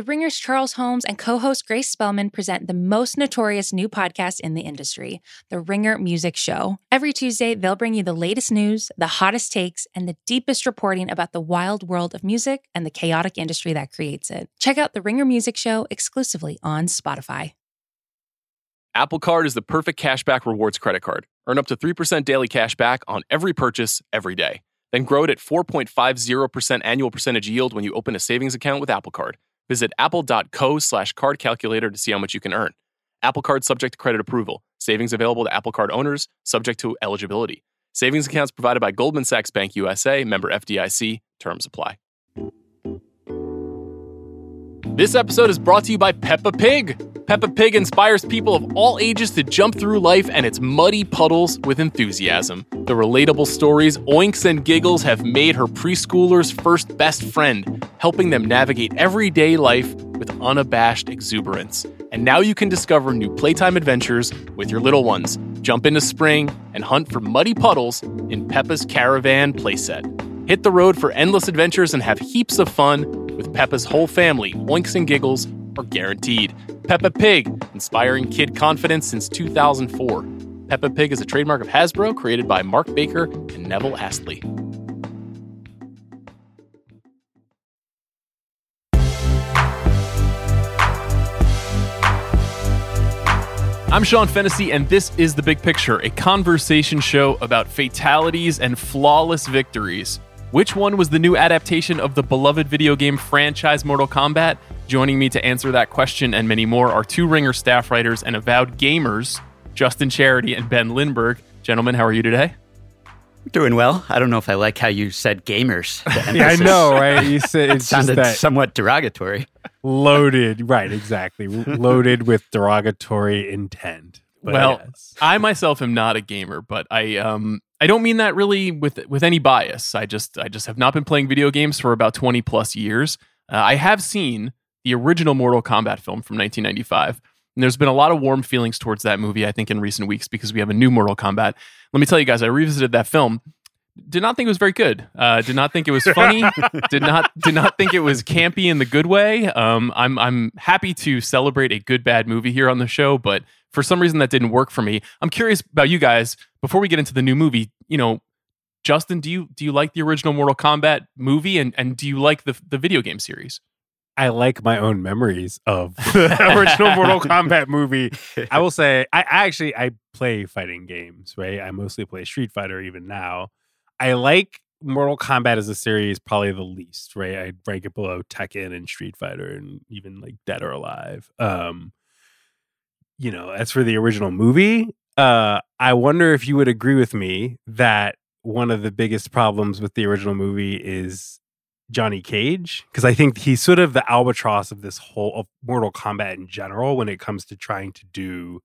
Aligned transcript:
The 0.00 0.04
Ringer's 0.04 0.38
Charles 0.38 0.72
Holmes 0.72 1.04
and 1.04 1.18
co 1.18 1.38
host 1.38 1.66
Grace 1.66 1.90
Spellman 1.90 2.30
present 2.30 2.66
the 2.66 2.72
most 2.72 3.18
notorious 3.18 3.70
new 3.70 3.86
podcast 3.86 4.40
in 4.40 4.54
the 4.54 4.62
industry, 4.62 5.20
The 5.50 5.60
Ringer 5.60 5.98
Music 5.98 6.36
Show. 6.36 6.78
Every 6.90 7.12
Tuesday, 7.12 7.54
they'll 7.54 7.76
bring 7.76 7.92
you 7.92 8.02
the 8.02 8.14
latest 8.14 8.50
news, 8.50 8.90
the 8.96 9.06
hottest 9.06 9.52
takes, 9.52 9.86
and 9.94 10.08
the 10.08 10.16
deepest 10.24 10.64
reporting 10.64 11.10
about 11.10 11.32
the 11.32 11.40
wild 11.42 11.86
world 11.86 12.14
of 12.14 12.24
music 12.24 12.64
and 12.74 12.86
the 12.86 12.90
chaotic 12.90 13.36
industry 13.36 13.74
that 13.74 13.92
creates 13.92 14.30
it. 14.30 14.48
Check 14.58 14.78
out 14.78 14.94
The 14.94 15.02
Ringer 15.02 15.26
Music 15.26 15.54
Show 15.58 15.86
exclusively 15.90 16.58
on 16.62 16.86
Spotify. 16.86 17.52
Apple 18.94 19.18
Card 19.18 19.44
is 19.44 19.52
the 19.52 19.60
perfect 19.60 20.00
cashback 20.00 20.46
rewards 20.46 20.78
credit 20.78 21.02
card. 21.02 21.26
Earn 21.46 21.58
up 21.58 21.66
to 21.66 21.76
3% 21.76 22.24
daily 22.24 22.48
cash 22.48 22.74
back 22.74 23.02
on 23.06 23.20
every 23.28 23.52
purchase 23.52 24.00
every 24.14 24.34
day. 24.34 24.62
Then 24.92 25.04
grow 25.04 25.24
it 25.24 25.30
at 25.30 25.36
4.50% 25.36 26.80
annual 26.84 27.10
percentage 27.10 27.50
yield 27.50 27.74
when 27.74 27.84
you 27.84 27.92
open 27.92 28.16
a 28.16 28.18
savings 28.18 28.54
account 28.54 28.80
with 28.80 28.88
Apple 28.88 29.12
Card. 29.12 29.36
Visit 29.70 29.92
apple.co 29.98 30.78
slash 30.80 31.12
card 31.14 31.38
calculator 31.38 31.90
to 31.90 31.96
see 31.96 32.10
how 32.12 32.18
much 32.18 32.34
you 32.34 32.40
can 32.40 32.52
earn. 32.52 32.72
Apple 33.22 33.40
Card 33.40 33.64
subject 33.64 33.92
to 33.92 33.98
credit 33.98 34.20
approval. 34.20 34.62
Savings 34.78 35.12
available 35.12 35.44
to 35.44 35.54
Apple 35.54 35.72
Card 35.72 35.90
owners, 35.92 36.28
subject 36.42 36.80
to 36.80 36.96
eligibility. 37.00 37.62
Savings 37.92 38.26
accounts 38.26 38.50
provided 38.50 38.80
by 38.80 38.90
Goldman 38.90 39.24
Sachs 39.24 39.50
Bank 39.50 39.76
USA, 39.76 40.24
member 40.24 40.50
FDIC. 40.50 41.20
Terms 41.38 41.66
apply. 41.66 41.96
This 44.96 45.14
episode 45.14 45.48
is 45.48 45.58
brought 45.58 45.84
to 45.84 45.92
you 45.92 45.98
by 45.98 46.12
Peppa 46.12 46.52
Pig. 46.52 47.26
Peppa 47.26 47.48
Pig 47.48 47.74
inspires 47.74 48.24
people 48.24 48.54
of 48.54 48.76
all 48.76 48.98
ages 49.00 49.30
to 49.30 49.42
jump 49.42 49.78
through 49.78 50.00
life 50.00 50.28
and 50.30 50.44
its 50.44 50.60
muddy 50.60 51.04
puddles 51.04 51.58
with 51.60 51.80
enthusiasm. 51.80 52.66
The 52.70 52.94
relatable 52.94 53.46
stories, 53.46 53.98
oinks, 53.98 54.44
and 54.44 54.64
giggles 54.64 55.02
have 55.02 55.24
made 55.24 55.54
her 55.56 55.66
preschooler's 55.66 56.50
first 56.50 56.96
best 56.98 57.22
friend, 57.22 57.88
helping 57.98 58.30
them 58.30 58.44
navigate 58.44 58.92
everyday 58.96 59.56
life 59.56 59.94
with 59.94 60.30
unabashed 60.42 61.08
exuberance. 61.08 61.86
And 62.12 62.24
now 62.24 62.40
you 62.40 62.54
can 62.54 62.68
discover 62.68 63.14
new 63.14 63.34
playtime 63.36 63.76
adventures 63.76 64.32
with 64.56 64.70
your 64.70 64.80
little 64.80 65.04
ones. 65.04 65.38
Jump 65.62 65.86
into 65.86 66.00
spring 66.00 66.50
and 66.74 66.84
hunt 66.84 67.10
for 67.12 67.20
muddy 67.20 67.54
puddles 67.54 68.02
in 68.02 68.48
Peppa's 68.48 68.84
Caravan 68.84 69.52
playset. 69.52 70.04
Hit 70.50 70.64
the 70.64 70.72
road 70.72 70.98
for 70.98 71.12
endless 71.12 71.46
adventures 71.46 71.94
and 71.94 72.02
have 72.02 72.18
heaps 72.18 72.58
of 72.58 72.68
fun 72.68 73.08
with 73.36 73.54
Peppa's 73.54 73.84
whole 73.84 74.08
family. 74.08 74.52
Oinks 74.54 74.96
and 74.96 75.06
giggles 75.06 75.46
are 75.78 75.84
guaranteed. 75.84 76.52
Peppa 76.88 77.12
Pig, 77.12 77.46
inspiring 77.72 78.28
kid 78.28 78.56
confidence 78.56 79.06
since 79.06 79.28
2004. 79.28 80.24
Peppa 80.66 80.90
Pig 80.90 81.12
is 81.12 81.20
a 81.20 81.24
trademark 81.24 81.60
of 81.60 81.68
Hasbro, 81.68 82.16
created 82.16 82.48
by 82.48 82.62
Mark 82.62 82.92
Baker 82.96 83.26
and 83.26 83.68
Neville 83.68 83.96
Astley. 83.96 84.42
I'm 93.92 94.02
Sean 94.02 94.26
Fennessey, 94.26 94.72
and 94.72 94.88
this 94.88 95.12
is 95.16 95.36
The 95.36 95.42
Big 95.44 95.62
Picture, 95.62 95.98
a 95.98 96.10
conversation 96.10 96.98
show 96.98 97.38
about 97.40 97.68
fatalities 97.68 98.58
and 98.58 98.76
flawless 98.76 99.46
victories. 99.46 100.18
Which 100.50 100.74
one 100.74 100.96
was 100.96 101.10
the 101.10 101.20
new 101.20 101.36
adaptation 101.36 102.00
of 102.00 102.16
the 102.16 102.24
beloved 102.24 102.66
video 102.66 102.96
game 102.96 103.16
franchise 103.16 103.84
Mortal 103.84 104.08
Kombat? 104.08 104.58
Joining 104.88 105.16
me 105.16 105.28
to 105.28 105.44
answer 105.44 105.70
that 105.70 105.90
question 105.90 106.34
and 106.34 106.48
many 106.48 106.66
more 106.66 106.90
are 106.90 107.04
two 107.04 107.28
Ringer 107.28 107.52
staff 107.52 107.88
writers 107.88 108.24
and 108.24 108.34
avowed 108.34 108.76
gamers, 108.76 109.40
Justin 109.74 110.10
Charity 110.10 110.54
and 110.54 110.68
Ben 110.68 110.90
Lindbergh. 110.90 111.38
Gentlemen, 111.62 111.94
how 111.94 112.04
are 112.04 112.12
you 112.12 112.22
today? 112.22 112.54
Doing 113.52 113.76
well. 113.76 114.04
I 114.08 114.18
don't 114.18 114.28
know 114.28 114.38
if 114.38 114.48
I 114.48 114.54
like 114.54 114.76
how 114.76 114.88
you 114.88 115.12
said 115.12 115.46
gamers. 115.46 116.02
yeah, 116.34 116.48
I 116.48 116.56
know, 116.56 116.94
right? 116.94 117.24
You 117.24 117.38
said 117.38 117.70
it's 117.70 117.84
it 117.84 117.86
sounded 117.86 118.16
just 118.16 118.30
that 118.30 118.36
somewhat 118.36 118.74
derogatory. 118.74 119.46
loaded, 119.84 120.68
right? 120.68 120.90
Exactly, 120.90 121.46
loaded 121.48 122.26
with 122.26 122.50
derogatory 122.50 123.52
intent. 123.52 124.20
But 124.42 124.54
well, 124.54 124.82
yes. 124.84 125.14
I 125.22 125.38
myself 125.38 125.80
am 125.80 125.94
not 125.94 126.16
a 126.16 126.20
gamer, 126.20 126.60
but 126.60 126.88
I 126.90 127.18
um 127.18 127.60
I 127.80 127.86
don't 127.86 128.02
mean 128.02 128.18
that 128.18 128.34
really 128.34 128.70
with 128.70 129.06
with 129.08 129.22
any 129.22 129.38
bias. 129.38 129.94
I 129.94 130.06
just 130.06 130.38
I 130.38 130.48
just 130.48 130.66
have 130.66 130.76
not 130.76 130.92
been 130.92 131.04
playing 131.04 131.28
video 131.28 131.50
games 131.50 131.80
for 131.80 131.92
about 131.92 132.14
20 132.14 132.42
plus 132.42 132.76
years. 132.76 133.16
Uh, 133.50 133.56
I 133.56 133.76
have 133.76 134.02
seen 134.02 134.52
the 134.84 134.94
original 134.94 135.34
Mortal 135.34 135.62
Kombat 135.62 135.98
film 135.98 136.22
from 136.22 136.36
1995. 136.38 137.20
And 137.56 137.62
there's 137.62 137.76
been 137.76 137.88
a 137.88 137.92
lot 137.92 138.12
of 138.12 138.20
warm 138.20 138.42
feelings 138.42 138.78
towards 138.78 139.02
that 139.02 139.18
movie, 139.18 139.46
I 139.46 139.52
think, 139.52 139.70
in 139.70 139.80
recent 139.80 140.08
weeks 140.08 140.28
because 140.28 140.52
we 140.52 140.60
have 140.60 140.70
a 140.70 140.74
new 140.74 140.90
Mortal 140.90 141.16
Kombat. 141.16 141.54
Let 141.92 142.00
me 142.00 142.06
tell 142.06 142.18
you 142.18 142.24
guys, 142.24 142.42
I 142.42 142.46
revisited 142.46 142.92
that 142.92 143.06
film. 143.06 143.40
Did 144.08 144.22
not 144.22 144.36
think 144.36 144.46
it 144.46 144.50
was 144.50 144.58
very 144.58 144.72
good. 144.72 145.06
Uh, 145.18 145.42
did 145.42 145.56
not 145.56 145.72
think 145.72 145.88
it 145.88 145.90
was 145.90 146.04
funny. 146.04 146.44
did 146.90 147.02
not 147.02 147.30
did 147.38 147.54
not 147.54 147.76
think 147.76 147.92
it 147.92 148.00
was 148.00 148.22
campy 148.22 148.66
in 148.66 148.78
the 148.78 148.84
good 148.84 149.06
way. 149.06 149.48
Um, 149.48 149.92
I'm 149.96 150.18
I'm 150.18 150.52
happy 150.56 150.94
to 150.94 151.20
celebrate 151.20 151.72
a 151.72 151.80
good 151.80 152.04
bad 152.04 152.28
movie 152.28 152.52
here 152.52 152.70
on 152.70 152.78
the 152.78 152.86
show, 152.86 153.18
but 153.18 153.42
for 153.72 153.82
some 153.82 154.00
reason 154.00 154.18
that 154.18 154.30
didn't 154.30 154.50
work 154.50 154.70
for 154.70 154.82
me. 154.82 155.00
I'm 155.20 155.30
curious 155.30 155.60
about 155.60 155.88
you 155.88 155.98
guys. 155.98 156.36
Before 156.62 156.80
we 156.80 156.88
get 156.88 156.98
into 156.98 157.14
the 157.14 157.22
new 157.22 157.34
movie, 157.34 157.70
you 157.88 157.98
know, 157.98 158.20
Justin, 158.84 159.20
do 159.20 159.30
you 159.30 159.48
do 159.54 159.64
you 159.64 159.72
like 159.72 159.92
the 159.92 160.02
original 160.02 160.32
Mortal 160.32 160.54
Kombat 160.54 161.06
movie, 161.16 161.58
and 161.58 161.74
and 161.76 161.96
do 161.96 162.08
you 162.08 162.20
like 162.20 162.44
the 162.44 162.58
the 162.66 162.78
video 162.78 163.02
game 163.02 163.18
series? 163.18 163.60
I 164.16 164.28
like 164.28 164.62
my 164.62 164.78
own 164.78 165.02
memories 165.02 165.60
of 165.66 165.96
the 166.12 166.54
original 166.56 166.94
Mortal 166.94 167.20
Kombat 167.20 167.68
movie. 167.68 168.12
I 168.50 168.58
will 168.58 168.70
say, 168.70 169.06
I, 169.12 169.20
I 169.20 169.46
actually 169.46 169.74
I 169.76 169.92
play 170.12 170.44
fighting 170.44 170.86
games, 170.86 171.34
right? 171.38 171.60
I 171.60 171.70
mostly 171.70 172.04
play 172.04 172.24
Street 172.24 172.52
Fighter 172.52 172.80
even 172.80 173.06
now. 173.06 173.48
I 173.98 174.14
like 174.14 174.60
Mortal 174.82 175.16
Kombat 175.16 175.58
as 175.58 175.68
a 175.68 175.74
series 175.74 176.18
probably 176.18 176.52
the 176.52 176.62
least, 176.62 177.16
right? 177.16 177.36
I 177.36 177.52
rank 177.66 177.84
it 177.84 177.94
below 177.94 178.22
Tekken 178.22 178.74
and 178.74 178.88
Street 178.88 179.16
Fighter 179.16 179.46
and 179.46 179.80
even 179.88 180.20
like 180.20 180.36
Dead 180.46 180.62
or 180.62 180.70
Alive. 180.70 181.30
Um, 181.38 181.92
you 183.20 183.30
know, 183.30 183.50
as 183.50 183.70
for 183.70 183.84
the 183.84 183.96
original 183.98 184.30
movie, 184.30 184.88
uh, 185.18 185.60
I 185.78 185.92
wonder 185.92 186.32
if 186.32 186.48
you 186.48 186.56
would 186.56 186.68
agree 186.68 186.94
with 186.94 187.12
me 187.12 187.56
that 187.66 188.16
one 188.42 188.70
of 188.70 188.80
the 188.80 188.90
biggest 188.90 189.30
problems 189.30 189.78
with 189.78 189.92
the 189.92 190.06
original 190.06 190.34
movie 190.34 190.76
is 190.76 191.38
Johnny 191.90 192.22
Cage 192.22 192.86
because 192.90 193.04
I 193.04 193.12
think 193.12 193.36
he's 193.36 193.60
sort 193.62 193.78
of 193.78 193.92
the 193.92 194.10
albatross 194.10 194.72
of 194.72 194.80
this 194.80 194.96
whole 194.96 195.34
of 195.36 195.46
Mortal 195.62 195.92
Kombat 195.92 196.34
in 196.34 196.48
general 196.48 196.96
when 196.96 197.10
it 197.10 197.20
comes 197.20 197.44
to 197.46 197.56
trying 197.56 197.92
to 197.92 198.06
do 198.06 198.60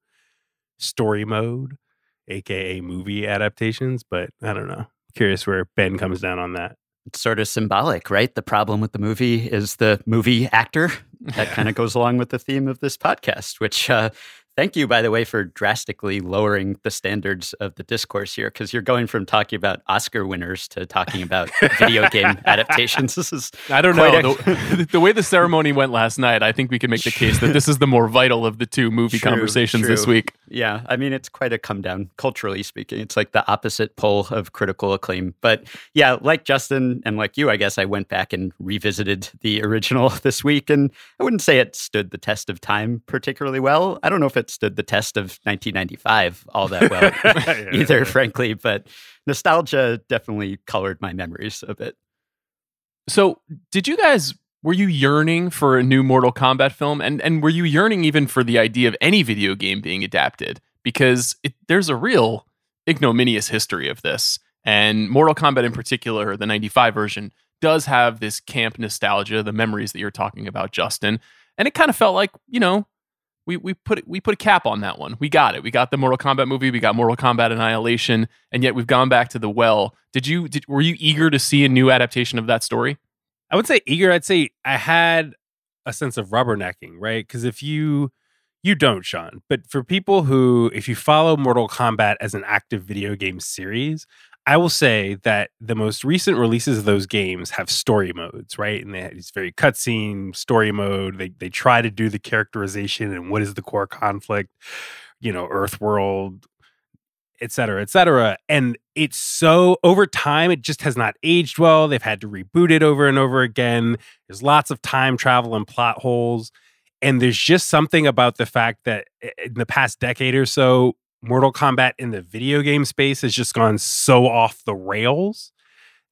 story 0.80 1.26
mode, 1.26 1.76
aka 2.30 2.80
movie 2.80 3.28
adaptations. 3.28 4.04
But 4.10 4.30
I 4.42 4.54
don't 4.54 4.70
know. 4.70 4.86
Curious 5.16 5.46
where 5.46 5.68
Ben 5.76 5.98
comes 5.98 6.22
down 6.22 6.40
on 6.40 6.54
that. 6.54 6.78
It's 7.06 7.20
sort 7.20 7.40
of 7.40 7.50
symbolic, 7.50 8.10
right? 8.10 8.34
The 8.34 8.42
problem 8.42 8.80
with 8.80 8.94
the 8.94 9.00
movie 9.00 9.48
is 9.48 9.76
the 9.76 10.02
movie 10.06 10.48
actor. 10.48 10.92
That 11.36 11.48
kind 11.50 11.68
of 11.68 11.76
goes 11.76 11.96
along 11.96 12.18
with 12.18 12.30
the 12.30 12.38
theme 12.40 12.68
of 12.68 12.80
this 12.80 12.98
podcast, 12.98 13.60
which 13.60 13.90
uh, 13.90 14.12
Thank 14.56 14.78
you, 14.78 14.88
by 14.88 15.02
the 15.02 15.12
way, 15.12 15.26
for 15.26 15.44
drastically 15.44 16.22
lowering 16.22 16.80
the 16.84 16.92
standards 16.92 17.52
of 17.56 17.76
the 17.76 17.84
discourse 17.84 18.34
here, 18.34 18.48
because 18.48 18.72
you're 18.72 18.82
going 18.82 19.06
from 19.06 19.26
talking 19.26 19.58
about 19.58 19.82
Oscar 19.88 20.26
winners 20.26 20.70
to 20.70 20.86
talking 20.86 21.22
about 21.22 21.50
video 21.78 22.08
game 22.08 22.40
adaptations. 22.46 23.16
This 23.16 23.34
is 23.34 23.52
I 23.70 23.82
don't 23.82 23.98
know 23.98 24.06
a- 24.06 24.22
the, 24.76 24.88
the, 24.94 25.00
way 25.02 25.12
the 25.12 25.24
ceremony 25.24 25.74
went 25.74 25.92
last 25.92 26.18
night. 26.18 26.42
I 26.42 26.54
think 26.54 26.72
we 26.72 26.80
can 26.80 26.90
make 26.90 27.04
the 27.04 27.12
case 27.12 27.40
that 27.40 27.52
this 27.52 27.68
is 27.68 27.80
the 27.80 27.88
more 27.88 28.08
vital 28.08 28.46
of 28.46 28.58
the 28.60 28.66
two 28.66 28.92
movie 28.92 29.20
true, 29.20 29.30
conversations 29.30 29.82
true. 29.82 29.90
this 29.90 30.08
week. 30.08 30.32
Yeah, 30.48 30.84
I 30.88 30.96
mean 30.96 31.12
it's 31.12 31.28
quite 31.28 31.52
a 31.52 31.58
come 31.58 31.82
down 31.82 32.10
culturally 32.16 32.64
speaking. 32.64 33.02
It's 33.02 33.18
like 33.18 33.34
the 33.34 33.46
opposite 33.52 33.98
pole 33.98 34.28
of 34.32 34.54
critical 34.54 34.94
acclaim. 34.94 35.36
But 35.42 35.66
yeah, 35.94 36.18
like 36.22 36.46
Justin 36.46 37.02
and 37.04 37.18
like 37.18 37.36
you, 37.36 37.50
I 37.50 37.58
guess 37.58 37.78
I 37.78 37.84
went 37.84 38.08
back 38.08 38.32
and 38.32 38.54
revisited 38.60 39.30
the 39.42 39.64
original 39.64 40.10
this 40.24 40.46
week, 40.46 40.70
and 40.70 40.92
I 41.20 41.26
wouldn't 41.26 41.42
say 41.42 41.60
it 41.60 41.76
stood 41.76 42.12
the 42.12 42.18
test 42.18 42.50
of 42.50 42.62
time 42.62 43.04
particularly 43.06 43.60
well. 43.60 44.00
I 44.02 44.10
don't 44.10 44.22
know 44.22 44.28
if 44.28 44.38
it 44.38 44.45
stood 44.50 44.76
the 44.76 44.84
test 44.84 45.18
of 45.18 45.40
1995 45.44 46.46
all 46.54 46.68
that 46.68 46.90
well 46.90 47.12
yeah, 47.24 47.70
either, 47.74 48.00
yeah. 48.00 48.04
frankly. 48.04 48.54
But 48.54 48.88
nostalgia 49.28 50.02
definitely 50.10 50.60
colored 50.66 51.02
my 51.02 51.14
memories 51.14 51.64
a 51.68 51.76
bit. 51.76 51.96
So, 53.08 53.42
did 53.72 53.88
you 53.88 53.98
guys 53.98 54.34
were 54.64 54.74
you 54.74 54.88
yearning 54.88 55.52
for 55.52 55.78
a 55.78 55.84
new 55.84 56.02
Mortal 56.02 56.32
Kombat 56.32 56.72
film, 56.72 57.00
and 57.02 57.22
and 57.22 57.44
were 57.44 57.50
you 57.50 57.64
yearning 57.64 58.04
even 58.04 58.28
for 58.28 58.44
the 58.44 58.58
idea 58.58 58.88
of 58.88 58.96
any 59.00 59.22
video 59.22 59.54
game 59.56 59.82
being 59.82 60.04
adapted? 60.04 60.60
Because 60.84 61.36
it, 61.44 61.54
there's 61.68 61.90
a 61.90 61.96
real 61.96 62.48
ignominious 62.90 63.50
history 63.50 63.90
of 63.90 64.02
this, 64.02 64.40
and 64.64 65.10
Mortal 65.10 65.36
Kombat 65.36 65.66
in 65.66 65.72
particular, 65.72 66.36
the 66.36 66.48
'95 66.48 66.94
version, 66.96 67.32
does 67.62 67.86
have 67.86 68.20
this 68.20 68.40
camp 68.40 68.80
nostalgia, 68.80 69.44
the 69.44 69.54
memories 69.54 69.92
that 69.92 70.00
you're 70.00 70.12
talking 70.12 70.48
about, 70.48 70.72
Justin. 70.72 71.20
And 71.58 71.68
it 71.68 71.74
kind 71.74 71.90
of 71.90 71.96
felt 71.96 72.16
like, 72.16 72.32
you 72.48 72.60
know, 72.60 72.88
we 73.46 73.58
we 73.58 73.74
put 73.74 74.08
we 74.08 74.20
put 74.20 74.34
a 74.34 74.38
cap 74.38 74.66
on 74.66 74.82
that 74.82 74.98
one. 74.98 75.18
We 75.20 75.30
got 75.30 75.56
it. 75.56 75.64
We 75.64 75.72
got 75.72 75.92
the 75.92 75.98
Mortal 75.98 76.18
Kombat 76.18 76.48
movie. 76.48 76.72
We 76.72 76.80
got 76.80 76.96
Mortal 76.96 77.16
Kombat 77.16 77.52
Annihilation, 77.52 78.28
and 78.52 78.64
yet 78.64 78.76
we've 78.76 78.88
gone 78.88 79.10
back 79.10 79.30
to 79.30 79.40
the 79.40 79.50
well. 79.50 79.96
Did 80.14 80.28
you 80.28 80.48
did, 80.48 80.68
were 80.68 80.82
you 80.82 80.96
eager 80.98 81.30
to 81.30 81.40
see 81.40 81.64
a 81.66 81.70
new 81.70 81.92
adaptation 81.92 82.40
of 82.40 82.48
that 82.48 82.64
story? 82.64 82.98
I 83.52 83.56
would 83.56 83.68
say 83.68 83.82
eager. 83.86 84.12
I'd 84.12 84.26
say 84.26 84.50
I 84.64 84.78
had 84.78 85.34
a 85.86 85.94
sense 85.94 86.18
of 86.18 86.30
rubbernecking, 86.30 86.96
right? 86.98 87.26
Because 87.26 87.44
if 87.44 87.62
you 87.62 88.12
you 88.64 88.74
don't, 88.74 89.06
Sean, 89.06 89.44
but 89.48 89.68
for 89.68 89.84
people 89.84 90.24
who 90.24 90.72
if 90.74 90.88
you 90.88 90.96
follow 90.96 91.38
Mortal 91.38 91.68
Kombat 91.68 92.16
as 92.20 92.34
an 92.34 92.44
active 92.48 92.84
video 92.84 93.16
game 93.16 93.40
series, 93.40 94.08
I 94.48 94.58
will 94.58 94.70
say 94.70 95.16
that 95.24 95.50
the 95.60 95.76
most 95.76 96.04
recent 96.04 96.38
releases 96.38 96.78
of 96.78 96.86
those 96.86 97.08
games 97.08 97.52
have 97.52 97.70
story 97.70 98.14
modes, 98.14 98.60
right? 98.60 98.84
And 98.84 98.94
they 98.94 99.02
have 99.02 99.14
these 99.14 99.32
very 99.32 99.52
cutscene 99.52 100.36
story 100.36 100.72
mode. 100.72 101.18
They 101.18 101.30
they 101.30 101.50
try 101.50 101.82
to 101.82 101.90
do 101.90 102.10
the 102.10 102.20
characterization 102.20 103.12
and 103.12 103.32
what 103.32 103.42
is 103.42 103.56
the 103.56 103.64
core 103.64 103.88
conflict, 103.88 104.52
you 105.20 105.32
know, 105.34 105.48
Earth 105.50 105.82
world, 105.82 106.46
et 107.42 107.52
cetera, 107.52 107.82
et 107.82 107.90
cetera. 107.90 108.38
And 108.48 108.78
it's 108.96 109.18
so 109.18 109.78
over 109.84 110.06
time, 110.08 110.52
it 110.52 110.62
just 110.62 110.82
has 110.84 110.96
not 110.96 111.16
aged 111.24 111.60
well. 111.60 111.88
They've 111.88 112.02
had 112.02 112.22
to 112.22 112.30
reboot 112.30 112.72
it 112.72 112.84
over 112.84 113.08
and 113.08 113.18
over 113.18 113.42
again. 113.42 113.98
There's 114.28 114.42
lots 114.44 114.72
of 114.72 114.82
time 114.82 115.18
travel 115.18 115.56
and 115.56 115.68
plot 115.68 116.00
holes. 116.02 116.52
And 117.02 117.22
there's 117.22 117.38
just 117.38 117.68
something 117.68 118.08
about 118.08 118.38
the 118.38 118.46
fact 118.46 118.86
that 118.86 119.08
eh, 119.22 119.30
eh, 119.38 119.46
in 119.48 119.56
the 119.56 119.66
past 119.66 120.00
decade 120.00 120.34
or 120.34 120.46
so, 120.46 120.94
Mortal 121.28 121.52
Kombat 121.52 121.94
in 121.98 122.12
the 122.12 122.22
video 122.22 122.62
game 122.62 122.86
space 122.86 123.22
has 123.22 123.34
just 123.34 123.54
gone 123.54 123.78
so 123.78 124.28
off 124.28 124.64
the 124.66 124.76
rails 124.76 125.52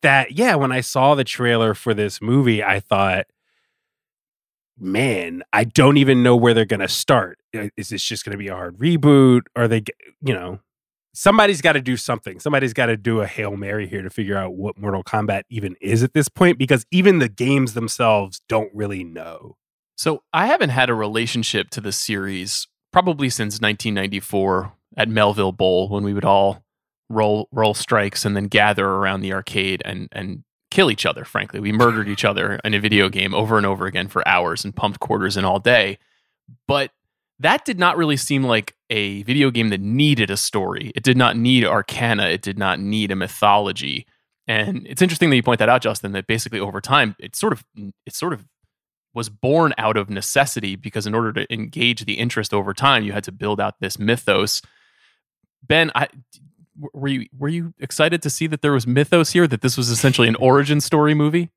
that, 0.01 0.33
yeah, 0.33 0.55
when 0.55 0.71
I 0.71 0.81
saw 0.81 1.15
the 1.15 1.23
trailer 1.23 1.73
for 1.73 1.93
this 1.93 2.21
movie, 2.21 2.63
I 2.63 2.79
thought, 2.79 3.25
man, 4.77 5.43
I 5.53 5.63
don't 5.63 5.97
even 5.97 6.23
know 6.23 6.35
where 6.35 6.53
they're 6.53 6.65
going 6.65 6.79
to 6.79 6.87
start. 6.87 7.39
Is 7.53 7.89
this 7.89 8.03
just 8.03 8.25
going 8.25 8.31
to 8.31 8.37
be 8.37 8.47
a 8.47 8.55
hard 8.55 8.77
reboot? 8.79 9.43
Are 9.55 9.67
they, 9.67 9.83
you 10.21 10.33
know, 10.33 10.59
somebody's 11.13 11.61
got 11.61 11.73
to 11.73 11.81
do 11.81 11.95
something. 11.95 12.39
Somebody's 12.39 12.73
got 12.73 12.87
to 12.87 12.97
do 12.97 13.21
a 13.21 13.27
Hail 13.27 13.55
Mary 13.55 13.87
here 13.87 14.01
to 14.01 14.09
figure 14.09 14.37
out 14.37 14.55
what 14.55 14.77
Mortal 14.77 15.03
Kombat 15.03 15.43
even 15.49 15.75
is 15.79 16.03
at 16.03 16.13
this 16.13 16.27
point 16.27 16.57
because 16.57 16.85
even 16.91 17.19
the 17.19 17.29
games 17.29 17.73
themselves 17.73 18.41
don't 18.49 18.71
really 18.73 19.03
know. 19.03 19.55
So 19.95 20.23
I 20.33 20.47
haven't 20.47 20.71
had 20.71 20.89
a 20.89 20.95
relationship 20.95 21.69
to 21.71 21.81
the 21.81 21.91
series 21.91 22.67
probably 22.91 23.29
since 23.29 23.61
1994 23.61 24.73
at 24.97 25.09
Melville 25.09 25.51
Bowl 25.51 25.89
when 25.89 26.03
we 26.03 26.13
would 26.13 26.25
all 26.25 26.63
roll 27.09 27.47
roll 27.51 27.73
strikes 27.73 28.25
and 28.25 28.35
then 28.35 28.47
gather 28.47 28.85
around 28.85 29.21
the 29.21 29.33
arcade 29.33 29.81
and 29.85 30.09
and 30.11 30.43
kill 30.71 30.89
each 30.89 31.05
other. 31.05 31.23
Frankly, 31.23 31.59
we 31.59 31.71
murdered 31.71 32.09
each 32.09 32.25
other 32.25 32.59
in 32.63 32.73
a 32.73 32.79
video 32.79 33.07
game 33.07 33.33
over 33.33 33.57
and 33.57 33.65
over 33.65 33.85
again 33.85 34.07
for 34.07 34.27
hours 34.27 34.65
and 34.65 34.75
pumped 34.75 34.99
quarters 34.99 35.37
in 35.37 35.45
all 35.45 35.59
day. 35.59 35.99
But 36.67 36.91
that 37.39 37.65
did 37.65 37.77
not 37.77 37.97
really 37.97 38.17
seem 38.17 38.43
like 38.43 38.75
a 38.89 39.23
video 39.23 39.51
game 39.51 39.69
that 39.69 39.81
needed 39.81 40.31
a 40.31 40.37
story. 40.37 40.91
It 40.95 41.03
did 41.03 41.17
not 41.17 41.37
need 41.37 41.65
arcana. 41.65 42.27
It 42.27 42.41
did 42.41 42.57
not 42.57 42.79
need 42.79 43.11
a 43.11 43.15
mythology. 43.15 44.05
And 44.47 44.85
it's 44.87 45.01
interesting 45.01 45.29
that 45.29 45.35
you 45.35 45.43
point 45.43 45.59
that 45.59 45.69
out, 45.69 45.81
Justin. 45.81 46.11
That 46.13 46.27
basically 46.27 46.59
over 46.59 46.81
time, 46.81 47.15
it 47.19 47.35
sort 47.35 47.53
of 47.53 47.63
it 48.05 48.15
sort 48.15 48.33
of 48.33 48.45
was 49.13 49.29
born 49.29 49.73
out 49.77 49.95
of 49.95 50.09
necessity 50.09 50.75
because 50.75 51.05
in 51.05 51.13
order 51.13 51.31
to 51.33 51.53
engage 51.53 52.05
the 52.05 52.15
interest 52.15 52.53
over 52.53 52.73
time, 52.73 53.03
you 53.03 53.11
had 53.11 53.23
to 53.25 53.31
build 53.31 53.61
out 53.61 53.75
this 53.79 53.99
mythos 53.99 54.61
Ben, 55.67 55.91
I 55.95 56.07
were 56.93 57.07
you 57.07 57.27
were 57.37 57.49
you 57.49 57.73
excited 57.79 58.21
to 58.23 58.29
see 58.29 58.47
that 58.47 58.61
there 58.61 58.73
was 58.73 58.87
mythos 58.87 59.31
here 59.31 59.47
that 59.47 59.61
this 59.61 59.77
was 59.77 59.89
essentially 59.89 60.27
an 60.27 60.35
origin 60.35 60.81
story 60.81 61.13
movie? 61.13 61.51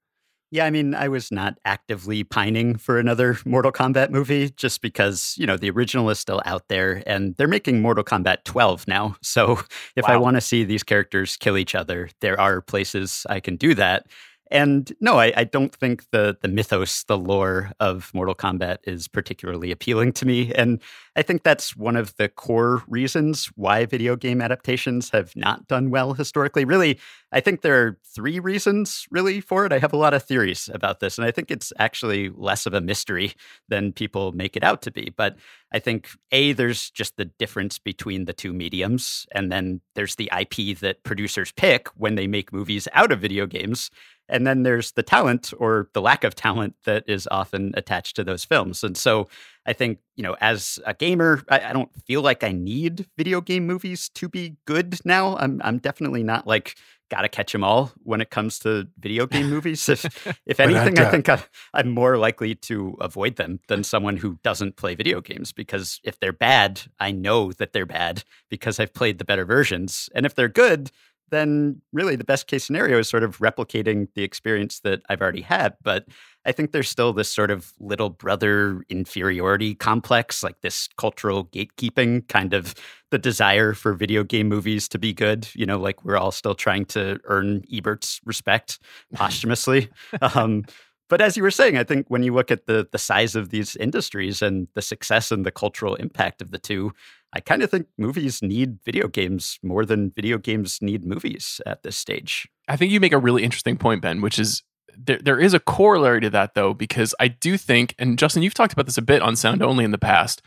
Yeah, 0.53 0.64
I 0.64 0.70
mean, 0.70 0.94
I 0.94 1.08
was 1.08 1.32
not 1.32 1.58
actively 1.64 2.23
pining 2.23 2.76
for 2.76 3.00
another 3.00 3.37
Mortal 3.44 3.73
Kombat 3.73 4.11
movie 4.11 4.50
just 4.50 4.81
because, 4.81 5.35
you 5.37 5.44
know, 5.44 5.56
the 5.56 5.70
original 5.70 6.08
is 6.08 6.20
still 6.20 6.41
out 6.44 6.69
there 6.69 7.03
and 7.05 7.35
they're 7.37 7.49
making 7.49 7.82
Mortal 7.82 8.05
Kombat 8.05 8.44
12 8.44 8.87
now. 8.87 9.17
So 9.23 9.58
if 9.97 10.06
wow. 10.06 10.14
I 10.14 10.17
want 10.19 10.37
to 10.37 10.41
see 10.41 10.62
these 10.62 10.85
characters 10.85 11.37
kill 11.37 11.59
each 11.59 11.75
other, 11.75 12.09
there 12.20 12.41
are 12.41 12.61
places 12.61 13.26
I 13.29 13.41
can 13.41 13.56
do 13.56 13.75
that. 13.75 14.06
And 14.51 14.93
no, 15.01 15.19
I, 15.19 15.33
I, 15.37 15.45
don't 15.45 15.75
think 15.75 16.05
the 16.13 16.37
the 16.41 16.49
mythos, 16.49 17.03
the 17.05 17.19
lore 17.19 17.73
of 17.81 18.13
Mortal 18.15 18.35
Kombat 18.35 18.79
is 18.85 19.09
particularly 19.09 19.73
appealing 19.73 20.13
to 20.15 20.27
me. 20.27 20.55
And 20.55 20.81
I 21.17 21.23
think 21.23 21.43
that's 21.43 21.75
one 21.77 21.97
of 21.97 22.15
the 22.17 22.29
core 22.29 22.83
reasons 22.87 23.47
why 23.57 23.87
video 23.87 24.15
game 24.15 24.41
adaptations 24.41 25.11
have 25.11 25.35
not 25.35 25.67
done 25.67 25.91
well 25.91 26.13
historically. 26.13 26.65
Really, 26.65 27.01
I 27.33 27.41
think 27.41 27.63
there 27.63 27.83
are 27.83 27.99
three 28.05 28.39
reasons 28.39 29.07
really 29.11 29.41
for 29.41 29.67
it. 29.67 29.73
I 29.73 29.79
have 29.79 29.93
a 29.93 29.97
lot 29.97 30.15
of 30.15 30.23
theories 30.23 30.71
about 30.73 31.01
this, 31.01 31.19
and 31.19 31.27
I 31.27 31.33
think 31.33 31.51
it's 31.51 31.73
actually 31.79 32.29
less 32.29 32.67
of 32.67 32.75
a 32.75 32.81
mystery 32.81 33.33
than 33.69 33.93
people 33.93 34.31
make 34.33 34.57
it 34.57 34.63
out 34.63 34.81
to 34.83 34.93
be. 34.93 35.13
But 35.17 35.37
I 35.73 35.81
think 35.81 36.09
A, 36.31 36.53
there's 36.53 36.91
just 36.91 37.17
the 37.17 37.25
difference 37.25 37.79
between 37.79 38.27
the 38.27 38.33
two 38.33 38.53
mediums, 38.53 39.27
and 39.33 39.51
then 39.51 39.81
there's 39.95 40.15
the 40.15 40.31
IP 40.39 40.79
that 40.79 41.03
producers 41.03 41.53
pick 41.53 41.89
when 41.97 42.15
they 42.15 42.29
make 42.29 42.53
movies 42.53 42.87
out 42.93 43.11
of 43.11 43.21
video 43.21 43.47
games. 43.47 43.91
And 44.28 44.46
then 44.46 44.62
there's 44.62 44.93
the 44.93 45.02
talent 45.02 45.52
or 45.58 45.88
the 45.93 46.00
lack 46.00 46.25
of 46.25 46.34
talent 46.34 46.75
that 46.84 47.05
is 47.06 47.28
often 47.31 47.73
attached 47.76 48.17
to 48.17 48.25
those 48.25 48.44
films. 48.44 48.82
And 48.82 48.96
so 48.96 49.28
I 49.67 49.73
think, 49.73 49.99
you 50.17 50.23
know, 50.23 50.37
as 50.40 50.78
a 50.87 50.94
gamer, 50.94 51.43
I, 51.49 51.61
I, 51.61 51.73
don't 51.73 51.90
feel 52.05 52.23
like 52.23 52.44
I 52.44 52.52
need 52.52 53.06
video 53.17 53.40
game 53.40 53.67
movies 53.67 54.08
to 54.11 54.28
be 54.28 54.56
good 54.64 54.99
now. 55.05 55.37
I'm 55.37 55.61
I'm 55.64 55.78
definitely 55.78 56.23
not 56.23 56.46
like 56.46 56.76
gotta 57.08 57.28
catch 57.28 57.52
them 57.52 57.64
all 57.64 57.93
when 58.02 58.20
it 58.20 58.31
comes 58.31 58.58
to 58.61 58.87
video 58.99 59.26
game 59.34 59.50
movies. 59.50 59.88
If 59.88 60.05
if 60.46 60.61
anything, 60.61 60.99
I 60.99 61.11
think 61.11 61.28
I, 61.28 61.43
I'm 61.75 61.90
more 61.90 62.17
likely 62.17 62.55
to 62.55 62.96
avoid 63.00 63.37
them 63.37 63.61
than 63.69 63.82
someone 63.82 64.17
who 64.17 64.38
doesn't 64.43 64.76
play 64.76 64.94
video 64.94 65.20
games 65.20 65.52
because 65.52 66.00
if 66.05 66.19
they're 66.20 66.32
bad, 66.32 66.82
I 67.00 67.11
know 67.11 67.52
that 67.52 67.73
they're 67.73 67.87
bad 67.87 68.23
because 68.49 68.78
I've 68.78 68.94
played 68.94 69.19
the 69.19 69.25
better 69.25 69.44
versions. 69.44 70.08
And 70.14 70.25
if 70.25 70.34
they're 70.34 70.49
good, 70.49 70.90
then 71.31 71.81
really 71.93 72.17
the 72.17 72.25
best 72.25 72.46
case 72.46 72.64
scenario 72.64 72.99
is 72.99 73.08
sort 73.08 73.25
of 73.25 73.38
replicating 73.38 74.08
the 74.14 74.23
experience 74.23 74.81
that 74.81 75.02
I've 75.08 75.20
already 75.20 75.43
had. 75.43 75.75
But 75.82 76.06
I 76.44 76.52
think 76.52 76.70
there's 76.70 76.88
still 76.88 77.12
this 77.12 77.28
sort 77.31 77.50
of 77.50 77.73
little 77.81 78.11
brother 78.11 78.82
inferiority 78.88 79.75
complex, 79.75 80.43
like 80.43 80.61
this 80.61 80.88
cultural 80.96 81.46
gatekeeping, 81.46 82.28
kind 82.28 82.55
of 82.55 82.75
the 83.11 83.19
desire 83.19 83.73
for 83.73 83.93
video 83.94 84.23
game 84.23 84.49
movies 84.49 84.88
to 84.88 84.99
be 84.99 85.12
good. 85.12 85.49
You 85.55 85.67
know, 85.67 85.78
like 85.78 86.05
we're 86.05 86.17
all 86.17 86.31
still 86.31 86.55
trying 86.55 86.84
to 86.87 87.19
earn 87.25 87.62
Ebert's 87.73 88.20
respect 88.25 88.78
posthumously. 89.14 89.88
um, 90.20 90.64
but 91.08 91.20
as 91.20 91.37
you 91.37 91.43
were 91.43 91.50
saying, 91.50 91.76
I 91.76 91.85
think 91.85 92.06
when 92.08 92.23
you 92.23 92.35
look 92.35 92.50
at 92.50 92.67
the 92.67 92.87
the 92.91 92.99
size 92.99 93.35
of 93.35 93.50
these 93.50 93.76
industries 93.76 94.43
and 94.43 94.69
the 94.75 94.82
success 94.82 95.31
and 95.31 95.44
the 95.44 95.53
cultural 95.53 95.94
impact 95.97 96.43
of 96.43 96.50
the 96.50 96.58
two, 96.58 96.93
I 97.32 97.41
kind 97.41 97.62
of 97.62 97.70
think 97.70 97.87
movies 97.99 98.43
need 98.43 98.79
video 98.85 99.08
games 99.08 99.58
more 99.62 99.85
than 99.85 100.11
video 100.11 100.38
games 100.38 100.79
need 100.81 101.05
movies 101.05 101.61
at 101.67 101.82
this 101.82 101.97
stage. 101.97 102.49
I 102.69 102.76
think 102.76 102.93
you 102.93 103.00
make 103.00 103.12
a 103.12 103.19
really 103.19 103.44
interesting 103.44 103.76
point, 103.76 104.03
Ben, 104.03 104.20
which 104.20 104.38
is 104.38 104.62
there, 104.97 105.19
there 105.23 105.38
is 105.38 105.55
a 105.55 105.61
corollary 105.61 106.20
to 106.23 106.31
that 106.31 106.55
though, 106.55 106.75
because 106.75 107.14
I 107.20 107.29
do 107.29 107.56
think, 107.56 107.94
and 107.99 108.19
Justin, 108.19 108.43
you've 108.43 108.55
talked 108.55 108.73
about 108.73 108.87
this 108.87 108.99
a 108.99 109.02
bit 109.02 109.23
on 109.23 109.37
Sound 109.37 109.62
Only 109.62 109.85
in 109.85 109.91
the 109.91 109.99
past, 109.99 110.43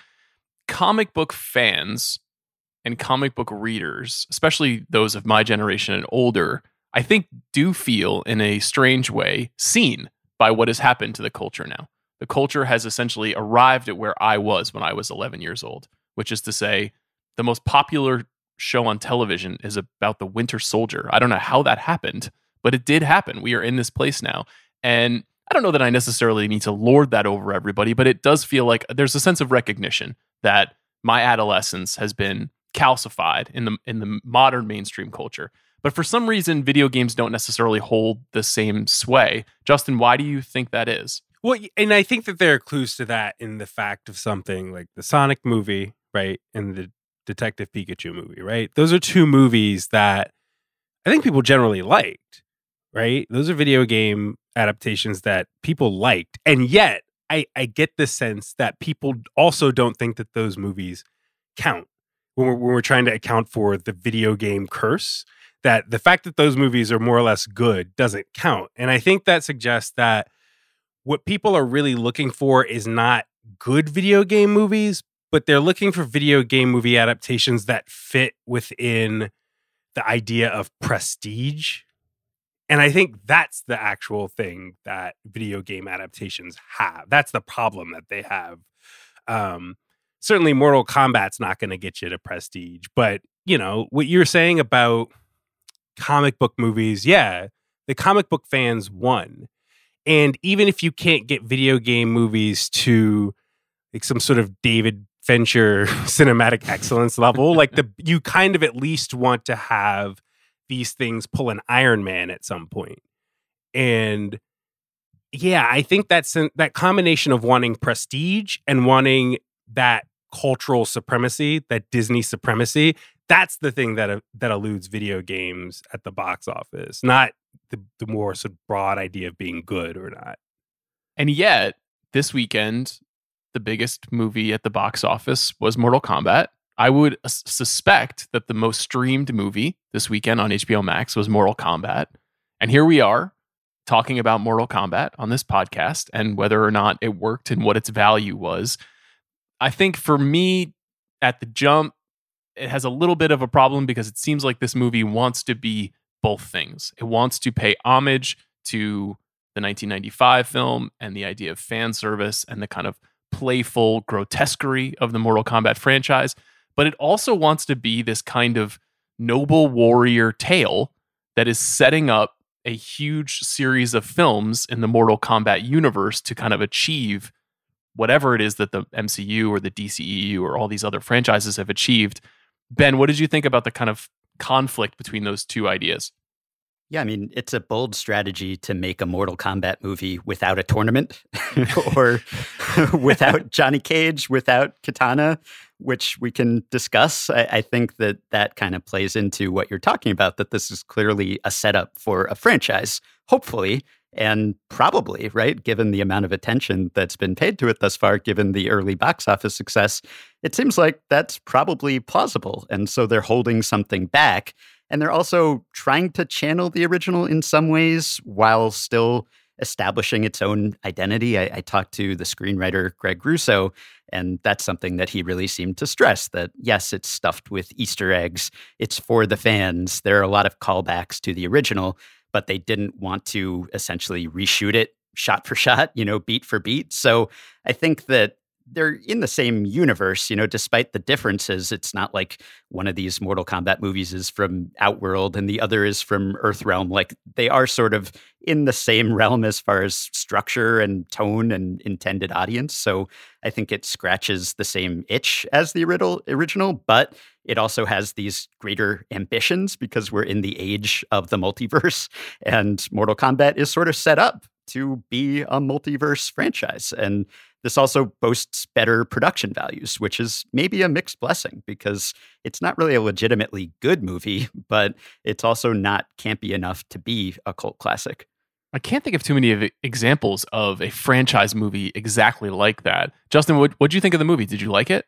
comic 0.67 1.13
book 1.13 1.31
fans 1.33 2.19
and 2.83 2.97
comic 2.97 3.35
book 3.35 3.50
readers, 3.51 4.25
especially 4.29 4.85
those 4.89 5.15
of 5.15 5.25
my 5.25 5.44
generation 5.44 5.94
and 5.94 6.05
older, 6.09 6.63
I 6.94 7.01
think 7.01 7.27
do 7.53 7.73
feel 7.73 8.23
in 8.23 8.41
a 8.41 8.59
strange 8.59 9.09
way 9.09 9.51
seen 9.57 10.09
by 10.39 10.50
what 10.50 10.68
has 10.68 10.80
happened 10.80 11.13
to 11.15 11.21
the 11.21 11.30
culture 11.30 11.68
now. 11.68 11.89
The 12.19 12.25
culture 12.25 12.65
has 12.65 12.86
essentially 12.86 13.36
arrived 13.36 13.88
at 13.88 13.97
where 13.97 14.21
I 14.21 14.38
was 14.38 14.74
when 14.74 14.83
I 14.83 14.93
was 14.93 15.12
11 15.12 15.41
years 15.41 15.63
old, 15.63 15.88
which 16.15 16.31
is 16.31 16.41
to 16.41 16.51
say, 16.51 16.91
the 17.38 17.43
most 17.43 17.63
popular 17.63 18.25
show 18.58 18.86
on 18.88 19.00
television 19.00 19.58
is 19.63 19.77
about 19.77 20.19
the 20.19 20.25
Winter 20.25 20.60
Soldier. 20.60 21.08
I 21.12 21.19
don't 21.19 21.29
know 21.29 21.38
how 21.38 21.63
that 21.63 21.77
happened, 21.77 22.31
but 22.63 22.74
it 22.74 22.86
did 22.86 23.03
happen. 23.03 23.41
We 23.41 23.53
are 23.53 23.62
in 23.62 23.75
this 23.75 23.89
place 23.89 24.22
now. 24.22 24.46
And 24.84 25.24
I 25.50 25.53
don't 25.53 25.63
know 25.63 25.72
that 25.72 25.81
I 25.81 25.89
necessarily 25.89 26.48
need 26.48 26.62
to 26.63 26.72
lord 26.72 27.12
that 27.12 27.25
over 27.25 27.53
everybody, 27.53 27.93
but 27.93 28.08
it 28.08 28.22
does 28.22 28.43
feel 28.43 28.65
like 28.65 28.86
there's 28.93 29.15
a 29.15 29.19
sense 29.19 29.41
of 29.41 29.51
recognition 29.51 30.15
that 30.43 30.75
my 31.03 31.22
adolescence 31.22 31.96
has 31.96 32.13
been 32.13 32.50
calcified 32.74 33.50
in 33.51 33.65
the 33.65 33.77
in 33.86 34.00
the 34.00 34.19
modern 34.24 34.67
mainstream 34.67 35.10
culture. 35.10 35.51
But 35.81 35.93
for 35.93 36.03
some 36.03 36.29
reason, 36.29 36.63
video 36.63 36.89
games 36.89 37.15
don't 37.15 37.31
necessarily 37.31 37.79
hold 37.79 38.21
the 38.33 38.43
same 38.43 38.88
sway. 38.88 39.45
Justin, 39.65 39.98
why 39.98 40.17
do 40.17 40.24
you 40.24 40.41
think 40.41 40.71
that 40.71 40.89
is? 40.89 41.21
Well, 41.41 41.59
and 41.77 41.93
I 41.93 42.03
think 42.03 42.25
that 42.25 42.38
there 42.38 42.55
are 42.55 42.59
clues 42.59 42.98
to 42.98 43.05
that 43.05 43.36
in 43.39 43.59
the 43.59 43.65
fact 43.65 44.09
of 44.09 44.17
something 44.17 44.74
like 44.74 44.88
the 44.95 45.03
Sonic 45.03 45.39
movie, 45.45 45.93
right? 46.13 46.39
And 46.53 46.75
the 46.75 46.91
Detective 47.25 47.71
Pikachu 47.71 48.13
movie, 48.13 48.41
right? 48.41 48.69
Those 48.75 48.91
are 48.91 49.00
two 49.00 49.25
movies 49.25 49.88
that 49.91 50.31
I 51.05 51.09
think 51.09 51.24
people 51.24 51.41
generally 51.41 51.81
liked, 51.81 52.43
right? 52.93 53.25
Those 53.29 53.50
are 53.50 53.53
video 53.53 53.86
game 53.86 54.36
adaptations 54.55 55.21
that 55.21 55.48
people 55.63 55.98
liked. 55.98 56.39
And 56.45 56.69
yet, 56.69 57.03
I, 57.29 57.45
I 57.55 57.67
get 57.67 57.95
the 57.95 58.07
sense 58.07 58.53
that 58.57 58.79
people 58.79 59.13
also 59.38 59.71
don't 59.71 59.95
think 59.95 60.17
that 60.17 60.33
those 60.33 60.57
movies 60.57 61.03
count 61.55 61.88
when 62.36 62.48
we're, 62.48 62.55
when 62.55 62.74
we're 62.74 62.81
trying 62.81 63.05
to 63.05 63.13
account 63.13 63.50
for 63.50 63.77
the 63.77 63.91
video 63.91 64.36
game 64.36 64.67
curse 64.67 65.25
that 65.63 65.89
the 65.89 66.00
fact 66.00 66.24
that 66.24 66.38
those 66.38 66.56
movies 66.56 66.92
are 66.92 67.00
more 67.00 67.18
or 67.18 67.22
less 67.22 67.46
good 67.46 67.96
doesn't 67.96 68.28
count. 68.34 68.72
And 68.75 68.89
I 68.89 69.00
think 69.00 69.25
that 69.25 69.44
suggests 69.44 69.92
that 69.98 70.28
what 71.04 71.25
people 71.25 71.56
are 71.56 71.66
really 71.66 71.96
looking 71.96 72.32
for 72.32 72.63
is 72.63 72.88
not 72.88 73.25
good 73.58 73.89
video 73.89 74.24
game 74.24 74.54
movies, 74.54 75.04
but 75.32 75.46
they're 75.46 75.60
looking 75.60 75.92
for 75.92 76.04
video 76.04 76.44
game 76.44 76.70
movie 76.72 76.98
adaptations 76.98 77.66
that 77.66 77.89
fit 77.89 78.34
within 78.46 79.32
the 79.96 80.08
idea 80.08 80.50
of 80.50 80.72
prestige. 80.80 81.82
And 82.70 82.82
I 82.82 82.92
think 82.92 83.16
that's 83.25 83.63
the 83.68 83.82
actual 83.82 84.28
thing 84.28 84.75
that 84.86 85.16
video 85.25 85.62
game 85.62 85.88
adaptations 85.88 86.58
have. 86.78 87.06
That's 87.08 87.32
the 87.32 87.42
problem 87.42 87.92
that 87.94 88.10
they 88.10 88.22
have. 88.22 88.60
Um, 89.28 89.75
certainly, 90.20 90.54
Mortal 90.54 90.86
Kombat's 90.86 91.39
not 91.39 91.58
going 91.58 91.72
to 91.72 91.78
get 91.78 92.01
you 92.01 92.10
to 92.10 92.20
prestige, 92.20 92.86
but 92.96 93.22
you 93.46 93.58
know 93.58 93.88
what 93.89 94.06
you're 94.06 94.25
saying 94.25 94.60
about 94.60 95.10
comic 96.00 96.39
book 96.39 96.53
movies, 96.58 97.06
yeah, 97.06 97.48
the 97.88 97.96
comic 97.96 98.29
book 98.29 98.46
fans 98.50 98.89
won. 98.89 99.48
And 100.06 100.38
even 100.41 100.68
if 100.68 100.82
you 100.82 100.91
can't 100.91 101.27
get 101.27 101.44
video 101.44 101.77
game 101.77 102.12
movies 102.12 102.70
to 102.70 103.34
like 103.94 104.03
some 104.03 104.20
sort 104.20 104.39
of 104.39 104.60
David 104.62 105.06
Fincher 105.22 105.86
cinematic 106.06 106.68
excellence 106.68 107.18
level, 107.18 107.53
like 107.53 107.74
the 107.74 107.89
you 107.98 108.20
kind 108.22 108.56
of 108.56 108.63
at 108.63 108.75
least 108.75 109.13
want 109.13 109.46
to 109.46 109.56
have 109.56 110.22
these 110.70 110.94
things 110.94 111.27
pull 111.27 111.50
an 111.50 111.60
Iron 111.68 112.03
Man 112.03 112.29
at 112.29 112.46
some 112.46 112.68
point. 112.68 113.01
And 113.74 114.39
yeah, 115.32 115.68
I 115.70 115.82
think 115.82 116.08
that's 116.08 116.36
that 116.56 116.74
combination 116.74 117.32
of 117.32 117.44
wanting 117.44 117.75
prestige 117.75 118.58
and 118.65 118.86
wanting 118.86 119.38
that 119.74 120.08
cultural 120.34 120.86
supremacy, 120.86 121.63
that 121.70 121.89
Disney 121.91 122.22
supremacy, 122.22 122.96
that's 123.29 123.57
the 123.57 123.71
thing 123.71 123.95
that 123.95 124.09
uh, 124.09 124.19
that 124.33 124.51
eludes 124.51 124.88
video 124.88 125.21
games 125.21 125.81
at 125.93 126.03
the 126.03 126.12
box 126.12 126.48
office, 126.48 127.03
not 127.03 127.31
the, 127.69 127.79
the 128.00 128.07
more 128.07 128.36
sort 128.36 128.53
of 128.53 128.57
broad 128.67 128.98
idea 128.98 129.29
of 129.29 129.38
being 129.38 129.63
good 129.65 129.95
or 129.95 130.09
not. 130.09 130.39
And 131.15 131.29
yet, 131.29 131.75
this 132.12 132.33
weekend, 132.33 133.00
the 133.53 133.59
biggest 133.59 134.12
movie 134.12 134.51
at 134.51 134.63
the 134.63 134.69
box 134.69 135.03
office 135.03 135.53
was 135.59 135.77
Mortal 135.77 136.01
Kombat. 136.01 136.48
I 136.77 136.89
would 136.89 137.17
suspect 137.25 138.29
that 138.31 138.48
the 138.48 138.53
most 138.53 138.79
streamed 138.79 139.33
movie 139.33 139.77
this 139.93 140.09
weekend 140.09 140.39
on 140.39 140.50
HBO 140.50 140.83
Max 140.83 141.15
was 141.15 141.29
Mortal 141.29 141.55
Kombat. 141.55 142.05
And 142.62 142.71
here 142.71 142.86
we 142.86 143.01
are 143.01 143.33
talking 143.86 144.17
about 144.17 144.39
Mortal 144.39 144.67
Kombat 144.67 145.09
on 145.17 145.29
this 145.29 145.43
podcast 145.43 146.09
and 146.13 146.38
whether 146.38 146.63
or 146.63 146.71
not 146.71 146.98
it 147.01 147.17
worked 147.17 147.51
and 147.51 147.63
what 147.63 147.75
its 147.75 147.89
value 147.89 148.36
was. 148.36 148.77
I 149.59 149.71
think 149.71 149.98
for 149.98 150.17
me, 150.17 150.74
at 151.21 151.41
the 151.41 151.45
jump, 151.45 151.93
it 152.60 152.70
has 152.70 152.84
a 152.84 152.89
little 152.89 153.16
bit 153.16 153.32
of 153.32 153.42
a 153.42 153.48
problem 153.48 153.86
because 153.86 154.08
it 154.08 154.18
seems 154.18 154.44
like 154.44 154.60
this 154.60 154.75
movie 154.75 155.04
wants 155.04 155.44
to 155.44 155.56
be 155.56 155.94
both 156.22 156.42
things. 156.42 156.94
It 156.98 157.06
wants 157.06 157.39
to 157.39 157.51
pay 157.51 157.75
homage 157.86 158.38
to 158.66 159.18
the 159.56 159.62
1995 159.62 160.48
film 160.48 160.92
and 161.00 161.16
the 161.16 161.25
idea 161.25 161.51
of 161.51 161.60
fan 161.60 161.94
service 161.94 162.46
and 162.48 162.62
the 162.62 162.68
kind 162.68 162.86
of 162.86 163.00
playful 163.32 164.01
grotesquerie 164.01 164.98
of 165.00 165.12
the 165.12 165.20
Mortal 165.20 165.44
Kombat 165.44 165.78
franchise, 165.78 166.36
but 166.75 166.88
it 166.88 166.96
also 166.96 167.34
wants 167.34 167.66
to 167.66 167.75
be 167.75 168.01
this 168.01 168.22
kind 168.22 168.58
of 168.58 168.80
noble 169.18 169.68
warrior 169.68 170.32
tale 170.32 170.92
that 171.36 171.48
is 171.48 171.60
setting 171.60 172.10
up 172.10 172.36
a 172.66 172.75
huge 172.75 173.39
series 173.39 173.94
of 173.94 174.06
films 174.06 174.66
in 174.70 174.82
the 174.82 174.88
Mortal 174.88 175.18
Kombat 175.18 175.63
universe 175.63 176.22
to 176.22 176.36
kind 176.36 176.54
of 176.54 176.62
achieve 176.62 177.32
whatever 177.96 178.36
it 178.36 178.42
is 178.42 178.56
that 178.56 178.72
the 178.72 178.84
MCU 178.96 179.50
or 179.50 179.60
the 179.60 179.72
DCEU 179.72 180.42
or 180.42 180.58
all 180.58 180.68
these 180.68 180.84
other 180.84 181.00
franchises 181.00 181.58
have 181.58 181.70
achieved 181.70 182.22
Ben, 182.71 182.97
what 182.97 183.07
did 183.07 183.19
you 183.19 183.27
think 183.27 183.45
about 183.45 183.63
the 183.63 183.71
kind 183.71 183.89
of 183.89 184.09
conflict 184.38 184.97
between 184.97 185.23
those 185.23 185.45
two 185.45 185.67
ideas? 185.67 186.11
Yeah, 186.91 187.01
I 187.01 187.03
mean, 187.03 187.29
it's 187.33 187.53
a 187.53 187.59
bold 187.59 187.93
strategy 187.93 188.57
to 188.57 188.73
make 188.73 188.99
a 188.99 189.05
Mortal 189.05 189.38
Kombat 189.38 189.75
movie 189.83 190.19
without 190.25 190.57
a 190.57 190.63
tournament 190.63 191.21
or 191.95 192.21
without 192.93 193.49
Johnny 193.51 193.79
Cage, 193.79 194.27
without 194.27 194.73
Katana, 194.81 195.38
which 195.77 196.17
we 196.19 196.31
can 196.31 196.63
discuss. 196.71 197.29
I, 197.29 197.47
I, 197.51 197.61
think 197.61 197.97
that 197.97 198.17
that 198.31 198.55
kind 198.55 198.73
of 198.73 198.83
plays 198.85 199.15
into 199.15 199.51
what 199.51 199.69
you're 199.69 199.77
talking 199.77 200.11
about, 200.11 200.38
that 200.38 200.49
this 200.49 200.71
is 200.71 200.81
clearly 200.81 201.39
a 201.43 201.51
setup 201.51 201.91
for 201.99 202.25
a 202.25 202.33
franchise, 202.33 203.01
hopefully, 203.29 203.83
and 204.13 204.55
probably, 204.69 205.29
right, 205.33 205.63
given 205.63 205.91
the 205.91 206.01
amount 206.01 206.25
of 206.25 206.31
attention 206.31 206.89
that's 206.95 207.15
been 207.15 207.36
paid 207.36 207.59
to 207.59 207.67
it 207.67 207.79
thus 207.79 207.95
far, 207.95 208.17
given 208.17 208.53
the 208.53 208.71
early 208.71 208.95
box 208.95 209.27
office 209.27 209.53
success, 209.55 210.01
it 210.41 210.55
seems 210.55 210.79
like 210.79 211.00
that's 211.09 211.38
probably 211.38 212.00
plausible. 212.00 212.65
And 212.71 212.89
so 212.89 213.05
they're 213.05 213.21
holding 213.21 213.62
something 213.62 214.07
back. 214.07 214.55
And 214.89 215.00
they're 215.00 215.12
also 215.12 215.63
trying 215.74 216.12
to 216.13 216.25
channel 216.25 216.71
the 216.71 216.86
original 216.88 217.27
in 217.27 217.43
some 217.43 217.69
ways 217.69 218.19
while 218.24 218.71
still 218.71 219.27
establishing 219.62 220.24
its 220.24 220.41
own 220.41 220.74
identity. 220.83 221.38
I, 221.38 221.51
I, 221.53 221.62
talked 221.62 221.91
to 221.95 222.15
the 222.15 222.24
screenwriter 222.24 222.95
Greg 222.98 223.25
Russo, 223.25 223.74
and 224.12 224.39
that's 224.41 224.63
something 224.63 224.98
that 224.98 225.09
he 225.09 225.21
really 225.21 225.48
seemed 225.48 225.77
to 225.77 225.86
stress 225.86 226.29
that 226.29 226.51
yes, 226.57 226.93
it's 226.93 227.09
stuffed 227.09 227.51
with 227.51 227.71
Easter 227.75 228.13
eggs, 228.13 228.51
it's 228.79 228.98
for 228.98 229.25
the 229.25 229.38
fans. 229.38 230.01
There 230.01 230.17
are 230.17 230.24
a 230.24 230.29
lot 230.29 230.45
of 230.45 230.59
callbacks 230.59 231.19
to 231.21 231.33
the 231.33 231.45
original, 231.45 231.98
but 232.31 232.48
they 232.48 232.57
didn't 232.57 233.00
want 233.00 233.25
to 233.25 233.67
essentially 233.74 234.27
reshoot 234.27 234.75
it 234.75 234.95
shot 235.15 235.45
for 235.45 235.55
shot, 235.55 235.91
you 235.95 236.05
know, 236.05 236.19
beat 236.19 236.45
for 236.45 236.59
beat. 236.59 236.93
So 236.93 237.29
I 237.65 237.74
think 237.74 238.05
that 238.05 238.38
they're 238.71 239.00
in 239.07 239.19
the 239.19 239.27
same 239.27 239.65
universe, 239.65 240.29
you 240.29 240.36
know, 240.36 240.45
despite 240.45 240.93
the 240.93 241.00
differences. 241.00 241.71
It's 241.71 241.93
not 241.93 242.13
like 242.13 242.41
one 242.69 242.88
of 242.88 242.95
these 242.95 243.19
Mortal 243.19 243.45
Kombat 243.45 243.81
movies 243.81 244.13
is 244.13 244.29
from 244.29 244.71
Outworld 244.79 245.36
and 245.36 245.50
the 245.50 245.59
other 245.59 245.86
is 245.86 246.01
from 246.01 246.33
Earthrealm. 246.43 246.89
Like 246.91 247.15
they 247.36 247.50
are 247.50 247.65
sort 247.65 247.93
of 247.93 248.12
in 248.41 248.65
the 248.65 248.74
same 248.74 249.13
realm 249.15 249.43
as 249.43 249.59
far 249.59 249.81
as 249.81 249.95
structure 249.95 250.79
and 250.79 251.09
tone 251.12 251.51
and 251.51 251.81
intended 251.81 252.31
audience. 252.31 252.75
So 252.75 253.09
I 253.43 253.50
think 253.50 253.71
it 253.71 253.86
scratches 253.86 254.53
the 254.53 254.65
same 254.65 255.03
itch 255.09 255.45
as 255.51 255.74
the 255.74 255.83
original, 255.83 256.83
but 256.86 257.15
it 257.50 257.58
also 257.58 257.84
has 257.84 258.13
these 258.13 258.48
greater 258.60 259.08
ambitions 259.10 259.75
because 259.75 260.12
we're 260.12 260.22
in 260.22 260.41
the 260.41 260.58
age 260.60 261.03
of 261.12 261.32
the 261.32 261.38
multiverse 261.38 262.08
and 262.44 262.88
Mortal 262.91 263.15
Kombat 263.15 263.58
is 263.58 263.72
sort 263.72 263.89
of 263.89 263.96
set 263.96 264.20
up 264.20 264.46
to 264.68 265.03
be 265.10 265.41
a 265.41 265.60
multiverse 265.60 266.32
franchise. 266.32 266.94
And 266.96 267.25
this 267.63 267.75
also 267.75 268.13
boasts 268.22 268.68
better 268.75 269.03
production 269.03 269.51
values, 269.51 270.00
which 270.00 270.20
is 270.20 270.46
maybe 270.53 270.84
a 270.84 270.89
mixed 270.89 271.20
blessing 271.20 271.63
because 271.65 272.13
it's 272.44 272.62
not 272.62 272.77
really 272.77 272.94
a 272.94 273.01
legitimately 273.01 273.72
good 273.82 274.03
movie, 274.03 274.48
but 274.70 274.94
it's 275.24 275.44
also 275.44 275.74
not 275.74 276.06
campy 276.20 276.51
enough 276.51 276.88
to 276.89 277.00
be 277.00 277.36
a 277.48 277.53
cult 277.53 277.79
classic. 277.79 278.27
I 278.74 278.77
can't 278.77 279.03
think 279.03 279.15
of 279.15 279.24
too 279.24 279.34
many 279.34 279.72
examples 279.82 280.46
of 280.53 280.84
a 280.84 280.91
franchise 280.91 281.56
movie 281.56 281.91
exactly 281.96 282.51
like 282.51 282.84
that. 282.84 283.12
Justin, 283.32 283.58
what 283.58 283.89
do 283.89 283.98
you 283.98 284.01
think 284.01 284.13
of 284.13 284.20
the 284.20 284.25
movie? 284.25 284.46
Did 284.46 284.62
you 284.62 284.70
like 284.70 284.91
it? 284.91 285.08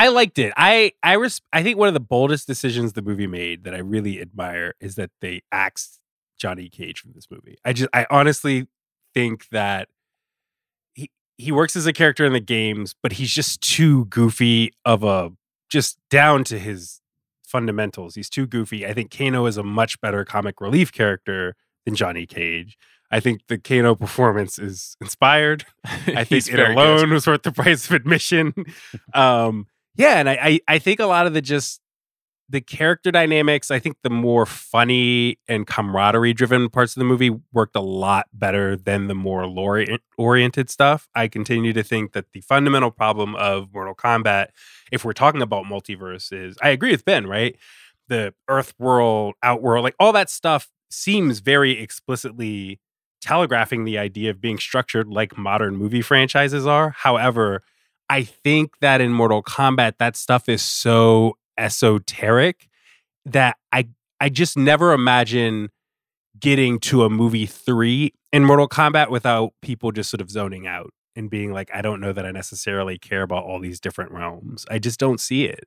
I 0.00 0.08
liked 0.08 0.38
it. 0.38 0.54
I 0.56 0.92
I 1.02 1.12
res- 1.12 1.42
I 1.52 1.62
think 1.62 1.76
one 1.76 1.88
of 1.88 1.92
the 1.92 2.00
boldest 2.00 2.46
decisions 2.46 2.94
the 2.94 3.02
movie 3.02 3.26
made 3.26 3.64
that 3.64 3.74
I 3.74 3.80
really 3.80 4.18
admire 4.18 4.74
is 4.80 4.94
that 4.94 5.10
they 5.20 5.42
axed 5.52 6.00
Johnny 6.38 6.70
Cage 6.70 7.00
from 7.00 7.12
this 7.14 7.26
movie. 7.30 7.58
I 7.66 7.74
just 7.74 7.90
I 7.92 8.06
honestly 8.10 8.66
think 9.12 9.50
that 9.50 9.88
he 10.94 11.10
he 11.36 11.52
works 11.52 11.76
as 11.76 11.86
a 11.86 11.92
character 11.92 12.24
in 12.24 12.32
the 12.32 12.40
games, 12.40 12.94
but 13.02 13.12
he's 13.12 13.30
just 13.30 13.60
too 13.60 14.06
goofy 14.06 14.72
of 14.86 15.04
a 15.04 15.32
just 15.68 15.98
down 16.08 16.44
to 16.44 16.58
his 16.58 17.02
fundamentals. 17.44 18.14
He's 18.14 18.30
too 18.30 18.46
goofy. 18.46 18.86
I 18.86 18.94
think 18.94 19.14
Kano 19.14 19.44
is 19.44 19.58
a 19.58 19.62
much 19.62 20.00
better 20.00 20.24
comic 20.24 20.62
relief 20.62 20.92
character 20.92 21.56
than 21.84 21.94
Johnny 21.94 22.24
Cage. 22.24 22.78
I 23.10 23.20
think 23.20 23.42
the 23.48 23.58
Kano 23.58 23.94
performance 23.94 24.58
is 24.58 24.96
inspired. 24.98 25.66
I 25.84 26.24
think 26.24 26.48
it 26.48 26.58
alone 26.58 27.00
good. 27.00 27.10
was 27.10 27.26
worth 27.26 27.42
the 27.42 27.52
price 27.52 27.84
of 27.84 27.92
admission. 27.92 28.54
um, 29.14 29.66
yeah, 30.00 30.18
and 30.18 30.28
I, 30.28 30.38
I 30.40 30.60
I 30.68 30.78
think 30.78 31.00
a 31.00 31.06
lot 31.06 31.26
of 31.26 31.34
the 31.34 31.42
just 31.42 31.80
the 32.48 32.60
character 32.60 33.12
dynamics, 33.12 33.70
I 33.70 33.78
think 33.78 33.96
the 34.02 34.10
more 34.10 34.44
funny 34.44 35.38
and 35.46 35.66
camaraderie 35.66 36.32
driven 36.32 36.68
parts 36.68 36.96
of 36.96 37.00
the 37.00 37.04
movie 37.04 37.30
worked 37.52 37.76
a 37.76 37.80
lot 37.80 38.26
better 38.32 38.76
than 38.76 39.06
the 39.06 39.14
more 39.14 39.46
lore 39.46 39.84
oriented 40.18 40.68
stuff. 40.68 41.08
I 41.14 41.28
continue 41.28 41.72
to 41.72 41.84
think 41.84 42.12
that 42.12 42.32
the 42.32 42.40
fundamental 42.40 42.90
problem 42.90 43.36
of 43.36 43.72
Mortal 43.72 43.94
Kombat, 43.94 44.48
if 44.90 45.04
we're 45.04 45.12
talking 45.12 45.42
about 45.42 45.64
multiverse, 45.66 46.32
is 46.32 46.56
I 46.60 46.70
agree 46.70 46.90
with 46.90 47.04
Ben, 47.04 47.28
right? 47.28 47.56
The 48.08 48.34
Earth 48.48 48.74
world, 48.80 49.34
Outworld, 49.44 49.84
like 49.84 49.94
all 50.00 50.12
that 50.12 50.28
stuff 50.28 50.68
seems 50.90 51.38
very 51.38 51.78
explicitly 51.78 52.80
telegraphing 53.20 53.84
the 53.84 53.98
idea 53.98 54.30
of 54.30 54.40
being 54.40 54.58
structured 54.58 55.06
like 55.06 55.38
modern 55.38 55.76
movie 55.76 56.02
franchises 56.02 56.66
are. 56.66 56.90
However, 56.90 57.62
I 58.10 58.24
think 58.24 58.72
that 58.80 59.00
in 59.00 59.12
Mortal 59.12 59.40
Kombat, 59.40 59.98
that 59.98 60.16
stuff 60.16 60.48
is 60.48 60.62
so 60.62 61.38
esoteric 61.56 62.68
that 63.24 63.56
I 63.72 63.88
I 64.20 64.28
just 64.28 64.58
never 64.58 64.92
imagine 64.92 65.70
getting 66.38 66.80
to 66.80 67.04
a 67.04 67.10
movie 67.10 67.46
three 67.46 68.12
in 68.32 68.44
Mortal 68.44 68.68
Kombat 68.68 69.10
without 69.10 69.52
people 69.62 69.92
just 69.92 70.10
sort 70.10 70.20
of 70.20 70.28
zoning 70.28 70.66
out 70.66 70.90
and 71.14 71.30
being 71.30 71.52
like, 71.52 71.70
I 71.72 71.82
don't 71.82 72.00
know 72.00 72.12
that 72.12 72.26
I 72.26 72.32
necessarily 72.32 72.98
care 72.98 73.22
about 73.22 73.44
all 73.44 73.60
these 73.60 73.80
different 73.80 74.10
realms. 74.10 74.66
I 74.68 74.78
just 74.80 74.98
don't 74.98 75.20
see 75.20 75.44
it. 75.44 75.64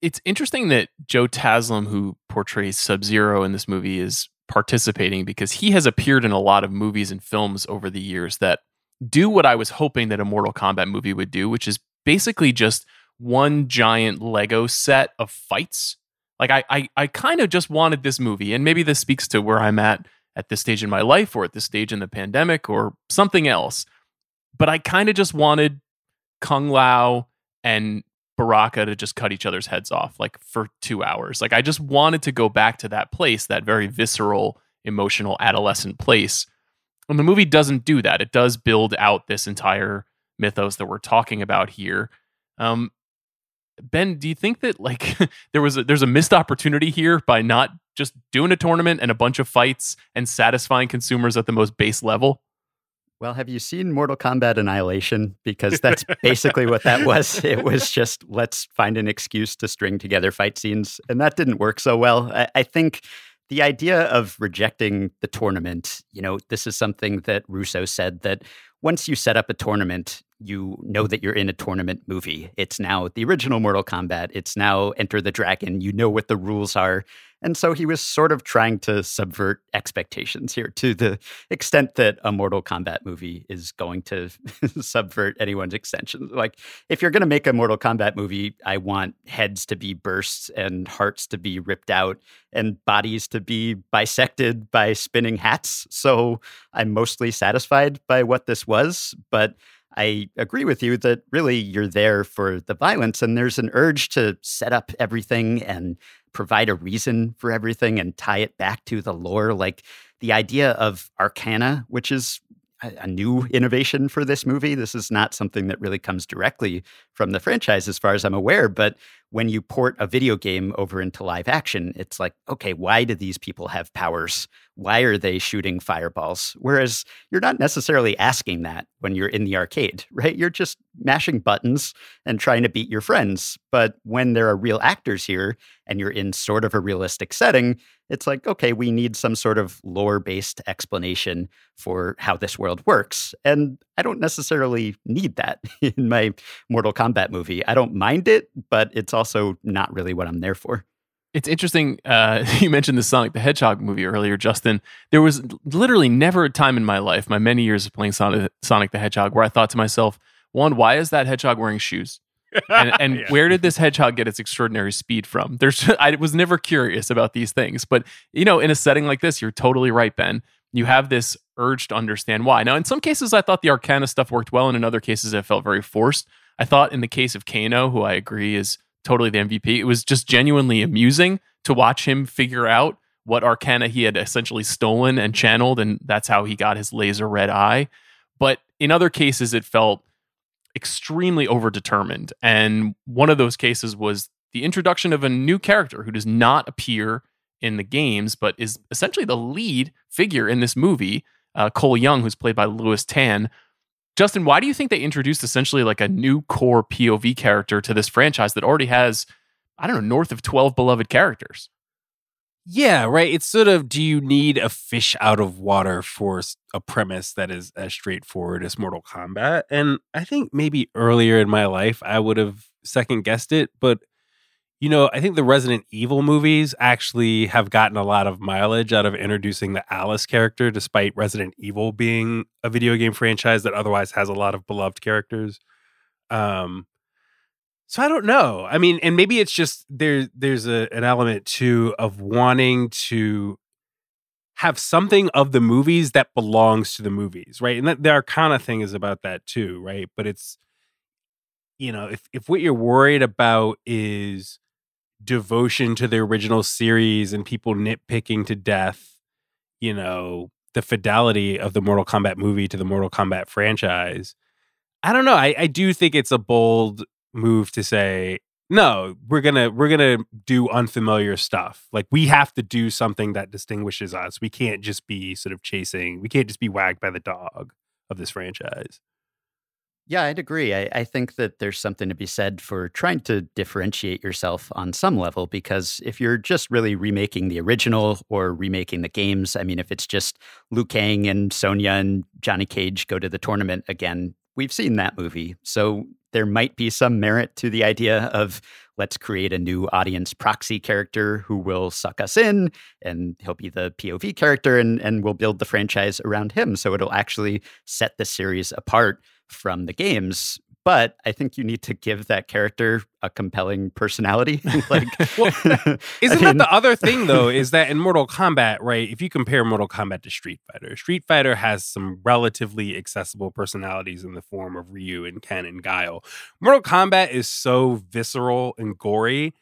It's 0.00 0.20
interesting 0.24 0.68
that 0.68 0.88
Joe 1.06 1.26
Taslim, 1.26 1.88
who 1.88 2.16
portrays 2.28 2.78
Sub 2.78 3.04
Zero 3.04 3.42
in 3.42 3.52
this 3.52 3.68
movie, 3.68 3.98
is 3.98 4.28
participating 4.48 5.24
because 5.24 5.52
he 5.52 5.72
has 5.72 5.86
appeared 5.86 6.24
in 6.24 6.30
a 6.30 6.38
lot 6.38 6.64
of 6.64 6.72
movies 6.72 7.10
and 7.10 7.22
films 7.22 7.66
over 7.68 7.90
the 7.90 8.00
years 8.00 8.38
that 8.38 8.60
do 9.06 9.30
what 9.30 9.46
I 9.46 9.54
was 9.54 9.70
hoping 9.70 10.08
that 10.08 10.20
a 10.20 10.24
Mortal 10.24 10.52
Kombat 10.52 10.90
movie 10.90 11.12
would 11.12 11.30
do, 11.30 11.48
which 11.48 11.66
is 11.66 11.78
basically 12.04 12.52
just 12.52 12.86
one 13.18 13.68
giant 13.68 14.20
Lego 14.20 14.66
set 14.66 15.10
of 15.18 15.30
fights. 15.30 15.96
Like 16.38 16.50
I, 16.50 16.64
I, 16.70 16.88
I 16.96 17.06
kind 17.06 17.40
of 17.40 17.50
just 17.50 17.70
wanted 17.70 18.02
this 18.02 18.18
movie, 18.18 18.54
and 18.54 18.64
maybe 18.64 18.82
this 18.82 18.98
speaks 18.98 19.28
to 19.28 19.42
where 19.42 19.60
I'm 19.60 19.78
at 19.78 20.06
at 20.36 20.48
this 20.48 20.60
stage 20.60 20.82
in 20.82 20.90
my 20.90 21.02
life, 21.02 21.34
or 21.34 21.44
at 21.44 21.52
this 21.52 21.64
stage 21.64 21.92
in 21.92 21.98
the 21.98 22.08
pandemic, 22.08 22.70
or 22.70 22.94
something 23.08 23.46
else. 23.48 23.84
But 24.56 24.68
I 24.68 24.78
kind 24.78 25.08
of 25.08 25.14
just 25.14 25.34
wanted 25.34 25.80
Kung 26.40 26.68
Lao 26.68 27.26
and 27.62 28.02
Baraka 28.36 28.86
to 28.86 28.96
just 28.96 29.16
cut 29.16 29.32
each 29.32 29.44
other's 29.44 29.66
heads 29.66 29.90
off 29.90 30.18
like 30.18 30.38
for 30.38 30.68
two 30.80 31.02
hours. 31.02 31.42
Like 31.42 31.52
I 31.52 31.60
just 31.60 31.78
wanted 31.78 32.22
to 32.22 32.32
go 32.32 32.48
back 32.48 32.78
to 32.78 32.88
that 32.88 33.12
place, 33.12 33.46
that 33.46 33.64
very 33.64 33.86
visceral, 33.86 34.58
emotional, 34.84 35.36
adolescent 35.40 35.98
place. 35.98 36.46
And 37.10 37.18
the 37.18 37.24
movie 37.24 37.44
doesn't 37.44 37.84
do 37.84 38.00
that. 38.02 38.22
It 38.22 38.32
does 38.32 38.56
build 38.56 38.94
out 38.98 39.26
this 39.26 39.46
entire 39.46 40.06
mythos 40.38 40.76
that 40.76 40.86
we're 40.86 40.98
talking 40.98 41.42
about 41.42 41.70
here. 41.70 42.08
Um, 42.56 42.92
ben, 43.82 44.14
do 44.14 44.28
you 44.28 44.34
think 44.34 44.60
that 44.60 44.80
like 44.80 45.18
there 45.52 45.60
was 45.60 45.76
a, 45.76 45.84
there's 45.84 46.02
a 46.02 46.06
missed 46.06 46.32
opportunity 46.32 46.90
here 46.90 47.20
by 47.26 47.42
not 47.42 47.70
just 47.96 48.14
doing 48.32 48.52
a 48.52 48.56
tournament 48.56 49.00
and 49.02 49.10
a 49.10 49.14
bunch 49.14 49.38
of 49.38 49.48
fights 49.48 49.96
and 50.14 50.28
satisfying 50.28 50.88
consumers 50.88 51.36
at 51.36 51.46
the 51.46 51.52
most 51.52 51.76
base 51.76 52.02
level? 52.02 52.40
Well, 53.20 53.34
have 53.34 53.50
you 53.50 53.58
seen 53.58 53.92
Mortal 53.92 54.16
Kombat 54.16 54.56
Annihilation? 54.56 55.36
Because 55.44 55.78
that's 55.80 56.04
basically 56.22 56.64
what 56.64 56.84
that 56.84 57.04
was. 57.04 57.44
It 57.50 57.64
was 57.64 57.90
just 57.90 58.24
let's 58.28 58.64
find 58.74 58.96
an 58.96 59.08
excuse 59.08 59.56
to 59.56 59.68
string 59.68 59.98
together 59.98 60.30
fight 60.30 60.56
scenes. 60.56 61.00
And 61.08 61.20
that 61.20 61.36
didn't 61.36 61.58
work 61.58 61.80
so 61.80 61.98
well. 61.98 62.32
I, 62.32 62.48
I, 62.54 62.62
think 62.62 63.02
the 63.50 63.62
idea 63.62 64.04
of 64.04 64.36
rejecting 64.38 65.10
the 65.20 65.26
tournament, 65.26 66.02
you 66.12 66.22
know, 66.22 66.38
this 66.48 66.66
is 66.66 66.76
something 66.76 67.18
that 67.22 67.42
Russo 67.48 67.84
said 67.84 68.22
that 68.22 68.42
once 68.80 69.08
you 69.08 69.16
set 69.16 69.36
up 69.36 69.50
a 69.50 69.54
tournament, 69.54 70.22
you 70.38 70.78
know 70.82 71.06
that 71.06 71.22
you're 71.22 71.34
in 71.34 71.48
a 71.48 71.52
tournament 71.52 72.00
movie. 72.06 72.50
It's 72.56 72.80
now 72.80 73.08
the 73.08 73.24
original 73.24 73.60
Mortal 73.60 73.84
Kombat. 73.84 74.30
It's 74.32 74.56
now 74.56 74.90
Enter 74.90 75.20
the 75.20 75.32
Dragon. 75.32 75.80
You 75.80 75.92
know 75.92 76.08
what 76.08 76.28
the 76.28 76.36
rules 76.36 76.76
are. 76.76 77.04
And 77.42 77.56
so 77.56 77.72
he 77.72 77.86
was 77.86 78.00
sort 78.00 78.32
of 78.32 78.44
trying 78.44 78.78
to 78.80 79.02
subvert 79.02 79.62
expectations 79.72 80.54
here 80.54 80.68
to 80.76 80.94
the 80.94 81.18
extent 81.50 81.94
that 81.94 82.18
a 82.22 82.32
Mortal 82.32 82.62
Kombat 82.62 82.98
movie 83.04 83.46
is 83.48 83.72
going 83.72 84.02
to 84.02 84.28
subvert 84.80 85.36
anyone's 85.40 85.74
extensions. 85.74 86.32
Like, 86.32 86.58
if 86.88 87.00
you're 87.00 87.10
going 87.10 87.22
to 87.22 87.26
make 87.26 87.46
a 87.46 87.52
Mortal 87.52 87.78
Kombat 87.78 88.16
movie, 88.16 88.56
I 88.66 88.76
want 88.76 89.14
heads 89.26 89.64
to 89.66 89.76
be 89.76 89.94
burst 89.94 90.50
and 90.50 90.86
hearts 90.86 91.26
to 91.28 91.38
be 91.38 91.58
ripped 91.58 91.90
out 91.90 92.18
and 92.52 92.84
bodies 92.84 93.26
to 93.28 93.40
be 93.40 93.74
bisected 93.74 94.70
by 94.70 94.92
spinning 94.92 95.36
hats. 95.36 95.86
So 95.90 96.40
I'm 96.72 96.92
mostly 96.92 97.30
satisfied 97.30 98.00
by 98.06 98.22
what 98.22 98.46
this 98.46 98.66
was. 98.66 99.14
But 99.30 99.54
I 99.96 100.30
agree 100.36 100.64
with 100.64 100.82
you 100.82 100.96
that 100.98 101.22
really 101.32 101.56
you're 101.56 101.88
there 101.88 102.22
for 102.22 102.60
the 102.60 102.74
violence, 102.74 103.22
and 103.22 103.36
there's 103.36 103.58
an 103.58 103.70
urge 103.72 104.08
to 104.10 104.38
set 104.40 104.72
up 104.72 104.92
everything 105.00 105.62
and 105.62 105.96
provide 106.32 106.68
a 106.68 106.74
reason 106.74 107.34
for 107.38 107.50
everything 107.50 107.98
and 107.98 108.16
tie 108.16 108.38
it 108.38 108.56
back 108.56 108.84
to 108.86 109.02
the 109.02 109.14
lore. 109.14 109.54
Like 109.54 109.82
the 110.20 110.32
idea 110.32 110.72
of 110.72 111.10
Arcana, 111.18 111.86
which 111.88 112.12
is 112.12 112.40
a 112.82 113.06
new 113.06 113.44
innovation 113.50 114.08
for 114.08 114.24
this 114.24 114.46
movie. 114.46 114.74
This 114.74 114.94
is 114.94 115.10
not 115.10 115.34
something 115.34 115.66
that 115.66 115.80
really 115.80 115.98
comes 115.98 116.26
directly 116.26 116.82
from 117.12 117.30
the 117.30 117.40
franchise, 117.40 117.88
as 117.88 117.98
far 117.98 118.14
as 118.14 118.24
I'm 118.24 118.34
aware. 118.34 118.68
But 118.68 118.96
when 119.30 119.48
you 119.48 119.62
port 119.62 119.94
a 119.98 120.06
video 120.06 120.36
game 120.36 120.74
over 120.76 121.00
into 121.00 121.22
live 121.22 121.46
action, 121.46 121.92
it's 121.94 122.18
like, 122.18 122.34
okay, 122.48 122.72
why 122.72 123.04
do 123.04 123.14
these 123.14 123.38
people 123.38 123.68
have 123.68 123.92
powers? 123.92 124.48
Why 124.74 125.00
are 125.00 125.18
they 125.18 125.38
shooting 125.38 125.78
fireballs? 125.78 126.56
Whereas 126.58 127.04
you're 127.30 127.40
not 127.40 127.60
necessarily 127.60 128.18
asking 128.18 128.62
that 128.62 128.86
when 128.98 129.14
you're 129.14 129.28
in 129.28 129.44
the 129.44 129.56
arcade, 129.56 130.04
right? 130.12 130.36
You're 130.36 130.50
just 130.50 130.78
mashing 130.98 131.40
buttons 131.40 131.94
and 132.26 132.40
trying 132.40 132.62
to 132.62 132.68
beat 132.68 132.88
your 132.88 133.00
friends. 133.00 133.56
But 133.70 133.96
when 134.02 134.32
there 134.32 134.48
are 134.48 134.56
real 134.56 134.80
actors 134.82 135.24
here 135.24 135.56
and 135.86 136.00
you're 136.00 136.10
in 136.10 136.32
sort 136.32 136.64
of 136.64 136.74
a 136.74 136.80
realistic 136.80 137.32
setting, 137.32 137.78
it's 138.10 138.26
like, 138.26 138.46
okay, 138.46 138.72
we 138.72 138.90
need 138.90 139.16
some 139.16 139.34
sort 139.34 139.56
of 139.56 139.80
lore 139.84 140.18
based 140.18 140.60
explanation 140.66 141.48
for 141.76 142.16
how 142.18 142.36
this 142.36 142.58
world 142.58 142.82
works. 142.86 143.34
And 143.44 143.78
I 143.96 144.02
don't 144.02 144.20
necessarily 144.20 144.96
need 145.06 145.36
that 145.36 145.60
in 145.80 146.08
my 146.08 146.34
Mortal 146.68 146.92
Kombat 146.92 147.30
movie. 147.30 147.64
I 147.66 147.74
don't 147.74 147.94
mind 147.94 148.28
it, 148.28 148.50
but 148.68 148.90
it's 148.92 149.14
also 149.14 149.56
not 149.62 149.92
really 149.94 150.12
what 150.12 150.26
I'm 150.26 150.40
there 150.40 150.54
for. 150.54 150.84
It's 151.32 151.48
interesting. 151.48 151.98
Uh, 152.04 152.44
you 152.58 152.68
mentioned 152.70 152.98
the 152.98 153.02
Sonic 153.02 153.32
the 153.32 153.40
Hedgehog 153.40 153.80
movie 153.80 154.04
earlier, 154.04 154.36
Justin. 154.36 154.82
There 155.12 155.22
was 155.22 155.40
literally 155.64 156.08
never 156.08 156.44
a 156.44 156.50
time 156.50 156.76
in 156.76 156.84
my 156.84 156.98
life, 156.98 157.30
my 157.30 157.38
many 157.38 157.62
years 157.62 157.86
of 157.86 157.92
playing 157.92 158.12
Sonic, 158.12 158.52
Sonic 158.62 158.90
the 158.90 158.98
Hedgehog, 158.98 159.34
where 159.34 159.44
I 159.44 159.48
thought 159.48 159.70
to 159.70 159.76
myself, 159.76 160.18
one, 160.52 160.74
why 160.74 160.96
is 160.96 161.10
that 161.10 161.28
hedgehog 161.28 161.58
wearing 161.58 161.78
shoes? 161.78 162.20
And, 162.68 162.92
and 163.00 163.16
yeah. 163.20 163.30
where 163.30 163.48
did 163.48 163.62
this 163.62 163.76
hedgehog 163.76 164.16
get 164.16 164.28
its 164.28 164.38
extraordinary 164.38 164.92
speed 164.92 165.26
from? 165.26 165.56
There's, 165.58 165.88
I 166.00 166.14
was 166.16 166.34
never 166.34 166.58
curious 166.58 167.10
about 167.10 167.32
these 167.32 167.52
things, 167.52 167.84
but 167.84 168.04
you 168.32 168.44
know, 168.44 168.60
in 168.60 168.70
a 168.70 168.74
setting 168.74 169.06
like 169.06 169.20
this, 169.20 169.40
you're 169.40 169.52
totally 169.52 169.90
right, 169.90 170.14
Ben. 170.14 170.42
You 170.72 170.84
have 170.84 171.08
this 171.08 171.36
urge 171.56 171.88
to 171.88 171.94
understand 171.94 172.46
why. 172.46 172.62
Now, 172.62 172.76
in 172.76 172.84
some 172.84 173.00
cases, 173.00 173.32
I 173.32 173.42
thought 173.42 173.62
the 173.62 173.70
Arcana 173.70 174.06
stuff 174.06 174.30
worked 174.30 174.52
well, 174.52 174.68
and 174.68 174.76
in 174.76 174.84
other 174.84 175.00
cases, 175.00 175.34
it 175.34 175.44
felt 175.44 175.64
very 175.64 175.82
forced. 175.82 176.28
I 176.58 176.64
thought 176.64 176.92
in 176.92 177.00
the 177.00 177.08
case 177.08 177.34
of 177.34 177.44
Kano, 177.44 177.90
who 177.90 178.02
I 178.02 178.12
agree 178.12 178.54
is 178.54 178.78
totally 179.02 179.30
the 179.30 179.38
MVP, 179.38 179.78
it 179.78 179.84
was 179.84 180.04
just 180.04 180.28
genuinely 180.28 180.82
amusing 180.82 181.40
to 181.64 181.74
watch 181.74 182.06
him 182.06 182.26
figure 182.26 182.66
out 182.66 182.98
what 183.24 183.44
Arcana 183.44 183.88
he 183.88 184.04
had 184.04 184.16
essentially 184.16 184.62
stolen 184.62 185.18
and 185.18 185.34
channeled, 185.34 185.80
and 185.80 185.98
that's 186.04 186.28
how 186.28 186.44
he 186.44 186.56
got 186.56 186.76
his 186.76 186.92
laser 186.92 187.28
red 187.28 187.50
eye. 187.50 187.88
But 188.38 188.60
in 188.78 188.90
other 188.90 189.10
cases, 189.10 189.54
it 189.54 189.64
felt 189.64 190.02
extremely 190.76 191.46
overdetermined. 191.46 192.32
And 192.42 192.94
one 193.06 193.30
of 193.30 193.38
those 193.38 193.56
cases 193.56 193.96
was 193.96 194.28
the 194.52 194.64
introduction 194.64 195.12
of 195.12 195.24
a 195.24 195.28
new 195.28 195.58
character 195.58 196.02
who 196.02 196.10
does 196.10 196.26
not 196.26 196.68
appear 196.68 197.22
in 197.60 197.76
the 197.76 197.84
games, 197.84 198.34
but 198.34 198.54
is 198.58 198.78
essentially 198.90 199.24
the 199.24 199.36
lead 199.36 199.92
figure 200.08 200.48
in 200.48 200.60
this 200.60 200.76
movie, 200.76 201.24
uh, 201.54 201.70
Cole 201.70 201.96
Young, 201.96 202.22
who's 202.22 202.34
played 202.34 202.56
by 202.56 202.64
Lewis 202.64 203.04
Tan. 203.04 203.50
Justin, 204.16 204.44
why 204.44 204.60
do 204.60 204.66
you 204.66 204.74
think 204.74 204.90
they 204.90 205.00
introduced 205.00 205.44
essentially 205.44 205.84
like 205.84 206.00
a 206.00 206.08
new 206.08 206.42
core 206.42 206.82
POV 206.82 207.36
character 207.36 207.80
to 207.80 207.94
this 207.94 208.08
franchise 208.08 208.54
that 208.54 208.64
already 208.64 208.86
has, 208.86 209.26
I 209.78 209.86
don't 209.86 209.96
know, 209.96 210.16
north 210.16 210.32
of 210.32 210.42
12 210.42 210.74
beloved 210.74 211.08
characters? 211.08 211.68
Yeah, 212.66 213.04
right. 213.04 213.32
It's 213.32 213.46
sort 213.46 213.68
of 213.68 213.88
do 213.88 214.02
you 214.02 214.20
need 214.20 214.58
a 214.58 214.68
fish 214.68 215.16
out 215.20 215.40
of 215.40 215.58
water 215.58 216.02
for 216.02 216.40
a 216.74 216.80
premise 216.80 217.32
that 217.32 217.50
is 217.50 217.72
as 217.74 217.92
straightforward 217.94 218.64
as 218.64 218.78
Mortal 218.78 219.02
Kombat? 219.02 219.62
And 219.70 219.98
I 220.14 220.24
think 220.24 220.52
maybe 220.52 220.90
earlier 220.94 221.38
in 221.40 221.48
my 221.48 221.66
life 221.66 222.02
I 222.04 222.18
would 222.20 222.36
have 222.36 222.66
second 222.84 223.22
guessed 223.24 223.52
it, 223.52 223.70
but 223.80 223.98
you 224.80 224.88
know, 224.90 225.10
I 225.12 225.20
think 225.20 225.36
the 225.36 225.44
Resident 225.44 225.86
Evil 225.92 226.22
movies 226.22 226.74
actually 226.80 227.46
have 227.48 227.70
gotten 227.70 227.96
a 227.96 228.04
lot 228.04 228.26
of 228.26 228.40
mileage 228.40 228.92
out 228.92 229.06
of 229.06 229.14
introducing 229.14 229.74
the 229.74 229.84
Alice 229.94 230.26
character, 230.26 230.70
despite 230.70 231.14
Resident 231.16 231.54
Evil 231.58 231.92
being 231.92 232.44
a 232.64 232.70
video 232.70 232.96
game 232.96 233.12
franchise 233.12 233.62
that 233.64 233.74
otherwise 233.74 234.12
has 234.12 234.28
a 234.28 234.34
lot 234.34 234.54
of 234.54 234.66
beloved 234.66 235.00
characters. 235.00 235.60
Um, 236.30 236.86
so 237.90 238.04
I 238.04 238.06
don't 238.06 238.24
know. 238.24 238.68
I 238.70 238.78
mean, 238.78 239.00
and 239.02 239.16
maybe 239.16 239.40
it's 239.40 239.50
just 239.50 239.84
there. 239.90 240.28
There's 240.32 240.64
a, 240.68 240.86
an 240.92 241.02
element 241.02 241.44
too 241.44 241.92
of 241.98 242.20
wanting 242.20 242.88
to 242.90 243.58
have 244.58 244.78
something 244.78 245.28
of 245.30 245.50
the 245.50 245.60
movies 245.60 246.12
that 246.12 246.32
belongs 246.32 246.94
to 246.94 247.02
the 247.02 247.10
movies, 247.10 247.58
right? 247.60 247.76
And 247.76 247.88
that 247.88 248.04
the 248.04 248.10
Arcana 248.10 248.60
thing 248.60 248.80
is 248.80 248.94
about 248.94 249.22
that 249.22 249.44
too, 249.44 249.82
right? 249.82 250.08
But 250.16 250.28
it's 250.28 250.56
you 251.80 251.90
know, 251.90 252.06
if 252.06 252.28
if 252.32 252.48
what 252.48 252.60
you're 252.60 252.72
worried 252.72 253.22
about 253.22 253.80
is 253.84 254.60
devotion 255.24 255.96
to 255.96 256.06
the 256.06 256.18
original 256.18 256.62
series 256.62 257.32
and 257.32 257.44
people 257.44 257.74
nitpicking 257.74 258.46
to 258.46 258.54
death, 258.54 259.18
you 259.80 259.92
know, 259.92 260.52
the 260.74 260.82
fidelity 260.82 261.58
of 261.58 261.72
the 261.72 261.82
Mortal 261.82 262.04
Kombat 262.04 262.36
movie 262.36 262.68
to 262.68 262.76
the 262.76 262.84
Mortal 262.84 263.10
Kombat 263.10 263.48
franchise. 263.48 264.36
I 265.02 265.12
don't 265.12 265.24
know. 265.24 265.34
I, 265.34 265.56
I 265.58 265.66
do 265.66 265.92
think 265.92 266.14
it's 266.14 266.30
a 266.30 266.38
bold 266.38 267.02
move 267.32 267.70
to 267.72 267.82
say 267.82 268.38
no 268.68 269.16
we're 269.28 269.40
gonna 269.40 269.70
we're 269.70 269.88
gonna 269.88 270.18
do 270.46 270.68
unfamiliar 270.68 271.36
stuff. 271.36 271.88
Like 271.92 272.06
we 272.10 272.26
have 272.26 272.52
to 272.54 272.62
do 272.62 272.90
something 272.90 273.32
that 273.32 273.50
distinguishes 273.50 274.14
us. 274.14 274.40
We 274.40 274.48
can't 274.50 274.80
just 274.80 275.06
be 275.06 275.34
sort 275.34 275.52
of 275.52 275.62
chasing 275.62 276.20
we 276.20 276.28
can't 276.28 276.46
just 276.46 276.60
be 276.60 276.68
wagged 276.68 277.00
by 277.00 277.10
the 277.10 277.20
dog 277.20 277.72
of 278.08 278.18
this 278.18 278.30
franchise. 278.30 279.00
Yeah 280.06 280.22
i'd 280.22 280.38
agree. 280.38 280.74
I, 280.74 280.88
I 280.92 281.04
think 281.04 281.34
that 281.36 281.58
there's 281.58 281.78
something 281.78 282.08
to 282.08 282.14
be 282.14 282.26
said 282.26 282.60
for 282.60 282.88
trying 282.88 283.20
to 283.20 283.42
differentiate 283.56 284.22
yourself 284.22 284.70
on 284.76 284.92
some 284.92 285.18
level 285.18 285.46
because 285.46 286.00
if 286.04 286.20
you're 286.20 286.38
just 286.38 286.70
really 286.70 286.94
remaking 286.94 287.48
the 287.48 287.60
original 287.60 288.20
or 288.28 288.54
remaking 288.54 289.02
the 289.02 289.08
games 289.08 289.56
i 289.56 289.62
mean 289.62 289.78
if 289.78 289.92
it's 289.92 290.06
just 290.06 290.38
liu 290.70 290.84
kang 290.84 291.26
and 291.28 291.52
sonya 291.52 291.92
and 291.92 292.24
johnny 292.40 292.66
cage 292.66 293.06
go 293.06 293.18
to 293.18 293.28
the 293.28 293.38
tournament 293.38 293.84
again 293.88 294.34
we've 294.56 294.72
seen 294.72 294.96
that 294.96 295.16
movie. 295.16 295.56
So 295.62 296.04
there 296.32 296.46
might 296.46 296.76
be 296.76 296.90
some 296.90 297.20
merit 297.20 297.56
to 297.56 297.70
the 297.70 297.84
idea 297.84 298.24
of 298.26 298.60
let's 298.98 299.16
create 299.16 299.52
a 299.52 299.58
new 299.58 299.88
audience 299.92 300.34
proxy 300.34 300.78
character 300.78 301.38
who 301.38 301.56
will 301.56 301.90
suck 301.90 302.20
us 302.20 302.36
in 302.36 302.70
and 303.02 303.34
he'll 303.40 303.54
be 303.54 303.70
the 303.70 303.94
POV 303.98 304.36
character 304.36 304.78
and, 304.78 305.00
and 305.00 305.24
we'll 305.24 305.34
build 305.34 305.58
the 305.58 305.64
franchise 305.64 306.20
around 306.24 306.52
him. 306.52 306.76
So 306.76 306.92
it'll 306.92 307.12
actually 307.12 307.62
set 307.86 308.18
the 308.18 308.26
series 308.26 308.72
apart 308.76 309.22
from 309.48 309.86
the 309.86 309.94
games. 309.94 310.58
But 310.84 311.16
I 311.24 311.32
think 311.32 311.58
you 311.58 311.64
need 311.64 311.82
to 311.82 311.94
give 311.94 312.26
that 312.26 312.48
character 312.48 313.02
a 313.22 313.30
compelling 313.30 313.90
personality. 313.90 314.60
like, 314.90 315.08
well, 315.36 315.52
isn't 316.20 316.40
mean, 316.40 316.56
that 316.56 316.58
the 316.58 316.72
other 316.72 316.96
thing 316.96 317.26
though? 317.26 317.48
Is 317.48 317.70
that 317.70 317.90
in 317.90 317.98
Mortal 317.98 318.26
Kombat, 318.26 318.78
right? 318.80 319.08
If 319.08 319.20
you 319.20 319.28
compare 319.28 319.64
Mortal 319.64 319.88
Kombat 319.88 320.22
to 320.22 320.30
Street 320.30 320.60
Fighter, 320.70 320.96
Street 320.96 321.24
Fighter 321.26 321.56
has 321.56 321.84
some 321.84 322.20
relatively 322.24 322.96
accessible 322.96 323.50
personalities 323.50 324.24
in 324.24 324.34
the 324.34 324.42
form 324.42 324.76
of 324.76 324.90
Ryu 324.90 325.24
and 325.24 325.42
Ken 325.42 325.66
and 325.66 325.82
Guile. 325.82 326.24
Mortal 326.60 326.82
Kombat 326.82 327.30
is 327.30 327.48
so 327.48 328.02
visceral 328.10 328.74
and 328.78 328.96
gory 328.96 329.54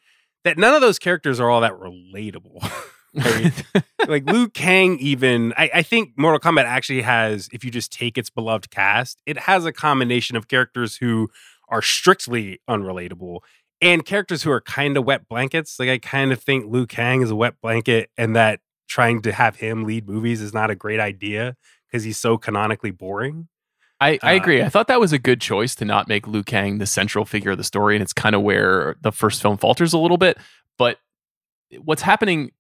that 0.44 0.56
none 0.56 0.74
of 0.74 0.80
those 0.80 0.98
characters 0.98 1.40
are 1.40 1.50
all 1.50 1.60
that 1.60 1.72
relatable. 1.72 2.70
like 4.08 4.24
Liu 4.30 4.48
Kang, 4.48 4.98
even 4.98 5.52
I, 5.56 5.70
I, 5.74 5.82
think 5.82 6.12
Mortal 6.16 6.40
Kombat 6.40 6.64
actually 6.64 7.02
has, 7.02 7.48
if 7.52 7.64
you 7.64 7.70
just 7.70 7.90
take 7.90 8.18
its 8.18 8.28
beloved 8.28 8.70
cast, 8.70 9.20
it 9.24 9.38
has 9.38 9.64
a 9.64 9.72
combination 9.72 10.36
of 10.36 10.48
characters 10.48 10.96
who 10.96 11.30
are 11.68 11.82
strictly 11.82 12.60
unrelatable 12.68 13.40
and 13.80 14.04
characters 14.04 14.42
who 14.42 14.50
are 14.50 14.60
kind 14.60 14.96
of 14.96 15.04
wet 15.04 15.28
blankets. 15.28 15.78
Like 15.78 15.88
I 15.88 15.98
kind 15.98 16.32
of 16.32 16.42
think 16.42 16.70
Liu 16.70 16.86
Kang 16.86 17.22
is 17.22 17.30
a 17.30 17.36
wet 17.36 17.60
blanket, 17.60 18.10
and 18.16 18.34
that 18.36 18.60
trying 18.88 19.22
to 19.22 19.32
have 19.32 19.56
him 19.56 19.84
lead 19.84 20.08
movies 20.08 20.40
is 20.40 20.54
not 20.54 20.70
a 20.70 20.74
great 20.74 21.00
idea 21.00 21.56
because 21.86 22.04
he's 22.04 22.18
so 22.18 22.36
canonically 22.38 22.90
boring. 22.90 23.48
I, 24.00 24.18
I 24.22 24.34
agree. 24.34 24.60
Uh, 24.60 24.66
I 24.66 24.68
thought 24.68 24.86
that 24.88 25.00
was 25.00 25.12
a 25.12 25.18
good 25.18 25.40
choice 25.40 25.74
to 25.76 25.84
not 25.84 26.08
make 26.08 26.26
Liu 26.28 26.44
Kang 26.44 26.78
the 26.78 26.86
central 26.86 27.24
figure 27.24 27.52
of 27.52 27.58
the 27.58 27.64
story, 27.64 27.96
and 27.96 28.02
it's 28.02 28.12
kind 28.12 28.34
of 28.34 28.42
where 28.42 28.96
the 29.00 29.10
first 29.10 29.42
film 29.42 29.56
falters 29.56 29.92
a 29.92 29.98
little 29.98 30.18
bit. 30.18 30.38
But 30.76 30.98
what's 31.80 32.02
happening 32.02 32.52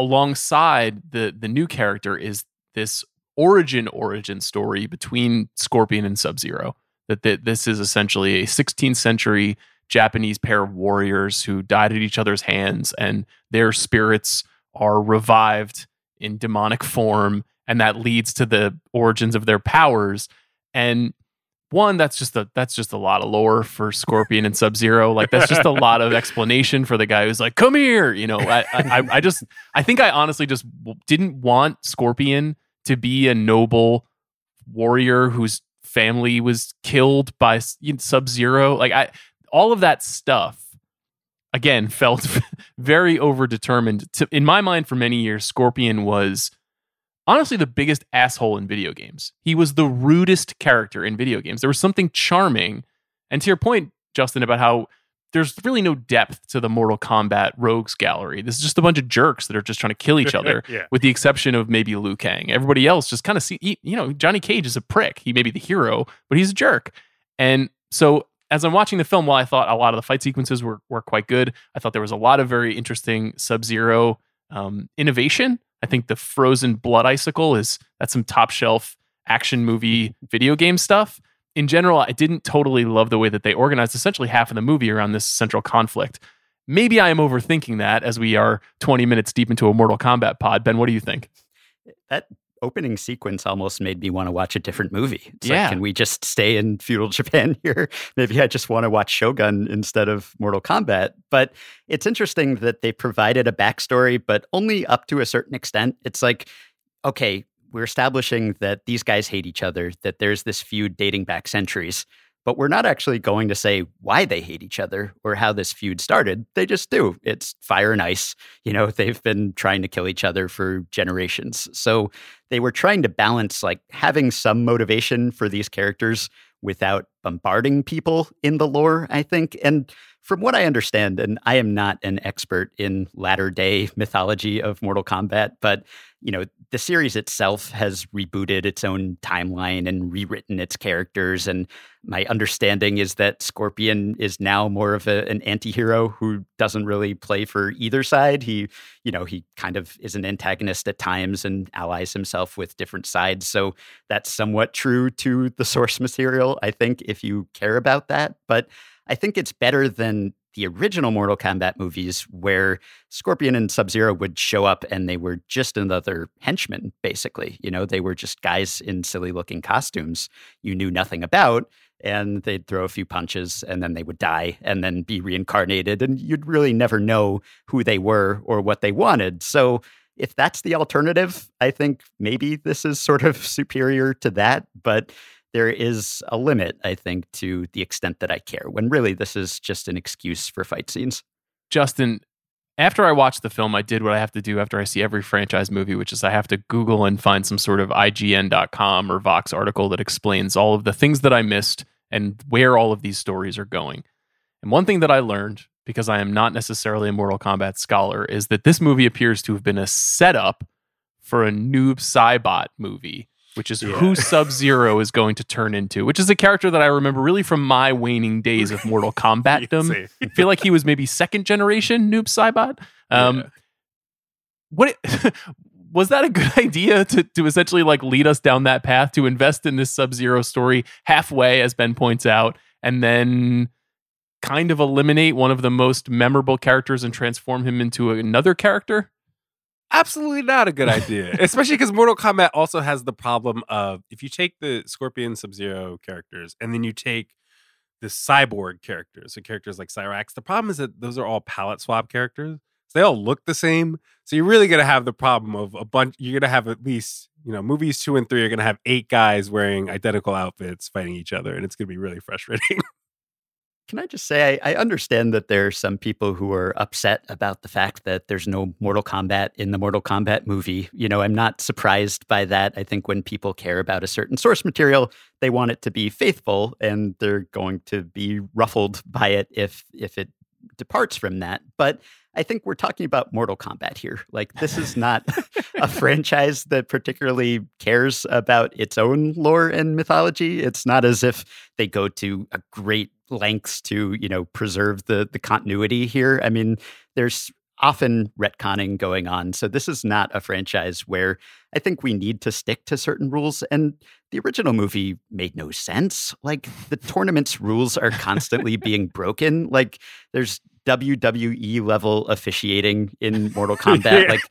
alongside 0.00 1.02
the 1.10 1.34
the 1.38 1.48
new 1.48 1.66
character 1.66 2.16
is 2.16 2.44
this 2.74 3.04
origin 3.36 3.88
origin 3.88 4.40
story 4.40 4.86
between 4.86 5.48
Scorpion 5.54 6.04
and 6.04 6.18
Sub 6.18 6.40
Zero. 6.40 6.74
That, 7.08 7.44
this 7.44 7.66
is 7.66 7.80
essentially 7.80 8.40
a 8.40 8.46
16th 8.46 8.96
century 8.96 9.58
Japanese 9.88 10.38
pair 10.38 10.62
of 10.62 10.74
warriors 10.74 11.42
who 11.42 11.60
died 11.60 11.90
at 11.90 11.98
each 11.98 12.18
other's 12.18 12.42
hands, 12.42 12.92
and 12.98 13.26
their 13.50 13.72
spirits 13.72 14.44
are 14.74 15.02
revived 15.02 15.88
in 16.18 16.38
demonic 16.38 16.84
form, 16.84 17.44
and 17.66 17.80
that 17.80 17.96
leads 17.96 18.32
to 18.34 18.46
the 18.46 18.78
origins 18.92 19.34
of 19.34 19.44
their 19.44 19.58
powers. 19.58 20.28
And 20.72 21.12
one 21.70 21.96
that's 21.96 22.16
just 22.16 22.36
a 22.36 22.48
that's 22.54 22.74
just 22.74 22.92
a 22.92 22.96
lot 22.96 23.22
of 23.22 23.30
lore 23.30 23.62
for 23.62 23.92
Scorpion 23.92 24.44
and 24.44 24.56
Sub 24.56 24.76
Zero. 24.76 25.12
Like 25.12 25.30
that's 25.30 25.48
just 25.48 25.64
a 25.64 25.70
lot 25.70 26.00
of 26.00 26.12
explanation 26.12 26.84
for 26.84 26.96
the 26.96 27.06
guy 27.06 27.26
who's 27.26 27.40
like, 27.40 27.54
"Come 27.54 27.74
here," 27.74 28.12
you 28.12 28.26
know. 28.26 28.40
I, 28.40 28.64
I 28.72 29.02
I 29.10 29.20
just 29.20 29.44
I 29.74 29.82
think 29.82 30.00
I 30.00 30.10
honestly 30.10 30.46
just 30.46 30.64
didn't 31.06 31.40
want 31.40 31.84
Scorpion 31.84 32.56
to 32.84 32.96
be 32.96 33.28
a 33.28 33.34
noble 33.34 34.06
warrior 34.70 35.30
whose 35.30 35.62
family 35.82 36.40
was 36.40 36.74
killed 36.82 37.36
by 37.38 37.58
Sub 37.58 38.28
Zero. 38.28 38.74
Like 38.74 38.92
I 38.92 39.10
all 39.52 39.72
of 39.72 39.80
that 39.80 40.02
stuff 40.02 40.64
again 41.52 41.88
felt 41.88 42.26
very 42.78 43.18
overdetermined. 43.18 44.10
To, 44.12 44.28
in 44.30 44.44
my 44.44 44.60
mind, 44.60 44.88
for 44.88 44.96
many 44.96 45.16
years, 45.16 45.44
Scorpion 45.44 46.04
was 46.04 46.50
honestly 47.26 47.56
the 47.56 47.66
biggest 47.66 48.04
asshole 48.12 48.56
in 48.56 48.66
video 48.66 48.92
games. 48.92 49.32
He 49.42 49.54
was 49.54 49.74
the 49.74 49.86
rudest 49.86 50.58
character 50.58 51.04
in 51.04 51.16
video 51.16 51.40
games. 51.40 51.60
There 51.60 51.68
was 51.68 51.78
something 51.78 52.10
charming. 52.10 52.84
And 53.30 53.40
to 53.42 53.46
your 53.46 53.56
point, 53.56 53.92
Justin, 54.14 54.42
about 54.42 54.58
how 54.58 54.88
there's 55.32 55.54
really 55.64 55.82
no 55.82 55.94
depth 55.94 56.46
to 56.48 56.60
the 56.60 56.68
Mortal 56.68 56.98
Kombat 56.98 57.52
rogues 57.56 57.94
gallery. 57.94 58.42
This 58.42 58.56
is 58.56 58.62
just 58.62 58.78
a 58.78 58.82
bunch 58.82 58.98
of 58.98 59.08
jerks 59.08 59.46
that 59.46 59.56
are 59.56 59.62
just 59.62 59.78
trying 59.78 59.90
to 59.90 59.94
kill 59.94 60.18
each 60.18 60.34
other, 60.34 60.62
yeah. 60.68 60.86
with 60.90 61.02
the 61.02 61.08
exception 61.08 61.54
of 61.54 61.68
maybe 61.68 61.94
Liu 61.94 62.16
Kang. 62.16 62.50
Everybody 62.50 62.86
else 62.86 63.08
just 63.08 63.24
kind 63.24 63.36
of 63.36 63.42
see, 63.42 63.58
you 63.60 63.96
know, 63.96 64.12
Johnny 64.12 64.40
Cage 64.40 64.66
is 64.66 64.76
a 64.76 64.80
prick. 64.80 65.20
He 65.20 65.32
may 65.32 65.42
be 65.42 65.50
the 65.50 65.60
hero, 65.60 66.06
but 66.28 66.38
he's 66.38 66.50
a 66.50 66.54
jerk. 66.54 66.90
And 67.38 67.70
so 67.90 68.26
as 68.50 68.64
I'm 68.64 68.72
watching 68.72 68.98
the 68.98 69.04
film, 69.04 69.26
while 69.26 69.36
I 69.36 69.44
thought 69.44 69.68
a 69.68 69.76
lot 69.76 69.94
of 69.94 69.98
the 69.98 70.02
fight 70.02 70.22
sequences 70.22 70.62
were, 70.62 70.80
were 70.88 71.02
quite 71.02 71.28
good, 71.28 71.52
I 71.74 71.78
thought 71.78 71.92
there 71.92 72.02
was 72.02 72.10
a 72.10 72.16
lot 72.16 72.40
of 72.40 72.48
very 72.48 72.76
interesting 72.76 73.34
Sub 73.36 73.64
Zero 73.64 74.18
um, 74.50 74.88
innovation 74.98 75.60
I 75.82 75.86
think 75.86 76.06
the 76.06 76.16
frozen 76.16 76.74
blood 76.74 77.06
icicle 77.06 77.56
is 77.56 77.78
that's 77.98 78.12
some 78.12 78.24
top 78.24 78.50
shelf 78.50 78.96
action 79.26 79.64
movie 79.64 80.10
mm-hmm. 80.10 80.26
video 80.30 80.56
game 80.56 80.78
stuff. 80.78 81.20
In 81.56 81.66
general, 81.66 81.98
I 81.98 82.12
didn't 82.12 82.44
totally 82.44 82.84
love 82.84 83.10
the 83.10 83.18
way 83.18 83.28
that 83.28 83.42
they 83.42 83.54
organized 83.54 83.94
essentially 83.94 84.28
half 84.28 84.50
of 84.50 84.54
the 84.54 84.62
movie 84.62 84.90
around 84.90 85.12
this 85.12 85.24
central 85.24 85.62
conflict. 85.62 86.20
Maybe 86.68 87.00
I 87.00 87.08
am 87.08 87.16
overthinking 87.16 87.78
that 87.78 88.04
as 88.04 88.20
we 88.20 88.36
are 88.36 88.60
20 88.78 89.04
minutes 89.06 89.32
deep 89.32 89.50
into 89.50 89.68
a 89.68 89.74
Mortal 89.74 89.98
Kombat 89.98 90.38
pod. 90.38 90.62
Ben, 90.62 90.78
what 90.78 90.86
do 90.86 90.92
you 90.92 91.00
think? 91.00 91.28
That 92.08 92.28
opening 92.62 92.96
sequence 92.96 93.46
almost 93.46 93.80
made 93.80 94.00
me 94.00 94.10
want 94.10 94.26
to 94.26 94.30
watch 94.30 94.56
a 94.56 94.58
different 94.58 94.92
movie. 94.92 95.30
It's 95.34 95.48
yeah. 95.48 95.62
Like, 95.62 95.70
can 95.72 95.80
we 95.80 95.92
just 95.92 96.24
stay 96.24 96.56
in 96.56 96.78
feudal 96.78 97.08
Japan 97.10 97.56
here? 97.62 97.88
Maybe 98.16 98.40
I 98.40 98.46
just 98.46 98.68
want 98.68 98.84
to 98.84 98.90
watch 98.90 99.10
Shogun 99.10 99.66
instead 99.68 100.08
of 100.08 100.34
Mortal 100.38 100.60
Kombat. 100.60 101.10
But 101.30 101.52
it's 101.88 102.06
interesting 102.06 102.56
that 102.56 102.82
they 102.82 102.92
provided 102.92 103.46
a 103.46 103.52
backstory, 103.52 104.20
but 104.24 104.46
only 104.52 104.86
up 104.86 105.06
to 105.06 105.20
a 105.20 105.26
certain 105.26 105.54
extent. 105.54 105.96
It's 106.04 106.22
like, 106.22 106.48
okay, 107.04 107.44
we're 107.72 107.84
establishing 107.84 108.56
that 108.60 108.86
these 108.86 109.02
guys 109.02 109.28
hate 109.28 109.46
each 109.46 109.62
other, 109.62 109.92
that 110.02 110.18
there's 110.18 110.42
this 110.42 110.60
feud 110.60 110.96
dating 110.96 111.24
back 111.24 111.48
centuries 111.48 112.06
but 112.44 112.56
we're 112.56 112.68
not 112.68 112.86
actually 112.86 113.18
going 113.18 113.48
to 113.48 113.54
say 113.54 113.84
why 114.00 114.24
they 114.24 114.40
hate 114.40 114.62
each 114.62 114.80
other 114.80 115.12
or 115.24 115.34
how 115.34 115.52
this 115.52 115.72
feud 115.72 116.00
started. 116.00 116.46
They 116.54 116.66
just 116.66 116.90
do. 116.90 117.16
It's 117.22 117.54
fire 117.60 117.92
and 117.92 118.02
ice. 118.02 118.34
You 118.64 118.72
know, 118.72 118.86
they've 118.90 119.22
been 119.22 119.52
trying 119.54 119.82
to 119.82 119.88
kill 119.88 120.08
each 120.08 120.24
other 120.24 120.48
for 120.48 120.80
generations. 120.90 121.68
So 121.72 122.10
they 122.50 122.60
were 122.60 122.72
trying 122.72 123.02
to 123.02 123.08
balance 123.08 123.62
like 123.62 123.80
having 123.90 124.30
some 124.30 124.64
motivation 124.64 125.30
for 125.30 125.48
these 125.48 125.68
characters 125.68 126.28
without 126.62 127.06
bombarding 127.22 127.82
people 127.82 128.28
in 128.42 128.58
the 128.58 128.68
lore, 128.68 129.06
I 129.10 129.22
think. 129.22 129.56
And 129.62 129.90
from 130.22 130.40
what 130.40 130.54
I 130.54 130.66
understand, 130.66 131.18
and 131.18 131.38
I 131.44 131.54
am 131.56 131.72
not 131.74 131.98
an 132.02 132.20
expert 132.24 132.72
in 132.76 133.08
latter 133.14 133.50
day 133.50 133.88
mythology 133.96 134.62
of 134.62 134.82
Mortal 134.82 135.04
Kombat, 135.04 135.52
but 135.60 135.84
you 136.22 136.30
know, 136.30 136.44
the 136.70 136.78
series 136.78 137.16
itself 137.16 137.70
has 137.70 138.04
rebooted 138.06 138.66
its 138.66 138.84
own 138.84 139.16
timeline 139.22 139.88
and 139.88 140.12
rewritten 140.12 140.60
its 140.60 140.76
characters. 140.76 141.48
And 141.48 141.66
my 142.04 142.24
understanding 142.26 142.98
is 142.98 143.14
that 143.14 143.42
Scorpion 143.42 144.16
is 144.18 144.38
now 144.38 144.68
more 144.68 144.94
of 144.94 145.08
a, 145.08 145.26
an 145.28 145.40
anti-hero 145.42 146.08
who 146.08 146.44
doesn't 146.58 146.84
really 146.84 147.14
play 147.14 147.44
for 147.44 147.70
either 147.72 148.02
side. 148.02 148.42
He, 148.42 148.68
you 149.02 149.12
know, 149.12 149.24
he 149.24 149.44
kind 149.56 149.76
of 149.76 149.96
is 150.00 150.14
an 150.14 150.24
antagonist 150.24 150.86
at 150.88 150.98
times 150.98 151.44
and 151.44 151.70
allies 151.72 152.12
himself 152.12 152.56
with 152.58 152.76
different 152.76 153.06
sides. 153.06 153.46
So 153.46 153.74
that's 154.08 154.30
somewhat 154.30 154.74
true 154.74 155.10
to 155.10 155.50
the 155.50 155.64
source 155.64 156.00
material, 156.00 156.58
I 156.62 156.70
think, 156.70 157.02
if 157.02 157.24
you 157.24 157.48
care 157.54 157.76
about 157.76 158.08
that. 158.08 158.36
But 158.46 158.68
I 159.06 159.14
think 159.14 159.36
it's 159.36 159.52
better 159.52 159.88
than 159.88 160.34
the 160.54 160.66
original 160.66 161.10
Mortal 161.10 161.36
Kombat 161.36 161.74
movies, 161.78 162.22
where 162.30 162.78
Scorpion 163.08 163.54
and 163.54 163.70
Sub 163.70 163.90
Zero 163.90 164.12
would 164.14 164.38
show 164.38 164.64
up 164.64 164.84
and 164.90 165.08
they 165.08 165.16
were 165.16 165.40
just 165.48 165.76
another 165.76 166.28
henchman, 166.40 166.92
basically. 167.02 167.58
You 167.60 167.70
know, 167.70 167.86
they 167.86 168.00
were 168.00 168.14
just 168.14 168.42
guys 168.42 168.80
in 168.80 169.04
silly 169.04 169.32
looking 169.32 169.62
costumes 169.62 170.28
you 170.62 170.74
knew 170.74 170.90
nothing 170.90 171.22
about, 171.22 171.70
and 172.02 172.42
they'd 172.42 172.66
throw 172.66 172.84
a 172.84 172.88
few 172.88 173.04
punches 173.04 173.62
and 173.62 173.82
then 173.82 173.94
they 173.94 174.02
would 174.02 174.18
die 174.18 174.58
and 174.62 174.82
then 174.82 175.02
be 175.02 175.20
reincarnated, 175.20 176.02
and 176.02 176.20
you'd 176.20 176.46
really 176.46 176.72
never 176.72 176.98
know 176.98 177.40
who 177.66 177.84
they 177.84 177.98
were 177.98 178.40
or 178.44 178.60
what 178.60 178.80
they 178.80 178.92
wanted. 178.92 179.42
So, 179.42 179.82
if 180.16 180.34
that's 180.36 180.60
the 180.60 180.74
alternative, 180.74 181.48
I 181.62 181.70
think 181.70 182.02
maybe 182.18 182.56
this 182.56 182.84
is 182.84 183.00
sort 183.00 183.22
of 183.22 183.38
superior 183.38 184.12
to 184.14 184.30
that. 184.32 184.66
But 184.82 185.12
there 185.52 185.68
is 185.68 186.22
a 186.28 186.36
limit, 186.36 186.78
I 186.84 186.94
think, 186.94 187.30
to 187.32 187.66
the 187.72 187.82
extent 187.82 188.20
that 188.20 188.30
I 188.30 188.38
care, 188.38 188.66
when 188.68 188.88
really 188.88 189.14
this 189.14 189.36
is 189.36 189.58
just 189.58 189.88
an 189.88 189.96
excuse 189.96 190.48
for 190.48 190.64
fight 190.64 190.90
scenes. 190.90 191.22
Justin, 191.70 192.20
after 192.78 193.04
I 193.04 193.12
watched 193.12 193.42
the 193.42 193.50
film, 193.50 193.74
I 193.74 193.82
did 193.82 194.02
what 194.02 194.12
I 194.12 194.18
have 194.18 194.32
to 194.32 194.42
do 194.42 194.58
after 194.58 194.80
I 194.80 194.84
see 194.84 195.02
every 195.02 195.22
franchise 195.22 195.70
movie, 195.70 195.94
which 195.94 196.12
is 196.12 196.24
I 196.24 196.30
have 196.30 196.48
to 196.48 196.56
Google 196.56 197.04
and 197.04 197.20
find 197.20 197.44
some 197.44 197.58
sort 197.58 197.80
of 197.80 197.90
IGN.com 197.90 199.12
or 199.12 199.18
Vox 199.18 199.52
article 199.52 199.88
that 199.90 200.00
explains 200.00 200.56
all 200.56 200.74
of 200.74 200.84
the 200.84 200.92
things 200.92 201.20
that 201.20 201.32
I 201.32 201.42
missed 201.42 201.84
and 202.10 202.42
where 202.48 202.78
all 202.78 202.92
of 202.92 203.02
these 203.02 203.18
stories 203.18 203.58
are 203.58 203.64
going. 203.64 204.04
And 204.62 204.70
one 204.70 204.84
thing 204.84 205.00
that 205.00 205.10
I 205.10 205.20
learned, 205.20 205.62
because 205.84 206.08
I 206.08 206.20
am 206.20 206.32
not 206.32 206.52
necessarily 206.52 207.08
a 207.08 207.12
Mortal 207.12 207.38
Kombat 207.38 207.76
scholar, 207.76 208.24
is 208.24 208.46
that 208.46 208.64
this 208.64 208.80
movie 208.80 209.06
appears 209.06 209.42
to 209.42 209.52
have 209.52 209.62
been 209.62 209.78
a 209.78 209.86
setup 209.86 210.64
for 211.20 211.44
a 211.44 211.50
Noob 211.50 211.96
Saibot 211.96 212.66
movie 212.78 213.28
which 213.60 213.70
is 213.70 213.82
yeah. 213.82 213.90
who 213.90 214.14
Sub 214.14 214.50
Zero 214.50 215.00
is 215.00 215.10
going 215.10 215.34
to 215.34 215.44
turn 215.44 215.74
into, 215.74 216.06
which 216.06 216.18
is 216.18 216.30
a 216.30 216.34
character 216.34 216.70
that 216.70 216.80
I 216.80 216.86
remember 216.86 217.20
really 217.20 217.42
from 217.42 217.62
my 217.62 217.92
waning 217.92 218.40
days 218.40 218.70
of 218.70 218.82
Mortal 218.86 219.12
Kombat. 219.12 220.08
I 220.22 220.28
feel 220.28 220.46
like 220.46 220.62
he 220.62 220.70
was 220.70 220.82
maybe 220.82 221.04
second 221.04 221.44
generation 221.44 222.10
Noob 222.10 222.24
Saibot. 222.24 222.78
Um, 223.10 223.36
yeah. 223.36 223.46
What 224.70 224.96
it, 225.04 225.34
was 225.92 226.08
that 226.08 226.24
a 226.24 226.30
good 226.30 226.56
idea 226.56 227.04
to 227.04 227.22
to 227.22 227.44
essentially 227.44 227.82
like 227.82 228.02
lead 228.02 228.26
us 228.26 228.40
down 228.40 228.62
that 228.62 228.82
path 228.82 229.12
to 229.12 229.26
invest 229.26 229.66
in 229.66 229.76
this 229.76 229.90
Sub 229.90 230.14
Zero 230.14 230.40
story 230.40 230.86
halfway, 231.04 231.60
as 231.60 231.74
Ben 231.74 231.94
points 231.94 232.24
out, 232.24 232.56
and 232.82 233.02
then 233.02 233.68
kind 234.40 234.70
of 234.70 234.80
eliminate 234.80 235.36
one 235.36 235.50
of 235.50 235.60
the 235.60 235.70
most 235.70 236.08
memorable 236.08 236.56
characters 236.56 237.04
and 237.04 237.12
transform 237.12 237.66
him 237.66 237.78
into 237.82 238.10
another 238.10 238.54
character? 238.54 239.10
Absolutely 239.92 240.42
not 240.42 240.68
a 240.68 240.72
good 240.72 240.88
idea. 240.88 241.36
Especially 241.40 241.74
because 241.74 241.92
Mortal 241.92 242.16
Kombat 242.16 242.50
also 242.54 242.80
has 242.80 243.04
the 243.04 243.12
problem 243.12 243.62
of 243.68 244.02
if 244.10 244.22
you 244.22 244.28
take 244.28 244.54
the 244.60 244.82
Scorpion 244.86 245.36
Sub 245.36 245.54
Zero 245.54 245.98
characters 246.04 246.56
and 246.60 246.72
then 246.74 246.84
you 246.84 246.92
take 246.92 247.34
the 248.00 248.08
cyborg 248.08 248.82
characters, 248.82 249.34
so 249.34 249.40
characters 249.42 249.78
like 249.78 249.88
Cyrax. 249.88 250.32
The 250.34 250.42
problem 250.42 250.70
is 250.70 250.78
that 250.78 251.00
those 251.00 251.18
are 251.18 251.26
all 251.26 251.40
palette 251.40 251.80
swap 251.80 252.10
characters. 252.10 252.58
So 252.88 252.98
they 252.98 253.04
all 253.04 253.22
look 253.22 253.44
the 253.44 253.54
same. 253.54 254.00
So 254.24 254.34
you're 254.36 254.44
really 254.44 254.66
gonna 254.66 254.84
have 254.84 255.04
the 255.04 255.12
problem 255.12 255.54
of 255.54 255.74
a 255.74 255.84
bunch. 255.84 256.16
You're 256.18 256.38
gonna 256.40 256.50
have 256.50 256.66
at 256.66 256.82
least 256.82 257.28
you 257.44 257.52
know 257.52 257.62
movies 257.62 258.00
two 258.00 258.16
and 258.16 258.28
three 258.28 258.44
are 258.44 258.48
gonna 258.48 258.62
have 258.64 258.78
eight 258.84 259.08
guys 259.08 259.50
wearing 259.50 259.88
identical 259.90 260.34
outfits 260.34 260.88
fighting 260.88 261.14
each 261.14 261.32
other, 261.32 261.54
and 261.54 261.64
it's 261.64 261.76
gonna 261.76 261.86
be 261.86 261.98
really 261.98 262.20
frustrating. 262.20 262.80
Can 263.90 263.98
I 263.98 264.06
just 264.06 264.28
say, 264.28 264.60
I, 264.62 264.70
I, 264.70 264.74
understand 264.76 265.34
that 265.34 265.48
there 265.48 265.66
are 265.66 265.72
some 265.72 265.98
people 265.98 266.32
who 266.32 266.52
are 266.52 266.72
upset 266.80 267.24
about 267.28 267.62
the 267.62 267.68
fact 267.68 268.04
that 268.04 268.28
there's 268.28 268.46
no 268.46 268.72
Mortal 268.78 269.02
Kombat 269.02 269.48
in 269.56 269.72
the 269.72 269.78
Mortal 269.78 270.00
Kombat 270.00 270.46
movie. 270.46 270.88
You 270.92 271.08
know, 271.08 271.22
I'm 271.22 271.34
not 271.34 271.60
surprised 271.60 272.28
by 272.28 272.44
that. 272.44 272.72
I 272.76 272.84
think 272.84 273.08
when 273.08 273.20
people 273.20 273.52
care 273.52 273.80
about 273.80 274.04
a 274.04 274.06
certain 274.06 274.36
source 274.36 274.64
material, 274.64 275.10
they 275.40 275.50
want 275.50 275.72
it 275.72 275.82
to 275.82 275.90
be 275.90 276.08
faithful 276.08 276.76
and 276.80 277.16
they're 277.18 277.48
going 277.50 277.80
to 277.86 278.04
be 278.04 278.38
ruffled 278.54 279.02
by 279.06 279.30
it 279.30 279.48
if 279.50 279.84
if 279.92 280.18
it 280.18 280.28
departs 280.76 281.16
from 281.16 281.40
that. 281.40 281.62
But 281.76 282.00
I 282.34 282.42
think 282.42 282.64
we're 282.64 282.74
talking 282.74 283.06
about 283.06 283.32
Mortal 283.32 283.56
Kombat 283.56 283.98
here. 283.98 284.20
Like, 284.30 284.52
this 284.54 284.78
is 284.78 284.96
not 284.96 285.24
a 285.74 285.88
franchise 285.88 286.64
that 286.64 286.88
particularly 286.88 287.66
cares 287.80 288.24
about 288.30 288.72
its 288.78 288.96
own 288.98 289.32
lore 289.32 289.68
and 289.68 289.96
mythology. 289.96 290.62
It's 290.62 290.86
not 290.86 291.04
as 291.04 291.24
if 291.24 291.44
they 291.76 291.86
go 291.86 292.08
to 292.08 292.46
a 292.52 292.60
great 292.70 293.10
lengths 293.30 293.80
to, 293.82 294.16
you 294.20 294.28
know, 294.28 294.44
preserve 294.46 295.04
the 295.06 295.28
the 295.30 295.38
continuity 295.38 296.06
here. 296.06 296.40
I 296.44 296.50
mean, 296.50 296.76
there's 297.16 297.50
often 297.80 298.30
retconning 298.38 298.96
going 298.98 299.26
on. 299.26 299.52
So 299.52 299.68
this 299.68 299.88
is 299.88 300.04
not 300.04 300.30
a 300.34 300.40
franchise 300.40 301.02
where 301.02 301.38
I 301.74 301.78
think 301.78 302.02
we 302.02 302.14
need 302.14 302.40
to 302.42 302.52
stick 302.52 302.84
to 302.86 302.96
certain 302.96 303.30
rules. 303.30 303.62
And 303.64 303.94
the 304.30 304.40
original 304.40 304.72
movie 304.72 305.18
made 305.30 305.56
no 305.56 305.70
sense. 305.70 306.34
Like 306.42 306.68
the 306.88 306.96
tournament's 306.96 307.60
rules 307.60 307.96
are 307.96 308.10
constantly 308.10 308.76
being 308.76 309.06
broken. 309.06 309.68
Like 309.68 309.98
there's 310.32 310.60
WWE 310.86 311.84
level 311.84 312.26
officiating 312.28 313.16
in 313.20 313.52
Mortal 313.52 313.76
Kombat. 313.78 314.22
yeah. 314.24 314.28
Like 314.28 314.42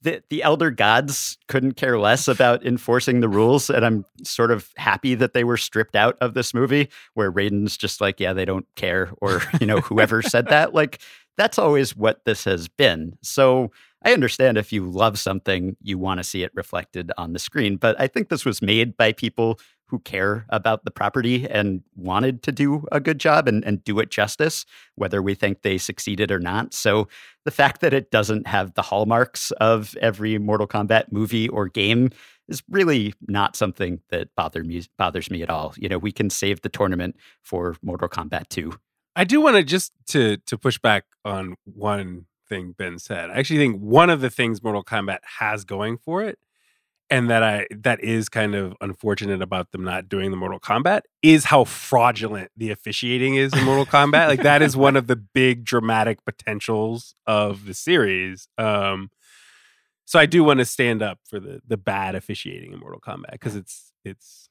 the, 0.00 0.22
the 0.30 0.42
elder 0.42 0.70
gods 0.70 1.38
couldn't 1.48 1.72
care 1.72 1.98
less 1.98 2.28
about 2.28 2.64
enforcing 2.64 3.20
the 3.20 3.28
rules. 3.28 3.68
And 3.68 3.84
I'm 3.84 4.04
sort 4.22 4.52
of 4.52 4.70
happy 4.76 5.14
that 5.16 5.32
they 5.32 5.42
were 5.42 5.56
stripped 5.56 5.96
out 5.96 6.16
of 6.20 6.34
this 6.34 6.54
movie 6.54 6.88
where 7.14 7.32
Raiden's 7.32 7.76
just 7.76 8.00
like, 8.00 8.20
yeah, 8.20 8.32
they 8.32 8.44
don't 8.44 8.66
care. 8.76 9.10
Or, 9.20 9.42
you 9.60 9.66
know, 9.66 9.80
whoever 9.80 10.22
said 10.22 10.46
that. 10.46 10.72
Like, 10.78 11.00
that's 11.38 11.58
always 11.58 11.96
what 11.96 12.24
this 12.24 12.44
has 12.44 12.68
been. 12.68 13.16
So 13.22 13.70
I 14.04 14.12
understand 14.12 14.58
if 14.58 14.72
you 14.72 14.84
love 14.84 15.18
something, 15.18 15.76
you 15.80 15.96
want 15.96 16.18
to 16.18 16.24
see 16.24 16.42
it 16.42 16.52
reflected 16.54 17.10
on 17.16 17.32
the 17.32 17.38
screen. 17.38 17.76
But 17.76 17.98
I 17.98 18.08
think 18.08 18.28
this 18.28 18.44
was 18.44 18.60
made 18.60 18.96
by 18.96 19.12
people 19.12 19.58
who 19.86 19.98
care 20.00 20.44
about 20.50 20.84
the 20.84 20.90
property 20.90 21.48
and 21.48 21.82
wanted 21.96 22.42
to 22.42 22.52
do 22.52 22.84
a 22.92 23.00
good 23.00 23.18
job 23.18 23.48
and, 23.48 23.64
and 23.64 23.82
do 23.84 23.98
it 24.00 24.10
justice, 24.10 24.66
whether 24.96 25.22
we 25.22 25.34
think 25.34 25.62
they 25.62 25.78
succeeded 25.78 26.30
or 26.30 26.38
not. 26.38 26.74
So 26.74 27.08
the 27.46 27.50
fact 27.50 27.80
that 27.80 27.94
it 27.94 28.10
doesn't 28.10 28.46
have 28.46 28.74
the 28.74 28.82
hallmarks 28.82 29.50
of 29.52 29.96
every 30.00 30.36
Mortal 30.38 30.66
Kombat 30.66 31.10
movie 31.10 31.48
or 31.48 31.68
game 31.68 32.10
is 32.48 32.62
really 32.68 33.14
not 33.28 33.56
something 33.56 34.00
that 34.10 34.28
bother 34.36 34.62
me, 34.62 34.82
bothers 34.98 35.30
me 35.30 35.42
at 35.42 35.50
all. 35.50 35.72
You 35.76 35.88
know, 35.88 35.98
we 35.98 36.12
can 36.12 36.28
save 36.28 36.60
the 36.60 36.68
tournament 36.68 37.16
for 37.42 37.76
Mortal 37.82 38.08
Kombat 38.08 38.48
2. 38.48 38.72
I 39.18 39.24
do 39.24 39.40
want 39.40 39.56
to 39.56 39.64
just 39.64 39.92
to 40.10 40.36
to 40.46 40.56
push 40.56 40.78
back 40.78 41.04
on 41.24 41.56
one 41.64 42.26
thing 42.48 42.72
Ben 42.78 43.00
said. 43.00 43.30
I 43.30 43.34
actually 43.34 43.58
think 43.58 43.80
one 43.80 44.10
of 44.10 44.20
the 44.20 44.30
things 44.30 44.62
Mortal 44.62 44.84
Kombat 44.84 45.18
has 45.40 45.64
going 45.64 45.98
for 45.98 46.22
it 46.22 46.38
and 47.10 47.28
that 47.28 47.42
I 47.42 47.66
that 47.70 48.02
is 48.02 48.28
kind 48.28 48.54
of 48.54 48.74
unfortunate 48.80 49.42
about 49.42 49.72
them 49.72 49.82
not 49.82 50.08
doing 50.08 50.30
the 50.30 50.36
Mortal 50.36 50.60
Kombat 50.60 51.00
is 51.20 51.46
how 51.46 51.64
fraudulent 51.64 52.52
the 52.56 52.70
officiating 52.70 53.34
is 53.34 53.52
in 53.52 53.64
Mortal 53.64 53.86
Kombat. 53.86 54.28
Like 54.28 54.42
that 54.44 54.62
is 54.62 54.76
one 54.76 54.94
of 54.94 55.08
the 55.08 55.16
big 55.16 55.64
dramatic 55.64 56.24
potentials 56.24 57.16
of 57.26 57.66
the 57.66 57.74
series. 57.74 58.46
Um 58.56 59.10
so 60.04 60.20
I 60.20 60.26
do 60.26 60.44
want 60.44 60.60
to 60.60 60.64
stand 60.64 61.02
up 61.02 61.18
for 61.28 61.40
the 61.40 61.60
the 61.66 61.76
bad 61.76 62.14
officiating 62.14 62.72
in 62.72 62.78
Mortal 62.78 63.00
Kombat 63.00 63.32
because 63.32 63.56
it's 63.56 63.92
it's 64.04 64.47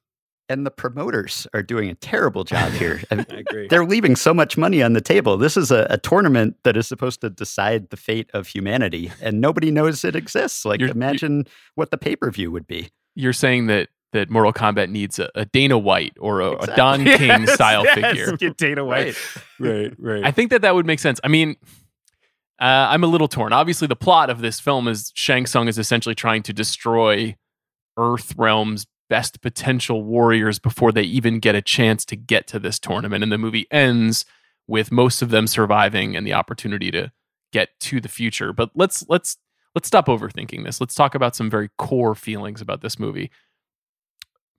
and 0.50 0.66
the 0.66 0.72
promoters 0.72 1.48
are 1.54 1.62
doing 1.62 1.90
a 1.90 1.96
terrible 1.96 2.44
job 2.44 2.72
here. 2.74 3.02
I 3.12 3.26
agree. 3.30 3.68
They're 3.68 3.86
leaving 3.86 4.16
so 4.16 4.34
much 4.34 4.58
money 4.58 4.82
on 4.82 4.94
the 4.94 5.02
table. 5.02 5.38
This 5.38 5.58
is 5.58 5.72
a, 5.72 5.88
a, 5.90 5.98
tournament 5.98 6.56
that 6.64 6.78
is 6.78 6.88
supposed 6.88 7.22
to 7.22 7.30
decide 7.30 7.90
the 7.90 7.98
fate 7.98 8.30
of 8.34 8.48
humanity, 8.48 9.12
and 9.22 9.42
nobody 9.42 9.72
knows 9.72 10.06
it 10.06 10.16
exists. 10.16 10.66
Like, 10.66 10.80
you're, 10.80 10.90
imagine 10.90 11.38
you're, 11.38 11.54
what 11.76 11.92
the 11.92 11.98
pay 11.98 12.16
per 12.16 12.32
view 12.32 12.52
would 12.52 12.68
be. 12.68 12.90
You're 13.16 13.34
saying 13.34 13.68
that 13.68 13.90
that 14.14 14.30
Mortal 14.30 14.54
Kombat 14.54 14.90
needs 14.90 15.20
a, 15.20 15.30
a 15.36 15.46
Dana 15.46 15.78
White 15.78 16.14
or 16.20 16.40
a, 16.40 16.52
exactly. 16.52 16.74
a 16.74 16.78
Don 16.78 17.02
yes, 17.06 17.18
King 17.18 17.48
style 17.48 17.84
yes, 17.84 17.96
figure. 17.96 18.38
Get 18.38 18.58
Dana 18.58 18.86
White. 18.86 19.16
Right. 19.60 19.70
right, 19.70 19.94
right. 20.00 20.26
I 20.26 20.32
think 20.32 20.52
that 20.52 20.62
that 20.62 20.76
would 20.76 20.86
make 20.86 21.00
sense. 21.00 21.20
I 21.24 21.28
mean. 21.28 21.58
Uh, 22.60 22.90
I'm 22.90 23.04
a 23.04 23.08
little 23.08 23.28
torn. 23.28 23.54
Obviously, 23.54 23.88
the 23.88 23.96
plot 23.96 24.32
of 24.32 24.42
this 24.42 24.60
film 24.60 24.88
is 24.88 25.12
Shang 25.14 25.46
Tsung 25.46 25.68
is 25.68 25.78
essentially 25.78 26.16
trying 26.16 26.42
to 26.42 26.54
destroy 26.54 27.36
Earth 27.98 28.34
Realm's 28.36 28.88
best 29.10 29.42
potential 29.42 30.04
warriors 30.04 30.60
before 30.60 30.92
they 30.92 31.04
even 31.04 31.40
get 31.40 31.56
a 31.56 31.62
chance 31.62 32.06
to 32.06 32.16
get 32.16 32.48
to 32.48 32.60
this 32.60 32.80
tournament. 32.80 33.24
And 33.24 33.32
the 33.32 33.38
movie 33.38 33.68
ends 33.72 34.26
with 34.68 34.92
most 34.92 35.22
of 35.22 35.30
them 35.30 35.48
surviving 35.48 36.16
and 36.16 36.28
the 36.28 36.34
opportunity 36.34 36.92
to 36.92 37.12
get 37.54 37.70
to 37.80 38.02
the 38.02 38.10
future. 38.10 38.54
But 38.54 38.72
let's 38.76 39.06
let's 39.08 39.38
let's 39.76 39.88
stop 39.88 40.08
overthinking 40.08 40.66
this. 40.66 40.82
Let's 40.82 40.96
talk 40.96 41.16
about 41.16 41.36
some 41.36 41.50
very 41.50 41.70
core 41.78 42.16
feelings 42.16 42.62
about 42.62 42.82
this 42.82 43.00
movie. 43.00 43.32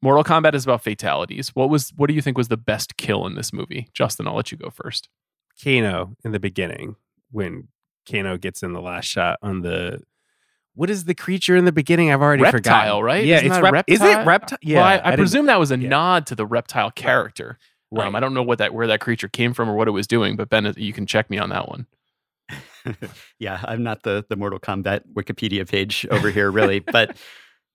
Mortal 0.01 0.25
Kombat 0.25 0.55
is 0.55 0.65
about 0.65 0.85
fatalities. 0.85 1.55
What 1.55 1.71
was 1.71 1.93
what 1.97 2.09
do 2.09 2.15
you 2.15 2.23
think 2.23 2.39
was 2.39 2.49
the 2.49 2.57
best 2.57 2.97
kill 2.97 3.27
in 3.27 3.35
this 3.35 3.53
movie? 3.53 3.89
Justin, 3.93 4.29
I'll 4.29 4.37
let 4.37 4.53
you 4.53 4.59
go 4.59 4.71
first. 4.71 5.09
Kano 5.63 6.15
in 6.25 6.33
the 6.33 6.39
beginning 6.39 6.97
when 7.31 7.69
Kano 8.09 8.39
gets 8.39 8.63
in 8.63 8.73
the 8.73 8.81
last 8.81 9.07
shot 9.07 9.39
on 9.43 9.63
the 9.63 10.03
what 10.79 10.91
is 10.91 11.07
the 11.07 11.15
creature 11.15 11.57
in 11.57 11.65
the 11.65 11.73
beginning? 11.73 12.13
I've 12.13 12.23
already 12.23 12.45
reptile, 12.45 12.61
forgotten. 12.61 13.05
right? 13.05 13.25
Yeah, 13.25 13.39
Isn't 13.39 13.51
it's 13.51 13.61
rep- 13.61 13.73
reptile. 13.73 13.95
Is 13.95 14.01
it 14.01 14.25
reptile? 14.25 14.59
Yeah, 14.63 14.77
well, 14.77 14.87
I, 14.87 14.97
I, 14.97 15.13
I 15.13 15.17
presume 15.17 15.47
that 15.47 15.59
was 15.59 15.73
a 15.73 15.79
yeah. 15.79 15.89
nod 15.89 16.27
to 16.27 16.37
the 16.37 16.47
reptile 16.47 16.93
character. 16.93 17.59
Right. 17.91 18.07
Um, 18.07 18.15
I 18.15 18.21
don't 18.21 18.33
know 18.33 18.45
what 18.45 18.59
that 18.59 18.73
where 18.73 18.87
that 18.87 19.01
creature 19.01 19.27
came 19.27 19.55
from 19.55 19.69
or 19.69 19.75
what 19.75 19.89
it 19.89 19.91
was 19.91 20.07
doing, 20.07 20.37
but 20.37 20.51
Ben, 20.51 20.73
you 20.77 20.93
can 20.93 21.05
check 21.05 21.31
me 21.31 21.39
on 21.39 21.49
that 21.49 21.69
one. 21.69 21.87
yeah, 23.41 23.61
I'm 23.65 23.83
not 23.83 24.05
the 24.05 24.25
the 24.29 24.37
Mortal 24.37 24.61
Kombat 24.61 25.01
Wikipedia 25.15 25.69
page 25.69 26.07
over 26.13 26.31
here, 26.31 26.49
really, 26.49 26.79
but 26.93 27.17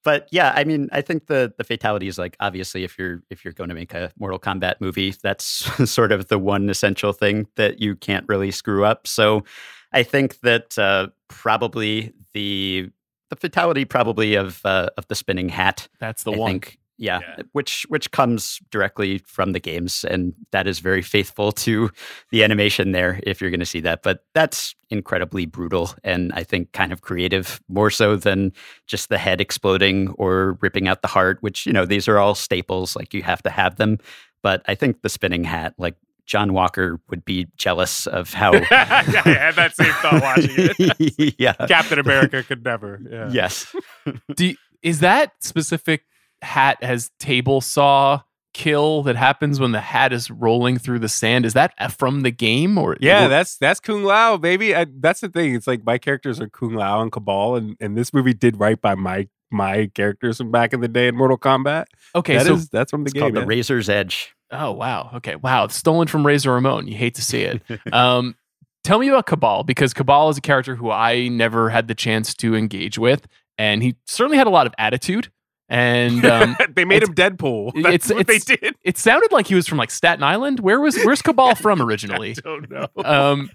but 0.06 0.30
yeah, 0.32 0.54
I 0.56 0.64
mean, 0.64 0.88
I 0.94 1.02
think 1.02 1.28
the 1.28 1.54
the 1.58 1.66
fatality 1.66 2.08
is 2.08 2.18
like 2.18 2.38
obviously 2.40 2.86
if 2.86 2.98
you're 2.98 3.22
if 3.30 3.44
you're 3.44 3.54
going 3.54 3.70
to 3.70 3.76
make 3.76 3.94
a 3.94 4.14
Mortal 4.18 4.40
Kombat 4.40 4.76
movie, 4.80 5.14
that's 5.22 5.44
sort 5.92 6.14
of 6.14 6.30
the 6.30 6.40
one 6.40 6.70
essential 6.70 7.12
thing 7.12 7.48
that 7.58 7.82
you 7.82 7.98
can't 7.98 8.26
really 8.30 8.52
screw 8.52 8.86
up. 8.86 9.08
So 9.08 9.44
I 9.92 10.04
think 10.04 10.40
that 10.40 10.78
uh, 10.78 11.08
probably 11.34 12.14
the 12.34 12.90
the 13.30 13.36
fatality 13.36 13.86
probably 13.86 14.36
of 14.36 14.62
uh, 14.66 14.90
of 14.98 15.08
the 15.08 15.16
spinning 15.16 15.50
hat. 15.50 15.88
That's 16.00 16.24
the 16.24 16.34
I 16.34 16.38
one. 16.38 16.52
Think, 16.52 16.80
yeah, 16.98 17.22
yeah, 17.22 17.44
which 17.54 17.86
which 17.90 18.12
comes 18.12 18.60
directly 18.70 19.18
from 19.18 19.54
the 19.54 19.60
games, 19.60 20.06
and 20.06 20.34
that 20.52 20.68
is 20.68 20.80
very 20.80 21.02
faithful 21.02 21.52
to 21.52 21.90
the 22.30 22.44
animation 22.44 22.92
there. 22.92 23.20
If 23.24 23.42
you're 23.42 23.50
going 23.50 23.60
to 23.60 23.66
see 23.66 23.82
that, 23.82 24.04
but 24.04 24.24
that's 24.34 24.76
incredibly 24.92 25.48
brutal, 25.48 25.92
and 26.04 26.32
I 26.34 26.44
think 26.44 26.72
kind 26.72 26.94
of 26.94 27.02
creative, 27.02 27.60
more 27.68 27.90
so 27.90 28.16
than 28.16 28.54
just 28.86 29.10
the 29.10 29.18
head 29.18 29.42
exploding 29.42 30.10
or 30.20 30.58
ripping 30.62 30.88
out 30.88 31.02
the 31.02 31.08
heart. 31.08 31.40
Which 31.42 31.66
you 31.66 31.74
know 31.74 31.86
these 31.86 32.08
are 32.08 32.20
all 32.20 32.36
staples, 32.36 32.96
like 32.96 33.14
you 33.14 33.24
have 33.24 33.42
to 33.44 33.50
have 33.50 33.78
them. 33.78 33.98
But 34.44 34.62
I 34.68 34.76
think 34.76 35.02
the 35.02 35.10
spinning 35.10 35.46
hat, 35.46 35.74
like 35.80 35.96
John 36.26 36.54
Walker 36.54 37.00
would 37.10 37.26
be 37.26 37.48
jealous 37.58 38.08
of 38.08 38.34
how. 38.34 38.54
yeah, 38.54 38.64
I 38.72 39.30
had 39.30 39.56
that 39.56 39.76
same 39.76 39.92
thought 39.94 40.22
watching 40.22 40.52
it. 40.56 41.36
yeah, 41.40 41.54
Captain 41.68 42.00
America 42.00 42.44
could 42.44 42.64
never. 42.64 43.00
Yeah. 43.10 43.30
Yes. 43.32 43.76
Do 44.36 44.48
you, 44.48 44.56
is 44.82 45.00
that 45.00 45.32
specific 45.40 46.04
hat 46.42 46.84
has 46.84 47.10
table 47.20 47.62
saw 47.62 48.22
kill 48.54 49.02
that 49.04 49.16
happens 49.16 49.60
when 49.60 49.72
the 49.72 49.80
hat 49.80 50.14
is 50.14 50.30
rolling 50.30 50.78
through 50.78 51.00
the 51.00 51.10
sand? 51.10 51.46
Is 51.46 51.54
that 51.54 51.74
from 51.92 52.22
the 52.22 52.32
game 52.32 52.78
or? 52.78 52.98
Yeah, 53.00 53.28
that's 53.28 53.58
that's 53.58 53.80
Kung 53.80 54.04
Lao, 54.04 54.38
baby. 54.38 54.76
I, 54.76 54.86
that's 55.00 55.22
the 55.22 55.30
thing. 55.30 55.56
It's 55.56 55.68
like 55.68 55.86
my 55.86 55.98
characters 55.98 56.40
are 56.40 56.50
Kung 56.50 56.74
Lao 56.74 57.02
and 57.02 57.12
Kabal, 57.12 57.56
and 57.56 57.78
and 57.80 57.98
this 57.98 58.14
movie 58.14 58.34
did 58.34 58.60
right 58.60 58.80
by 58.80 58.96
my 58.96 59.28
my 59.52 59.90
characters 59.94 60.38
from 60.38 60.52
back 60.52 60.74
in 60.74 60.82
the 60.82 60.88
day 60.88 61.08
in 61.08 61.16
Mortal 61.16 61.38
Kombat. 61.38 61.86
Okay, 62.16 62.38
that 62.38 62.46
so 62.46 62.56
is, 62.56 62.70
that's 62.70 62.92
from 62.92 63.04
the 63.04 63.08
it's 63.08 63.14
game. 63.14 63.22
Called 63.22 63.36
yeah. 63.36 63.42
the 63.42 63.48
Razor's 63.48 63.90
Edge. 63.90 64.33
Oh 64.54 64.72
wow. 64.72 65.10
Okay. 65.16 65.36
Wow. 65.36 65.68
Stolen 65.68 66.08
from 66.08 66.26
Razor 66.26 66.52
Ramon. 66.52 66.88
You 66.88 66.96
hate 66.96 67.16
to 67.16 67.22
see 67.22 67.42
it. 67.42 67.62
Um, 67.92 68.36
tell 68.84 69.00
me 69.00 69.08
about 69.08 69.26
Kabal 69.26 69.64
because 69.64 69.94
Kabal 69.94 70.30
is 70.30 70.38
a 70.38 70.42
character 70.42 70.76
who 70.76 70.92
I 70.92 71.28
never 71.28 71.70
had 71.70 71.88
the 71.88 71.96
chance 71.96 72.34
to 72.36 72.56
engage 72.56 72.98
with, 72.98 73.28
and 73.58 73.82
he 73.84 73.96
certainly 74.06 74.38
had 74.38 74.48
a 74.48 74.52
lot 74.52 74.68
of 74.68 74.74
attitude. 74.78 75.32
And 75.70 76.24
um, 76.26 76.56
they 76.76 76.86
made 76.86 77.04
him 77.04 77.16
Deadpool. 77.16 77.82
That's 77.82 77.96
it's, 77.96 78.14
what 78.14 78.30
it's, 78.30 78.46
they 78.46 78.56
did. 78.56 78.76
It 78.84 78.98
sounded 78.98 79.32
like 79.32 79.48
he 79.48 79.56
was 79.56 79.68
from 79.68 79.78
like 79.78 79.92
Staten 79.92 80.24
Island. 80.24 80.60
Where 80.60 80.80
was 80.80 80.98
where's 81.04 81.22
Kabal 81.22 81.56
from 81.58 81.82
originally? 81.82 82.32
I 82.32 82.42
don't 82.42 82.70
know. 82.70 82.88
Um, 83.04 83.50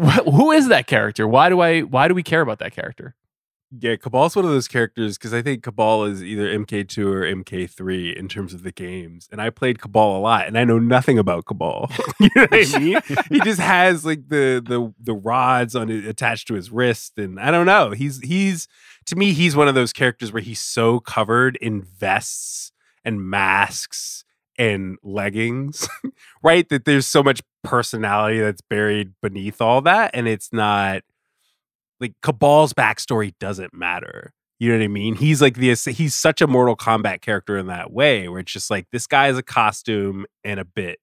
wh- 0.00 0.24
who 0.24 0.52
is 0.52 0.68
that 0.68 0.86
character? 0.86 1.26
Why 1.26 1.48
do 1.48 1.60
I? 1.60 1.80
Why 1.80 2.08
do 2.08 2.14
we 2.14 2.22
care 2.22 2.40
about 2.40 2.58
that 2.58 2.74
character? 2.74 3.14
Yeah, 3.80 3.96
Kabal's 3.96 4.36
one 4.36 4.44
of 4.44 4.50
those 4.50 4.68
characters 4.68 5.16
because 5.16 5.32
I 5.32 5.42
think 5.42 5.62
Kabal 5.62 6.04
is 6.04 6.22
either 6.22 6.46
MK2 6.46 6.98
or 7.06 7.22
MK3 7.22 8.14
in 8.14 8.28
terms 8.28 8.52
of 8.54 8.62
the 8.62 8.72
games. 8.72 9.28
And 9.32 9.40
I 9.40 9.50
played 9.50 9.80
Kabal 9.80 10.16
a 10.16 10.20
lot 10.20 10.46
and 10.46 10.58
I 10.58 10.64
know 10.64 10.78
nothing 10.78 11.18
about 11.18 11.46
Kabal. 11.46 11.90
you 12.20 12.28
know 12.36 12.46
what 12.50 12.74
I 12.74 12.78
mean? 12.78 13.00
he 13.30 13.40
just 13.40 13.60
has 13.60 14.04
like 14.04 14.28
the 14.28 14.62
the 14.64 14.92
the 15.00 15.14
rods 15.14 15.74
on 15.74 15.90
it 15.90 16.04
attached 16.04 16.46
to 16.48 16.54
his 16.54 16.70
wrist. 16.70 17.18
And 17.18 17.40
I 17.40 17.50
don't 17.50 17.66
know. 17.66 17.90
He's 17.90 18.20
he's 18.20 18.68
to 19.06 19.16
me, 19.16 19.32
he's 19.32 19.56
one 19.56 19.68
of 19.68 19.74
those 19.74 19.92
characters 19.92 20.32
where 20.32 20.42
he's 20.42 20.60
so 20.60 21.00
covered 21.00 21.56
in 21.56 21.82
vests 21.82 22.72
and 23.04 23.28
masks 23.28 24.24
and 24.56 24.98
leggings, 25.02 25.88
right? 26.42 26.68
That 26.68 26.84
there's 26.84 27.06
so 27.06 27.22
much 27.22 27.42
personality 27.62 28.40
that's 28.40 28.62
buried 28.62 29.14
beneath 29.22 29.60
all 29.60 29.80
that. 29.82 30.10
And 30.14 30.28
it's 30.28 30.52
not 30.52 31.02
like 32.04 32.14
Kabal's 32.22 32.74
backstory 32.74 33.32
doesn't 33.40 33.72
matter. 33.72 34.34
You 34.58 34.70
know 34.70 34.78
what 34.78 34.84
I 34.84 34.88
mean? 34.88 35.16
He's 35.16 35.40
like 35.40 35.56
the 35.56 35.74
he's 35.74 36.14
such 36.14 36.42
a 36.42 36.46
Mortal 36.46 36.76
Kombat 36.76 37.22
character 37.22 37.56
in 37.56 37.66
that 37.68 37.92
way, 37.92 38.28
where 38.28 38.40
it's 38.40 38.52
just 38.52 38.70
like 38.70 38.86
this 38.92 39.06
guy 39.06 39.28
is 39.28 39.38
a 39.38 39.42
costume 39.42 40.26
and 40.44 40.60
a 40.60 40.64
bit. 40.64 40.98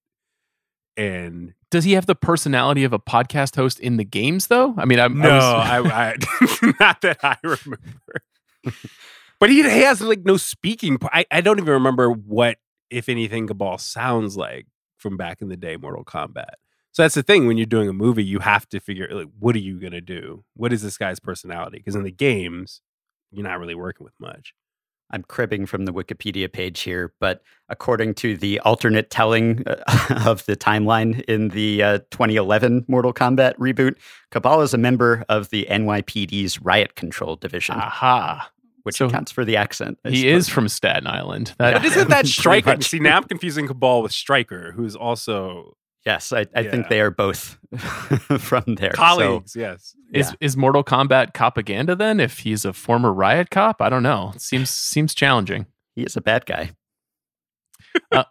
And 0.95 1.53
does 1.71 1.83
he 1.83 1.93
have 1.93 2.05
the 2.05 2.15
personality 2.15 2.83
of 2.83 2.93
a 2.93 2.99
podcast 2.99 3.55
host 3.55 3.79
in 3.79 3.97
the 3.97 4.03
games, 4.03 4.47
though? 4.47 4.75
I 4.77 4.85
mean, 4.85 4.99
I'm 4.99 5.17
no, 5.17 5.29
I, 5.29 5.79
was... 5.81 5.91
I, 5.91 6.15
I 6.61 6.73
not 6.79 7.01
that 7.01 7.17
I 7.23 7.37
remember. 7.41 7.79
but 9.39 9.49
he 9.49 9.61
has 9.63 10.01
like 10.01 10.23
no 10.23 10.37
speaking. 10.37 10.97
I, 11.03 11.25
I 11.31 11.41
don't 11.41 11.59
even 11.59 11.73
remember 11.73 12.11
what, 12.11 12.57
if 12.89 13.09
anything, 13.09 13.47
Kabal 13.47 13.79
sounds 13.79 14.37
like 14.37 14.67
from 14.97 15.17
back 15.17 15.41
in 15.41 15.49
the 15.49 15.57
day, 15.57 15.77
Mortal 15.77 16.05
Kombat. 16.05 16.55
So 16.93 17.03
that's 17.03 17.15
the 17.15 17.23
thing 17.23 17.47
when 17.47 17.57
you're 17.57 17.65
doing 17.65 17.87
a 17.87 17.93
movie, 17.93 18.23
you 18.23 18.39
have 18.39 18.67
to 18.69 18.79
figure 18.79 19.07
like 19.11 19.29
what 19.39 19.55
are 19.55 19.59
you 19.59 19.79
gonna 19.79 20.01
do? 20.01 20.43
What 20.55 20.73
is 20.73 20.81
this 20.81 20.97
guy's 20.97 21.19
personality? 21.19 21.77
Because 21.77 21.95
in 21.95 22.03
the 22.03 22.11
games, 22.11 22.81
you're 23.31 23.47
not 23.47 23.59
really 23.59 23.75
working 23.75 24.03
with 24.03 24.13
much. 24.19 24.53
I'm 25.11 25.23
cribbing 25.23 25.65
from 25.65 25.85
the 25.85 25.93
Wikipedia 25.93 26.51
page 26.51 26.81
here, 26.81 27.13
but 27.19 27.41
according 27.69 28.13
to 28.15 28.37
the 28.37 28.59
alternate 28.61 29.09
telling 29.09 29.63
uh, 29.67 30.23
of 30.25 30.45
the 30.45 30.55
timeline 30.55 31.21
in 31.23 31.49
the 31.49 31.83
uh, 31.83 31.97
2011 32.11 32.85
Mortal 32.87 33.13
Kombat 33.13 33.55
reboot, 33.57 33.95
Kabal 34.31 34.61
is 34.61 34.73
a 34.73 34.77
member 34.77 35.25
of 35.27 35.49
the 35.49 35.67
NYPD's 35.69 36.61
Riot 36.61 36.95
Control 36.95 37.35
Division. 37.35 37.75
Aha. 37.75 38.49
Which 38.83 38.97
so 38.97 39.05
accounts 39.05 39.31
for 39.31 39.45
the 39.45 39.57
accent. 39.57 39.99
I 40.05 40.09
he 40.09 40.21
suppose. 40.21 40.37
is 40.37 40.49
from 40.49 40.67
Staten 40.67 41.07
Island. 41.07 41.53
That, 41.59 41.83
yeah. 41.83 41.87
Isn't 41.87 42.09
that 42.09 42.25
Stryker? 42.25 42.81
See, 42.81 42.99
now 42.99 43.17
I'm 43.17 43.23
confusing 43.25 43.67
Kabal 43.67 44.01
with 44.01 44.11
Stryker, 44.11 44.71
who's 44.71 44.95
also 44.95 45.77
Yes, 46.05 46.33
I, 46.33 46.47
I 46.55 46.61
yeah. 46.61 46.71
think 46.71 46.89
they 46.89 46.99
are 46.99 47.11
both 47.11 47.59
from 48.39 48.75
there. 48.75 48.91
Colleagues, 48.91 49.53
so, 49.53 49.59
yes. 49.59 49.95
Is 50.13 50.29
yeah. 50.29 50.35
is 50.39 50.57
Mortal 50.57 50.83
Kombat 50.83 51.33
propaganda 51.33 51.95
then? 51.95 52.19
If 52.19 52.39
he's 52.39 52.65
a 52.65 52.73
former 52.73 53.13
riot 53.13 53.51
cop, 53.51 53.81
I 53.81 53.89
don't 53.89 54.01
know. 54.01 54.31
It 54.35 54.41
seems 54.41 54.71
seems 54.71 55.13
challenging. 55.13 55.67
He 55.95 56.03
is 56.03 56.15
a 56.15 56.21
bad 56.21 56.45
guy. 56.47 56.71
uh, 58.11 58.23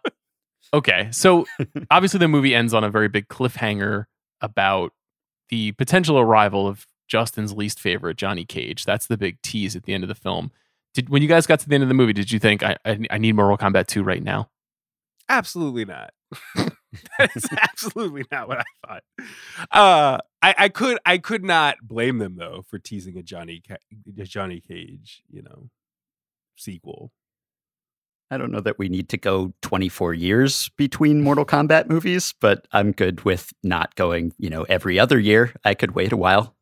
okay, 0.73 1.07
so 1.11 1.45
obviously 1.91 2.17
the 2.17 2.27
movie 2.27 2.53
ends 2.53 2.73
on 2.73 2.83
a 2.83 2.89
very 2.89 3.07
big 3.07 3.29
cliffhanger 3.29 4.05
about 4.41 4.91
the 5.49 5.71
potential 5.73 6.19
arrival 6.19 6.67
of 6.67 6.85
Justin's 7.07 7.53
least 7.53 7.79
favorite, 7.79 8.17
Johnny 8.17 8.43
Cage. 8.43 8.83
That's 8.83 9.07
the 9.07 9.17
big 9.17 9.41
tease 9.41 9.75
at 9.77 9.83
the 9.83 9.93
end 9.93 10.03
of 10.03 10.09
the 10.09 10.15
film. 10.15 10.51
Did 10.93 11.07
when 11.07 11.21
you 11.21 11.29
guys 11.29 11.47
got 11.47 11.61
to 11.61 11.69
the 11.69 11.75
end 11.75 11.83
of 11.83 11.89
the 11.89 11.95
movie, 11.95 12.13
did 12.13 12.33
you 12.33 12.39
think 12.39 12.63
I 12.63 12.75
I, 12.83 12.99
I 13.11 13.17
need 13.17 13.35
Mortal 13.35 13.57
Kombat 13.57 13.87
2 13.87 14.03
right 14.03 14.21
now? 14.21 14.49
Absolutely 15.29 15.85
not. 15.85 16.11
that 17.19 17.35
is 17.35 17.47
absolutely 17.57 18.25
not 18.31 18.47
what 18.47 18.59
I 18.59 18.63
thought. 18.87 19.03
Uh, 19.71 20.17
I, 20.41 20.55
I 20.57 20.69
could 20.69 20.99
I 21.05 21.17
could 21.17 21.43
not 21.43 21.77
blame 21.81 22.17
them 22.17 22.35
though 22.35 22.65
for 22.67 22.79
teasing 22.79 23.17
a 23.17 23.23
Johnny 23.23 23.61
a 24.19 24.23
Johnny 24.23 24.59
Cage, 24.59 25.23
you 25.29 25.41
know, 25.41 25.69
sequel. 26.55 27.11
I 28.29 28.37
don't 28.37 28.51
know 28.51 28.61
that 28.61 28.79
we 28.79 28.87
need 28.87 29.09
to 29.09 29.17
go 29.17 29.53
24 29.61 30.13
years 30.13 30.69
between 30.77 31.21
Mortal 31.21 31.45
Kombat 31.45 31.89
movies, 31.89 32.33
but 32.39 32.65
I'm 32.71 32.93
good 32.93 33.25
with 33.25 33.51
not 33.61 33.93
going, 33.95 34.31
you 34.37 34.49
know, 34.49 34.63
every 34.63 34.97
other 34.97 35.19
year. 35.19 35.53
I 35.65 35.73
could 35.73 35.95
wait 35.95 36.13
a 36.13 36.17
while. 36.17 36.55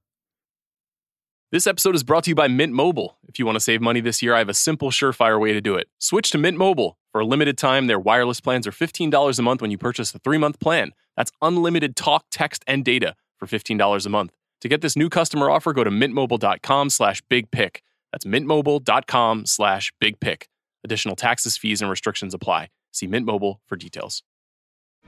This 1.51 1.65
episode 1.65 1.95
is 1.95 2.03
brought 2.03 2.25
to 2.25 2.29
you 2.29 2.35
by 2.35 2.47
Mint 2.47 2.73
Mobile. 2.73 3.17
If 3.27 3.39
you 3.39 3.45
want 3.47 3.55
to 3.55 3.59
save 3.59 3.81
money 3.81 4.01
this 4.01 4.21
year, 4.21 4.35
I 4.35 4.38
have 4.38 4.49
a 4.49 4.53
simple, 4.53 4.91
surefire 4.91 5.41
way 5.41 5.51
to 5.51 5.59
do 5.59 5.77
it. 5.77 5.88
Switch 5.97 6.29
to 6.29 6.38
Mint 6.38 6.59
Mobile. 6.59 6.95
For 7.12 7.21
a 7.21 7.25
limited 7.25 7.57
time, 7.57 7.88
their 7.88 7.99
wireless 7.99 8.39
plans 8.39 8.67
are 8.67 8.71
$15 8.71 9.39
a 9.39 9.41
month 9.41 9.59
when 9.59 9.71
you 9.71 9.77
purchase 9.79 10.13
a 10.13 10.19
three 10.19 10.38
month 10.38 10.59
plan. 10.59 10.91
That's 11.17 11.31
unlimited 11.41 11.95
talk, 11.95 12.25
text, 12.29 12.63
and 12.67 12.85
data 12.85 13.15
for 13.39 13.47
$15 13.47 14.05
a 14.05 14.09
month. 14.09 14.35
To 14.62 14.67
get 14.67 14.81
this 14.81 14.95
new 14.95 15.09
customer 15.09 15.49
offer, 15.49 15.73
go 15.73 15.83
to 15.83 15.89
mintmobile.com 15.89 16.91
slash 16.91 17.23
big 17.29 17.49
pick. 17.49 17.81
That's 18.12 18.25
mintmobile.com 18.25 19.47
slash 19.47 19.91
big 19.99 20.19
pick. 20.19 20.49
Additional 20.83 21.15
taxes, 21.15 21.57
fees, 21.57 21.81
and 21.81 21.89
restrictions 21.89 22.35
apply. 22.35 22.67
See 22.91 23.07
Mint 23.07 23.25
Mobile 23.25 23.59
for 23.65 23.75
details. 23.75 24.21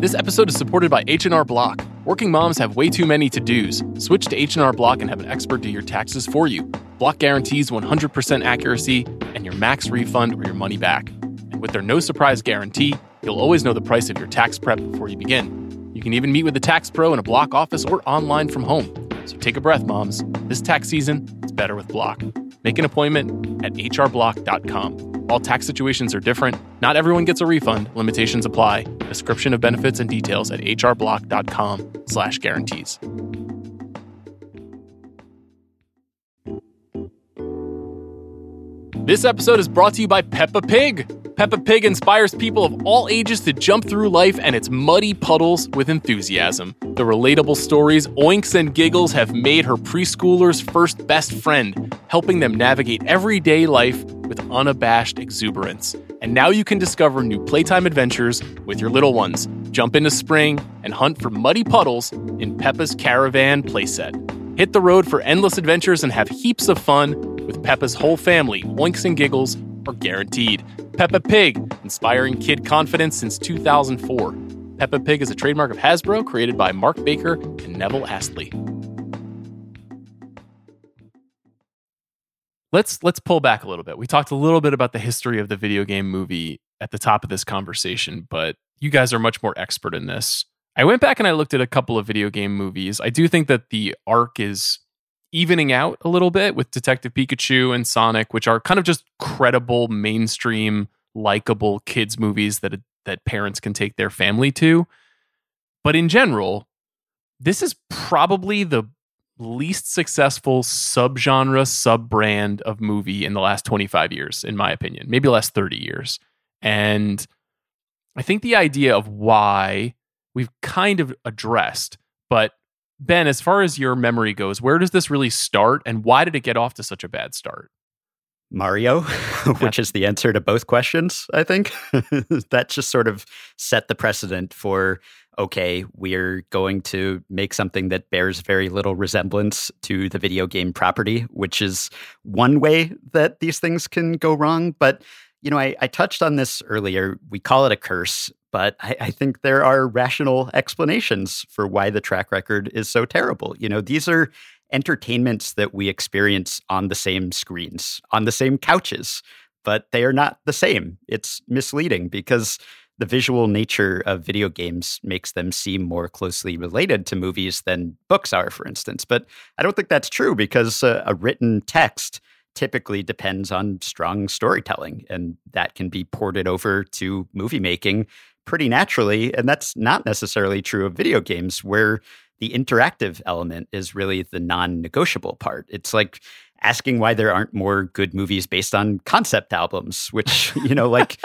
This 0.00 0.14
episode 0.14 0.48
is 0.48 0.54
supported 0.56 0.92
by 0.92 1.02
H&R 1.08 1.44
Block. 1.44 1.84
Working 2.04 2.30
moms 2.30 2.56
have 2.58 2.76
way 2.76 2.88
too 2.88 3.04
many 3.04 3.28
to-dos. 3.28 3.82
Switch 3.98 4.26
to 4.26 4.36
H&R 4.36 4.72
Block 4.72 5.00
and 5.00 5.10
have 5.10 5.18
an 5.18 5.26
expert 5.26 5.60
do 5.60 5.68
your 5.68 5.82
taxes 5.82 6.24
for 6.24 6.46
you. 6.46 6.62
Block 7.00 7.18
guarantees 7.18 7.70
100% 7.70 8.44
accuracy 8.44 9.04
and 9.34 9.44
your 9.44 9.54
max 9.56 9.90
refund 9.90 10.36
or 10.36 10.44
your 10.44 10.54
money 10.54 10.76
back. 10.76 11.08
And 11.50 11.60
with 11.60 11.72
their 11.72 11.82
no 11.82 11.98
surprise 11.98 12.42
guarantee, 12.42 12.94
you'll 13.22 13.40
always 13.40 13.64
know 13.64 13.72
the 13.72 13.80
price 13.80 14.08
of 14.08 14.18
your 14.18 14.28
tax 14.28 14.56
prep 14.56 14.78
before 14.78 15.08
you 15.08 15.16
begin. 15.16 15.90
You 15.92 16.00
can 16.00 16.12
even 16.12 16.30
meet 16.30 16.44
with 16.44 16.56
a 16.56 16.60
tax 16.60 16.90
pro 16.90 17.12
in 17.12 17.18
a 17.18 17.24
Block 17.24 17.52
office 17.52 17.84
or 17.84 18.00
online 18.08 18.50
from 18.50 18.62
home. 18.62 18.86
So 19.24 19.36
take 19.36 19.56
a 19.56 19.60
breath, 19.60 19.84
moms. 19.84 20.22
This 20.44 20.60
tax 20.60 20.88
season, 20.88 21.28
it's 21.42 21.50
better 21.50 21.74
with 21.74 21.88
Block. 21.88 22.22
Make 22.62 22.78
an 22.78 22.84
appointment 22.84 23.64
at 23.64 23.72
hrblock.com. 23.72 25.17
All 25.28 25.40
tax 25.40 25.66
situations 25.66 26.14
are 26.14 26.20
different. 26.20 26.56
Not 26.80 26.96
everyone 26.96 27.24
gets 27.24 27.40
a 27.40 27.46
refund. 27.46 27.90
Limitations 27.94 28.46
apply. 28.46 28.84
Description 29.08 29.52
of 29.52 29.60
benefits 29.60 30.00
and 30.00 30.08
details 30.08 30.50
at 30.50 30.60
hrblock.com 30.60 31.92
slash 32.06 32.38
guarantees. 32.38 32.98
This 39.04 39.24
episode 39.24 39.58
is 39.58 39.68
brought 39.68 39.94
to 39.94 40.02
you 40.02 40.08
by 40.08 40.20
Peppa 40.20 40.60
Pig. 40.60 41.14
Peppa 41.36 41.56
Pig 41.56 41.84
inspires 41.84 42.34
people 42.34 42.64
of 42.64 42.84
all 42.84 43.08
ages 43.08 43.40
to 43.40 43.52
jump 43.52 43.88
through 43.88 44.10
life 44.10 44.38
and 44.42 44.56
its 44.56 44.68
muddy 44.68 45.14
puddles 45.14 45.68
with 45.70 45.88
enthusiasm. 45.88 46.74
The 46.80 47.04
relatable 47.04 47.56
stories, 47.56 48.06
oinks, 48.08 48.54
and 48.54 48.74
giggles 48.74 49.12
have 49.12 49.32
made 49.32 49.64
her 49.64 49.76
preschooler's 49.76 50.60
first 50.60 51.06
best 51.06 51.32
friend, 51.32 51.96
helping 52.08 52.40
them 52.40 52.54
navigate 52.54 53.04
everyday 53.06 53.66
life 53.66 54.04
with 54.28 54.38
unabashed 54.50 55.18
exuberance. 55.18 55.96
And 56.22 56.34
now 56.34 56.50
you 56.50 56.64
can 56.64 56.78
discover 56.78 57.22
new 57.22 57.44
playtime 57.44 57.86
adventures 57.86 58.42
with 58.66 58.80
your 58.80 58.90
little 58.90 59.14
ones. 59.14 59.48
Jump 59.70 59.96
into 59.96 60.10
spring 60.10 60.60
and 60.84 60.94
hunt 60.94 61.20
for 61.20 61.30
muddy 61.30 61.64
puddles 61.64 62.12
in 62.12 62.56
Peppa's 62.58 62.94
Caravan 62.94 63.62
playset. 63.62 64.14
Hit 64.58 64.72
the 64.72 64.80
road 64.80 65.08
for 65.08 65.20
endless 65.22 65.56
adventures 65.56 66.02
and 66.02 66.12
have 66.12 66.28
heaps 66.28 66.68
of 66.68 66.78
fun 66.78 67.36
with 67.46 67.62
Peppa's 67.62 67.94
whole 67.94 68.16
family. 68.16 68.62
Oinks 68.64 69.04
and 69.04 69.16
giggles 69.16 69.56
are 69.86 69.94
guaranteed. 69.94 70.64
Peppa 70.96 71.20
Pig, 71.20 71.56
inspiring 71.82 72.36
kid 72.38 72.66
confidence 72.66 73.16
since 73.16 73.38
2004. 73.38 74.34
Peppa 74.78 75.00
Pig 75.00 75.22
is 75.22 75.30
a 75.30 75.34
trademark 75.34 75.70
of 75.70 75.76
Hasbro, 75.76 76.26
created 76.26 76.56
by 76.58 76.72
Mark 76.72 77.02
Baker 77.04 77.34
and 77.34 77.76
Neville 77.76 78.06
Astley. 78.06 78.52
Let's 82.72 83.02
let's 83.02 83.18
pull 83.18 83.40
back 83.40 83.64
a 83.64 83.68
little 83.68 83.84
bit. 83.84 83.96
We 83.96 84.06
talked 84.06 84.30
a 84.30 84.36
little 84.36 84.60
bit 84.60 84.74
about 84.74 84.92
the 84.92 84.98
history 84.98 85.40
of 85.40 85.48
the 85.48 85.56
video 85.56 85.84
game 85.84 86.10
movie 86.10 86.60
at 86.80 86.90
the 86.90 86.98
top 86.98 87.24
of 87.24 87.30
this 87.30 87.44
conversation, 87.44 88.26
but 88.28 88.56
you 88.78 88.90
guys 88.90 89.12
are 89.12 89.18
much 89.18 89.42
more 89.42 89.54
expert 89.56 89.94
in 89.94 90.06
this. 90.06 90.44
I 90.76 90.84
went 90.84 91.00
back 91.00 91.18
and 91.18 91.26
I 91.26 91.32
looked 91.32 91.54
at 91.54 91.60
a 91.60 91.66
couple 91.66 91.98
of 91.98 92.06
video 92.06 92.30
game 92.30 92.56
movies. 92.56 93.00
I 93.00 93.10
do 93.10 93.26
think 93.26 93.48
that 93.48 93.70
the 93.70 93.96
arc 94.06 94.38
is 94.38 94.78
evening 95.32 95.72
out 95.72 95.98
a 96.02 96.08
little 96.08 96.30
bit 96.30 96.54
with 96.54 96.70
Detective 96.70 97.14
Pikachu 97.14 97.74
and 97.74 97.86
Sonic, 97.86 98.32
which 98.32 98.46
are 98.46 98.60
kind 98.60 98.78
of 98.78 98.84
just 98.84 99.04
credible, 99.18 99.88
mainstream, 99.88 100.88
likable 101.14 101.80
kids 101.80 102.18
movies 102.18 102.60
that 102.60 102.80
that 103.06 103.24
parents 103.24 103.60
can 103.60 103.72
take 103.72 103.96
their 103.96 104.10
family 104.10 104.52
to. 104.52 104.86
But 105.82 105.96
in 105.96 106.08
general, 106.08 106.68
this 107.40 107.62
is 107.62 107.74
probably 107.88 108.62
the 108.64 108.84
least 109.38 109.92
successful 109.92 110.62
subgenre, 110.62 111.66
sub 111.66 112.08
brand 112.08 112.62
of 112.62 112.80
movie 112.80 113.24
in 113.24 113.34
the 113.34 113.40
last 113.40 113.64
25 113.64 114.12
years, 114.12 114.44
in 114.44 114.56
my 114.56 114.70
opinion, 114.72 115.06
maybe 115.08 115.28
last 115.28 115.54
30 115.54 115.76
years. 115.76 116.18
And 116.62 117.24
I 118.16 118.22
think 118.22 118.42
the 118.42 118.56
idea 118.56 118.96
of 118.96 119.08
why 119.08 119.94
we've 120.34 120.50
kind 120.60 121.00
of 121.00 121.14
addressed, 121.24 121.98
but 122.28 122.52
Ben, 123.00 123.26
as 123.26 123.40
far 123.40 123.62
as 123.62 123.78
your 123.78 123.94
memory 123.94 124.34
goes, 124.34 124.60
where 124.60 124.78
does 124.78 124.90
this 124.90 125.08
really 125.10 125.30
start 125.30 125.82
and 125.86 126.04
why 126.04 126.24
did 126.24 126.34
it 126.34 126.40
get 126.40 126.56
off 126.56 126.74
to 126.74 126.82
such 126.82 127.04
a 127.04 127.08
bad 127.08 127.34
start? 127.34 127.70
Mario, 128.50 129.00
which 129.60 129.78
is 129.78 129.92
the 129.92 130.06
answer 130.06 130.32
to 130.32 130.40
both 130.40 130.66
questions, 130.66 131.26
I 131.32 131.44
think. 131.44 131.72
that 132.50 132.66
just 132.68 132.90
sort 132.90 133.06
of 133.06 133.26
set 133.56 133.88
the 133.88 133.94
precedent 133.94 134.54
for 134.54 135.00
okay, 135.38 135.84
we're 135.94 136.44
going 136.50 136.80
to 136.82 137.22
make 137.30 137.54
something 137.54 137.88
that 137.88 138.10
bears 138.10 138.40
very 138.40 138.68
little 138.68 138.96
resemblance 138.96 139.70
to 139.82 140.08
the 140.08 140.18
video 140.18 140.46
game 140.46 140.72
property, 140.72 141.22
which 141.30 141.62
is 141.62 141.90
one 142.24 142.60
way 142.60 142.92
that 143.12 143.40
these 143.40 143.60
things 143.60 143.86
can 143.86 144.14
go 144.14 144.34
wrong. 144.34 144.74
But, 144.78 145.02
you 145.40 145.50
know, 145.50 145.58
I, 145.58 145.76
I 145.80 145.86
touched 145.86 146.22
on 146.22 146.36
this 146.36 146.60
earlier. 146.66 147.18
We 147.30 147.38
call 147.38 147.64
it 147.66 147.72
a 147.72 147.76
curse, 147.76 148.30
but 148.50 148.76
I, 148.80 148.96
I 149.00 149.10
think 149.10 149.42
there 149.42 149.64
are 149.64 149.86
rational 149.86 150.50
explanations 150.54 151.46
for 151.48 151.66
why 151.66 151.90
the 151.90 152.00
track 152.00 152.32
record 152.32 152.70
is 152.74 152.88
so 152.88 153.04
terrible. 153.04 153.54
You 153.58 153.68
know, 153.68 153.80
these 153.80 154.08
are 154.08 154.30
entertainments 154.72 155.54
that 155.54 155.72
we 155.72 155.88
experience 155.88 156.60
on 156.68 156.88
the 156.88 156.94
same 156.94 157.32
screens, 157.32 158.00
on 158.10 158.24
the 158.24 158.32
same 158.32 158.58
couches, 158.58 159.22
but 159.64 159.86
they 159.92 160.04
are 160.04 160.12
not 160.12 160.40
the 160.46 160.52
same. 160.52 160.98
It's 161.08 161.40
misleading 161.48 162.08
because 162.08 162.58
the 162.98 163.06
visual 163.06 163.46
nature 163.46 164.02
of 164.06 164.24
video 164.24 164.48
games 164.48 165.00
makes 165.02 165.32
them 165.32 165.52
seem 165.52 165.82
more 165.82 166.08
closely 166.08 166.56
related 166.56 167.06
to 167.06 167.16
movies 167.16 167.62
than 167.62 167.96
books 168.08 168.32
are, 168.32 168.50
for 168.50 168.66
instance. 168.66 169.04
But 169.04 169.26
I 169.56 169.62
don't 169.62 169.76
think 169.76 169.88
that's 169.88 170.08
true 170.08 170.34
because 170.34 170.82
uh, 170.82 171.02
a 171.06 171.14
written 171.14 171.60
text 171.62 172.20
typically 172.54 173.04
depends 173.04 173.52
on 173.52 173.80
strong 173.82 174.28
storytelling, 174.28 175.04
and 175.08 175.36
that 175.52 175.76
can 175.76 175.88
be 175.88 176.04
ported 176.04 176.48
over 176.48 176.82
to 176.82 177.28
movie 177.32 177.60
making 177.60 178.06
pretty 178.44 178.68
naturally. 178.68 179.32
And 179.34 179.48
that's 179.48 179.76
not 179.76 180.04
necessarily 180.04 180.60
true 180.60 180.84
of 180.84 180.94
video 180.94 181.20
games, 181.20 181.62
where 181.62 182.00
the 182.40 182.50
interactive 182.50 183.20
element 183.26 183.68
is 183.72 183.94
really 183.94 184.22
the 184.22 184.40
non 184.40 184.80
negotiable 184.80 185.36
part. 185.36 185.66
It's 185.68 185.94
like 185.94 186.20
asking 186.62 186.98
why 186.98 187.14
there 187.14 187.32
aren't 187.32 187.54
more 187.54 187.84
good 187.84 188.14
movies 188.14 188.46
based 188.46 188.74
on 188.74 188.98
concept 189.00 189.52
albums, 189.52 190.08
which, 190.12 190.52
you 190.64 190.74
know, 190.74 190.88
like 190.88 191.20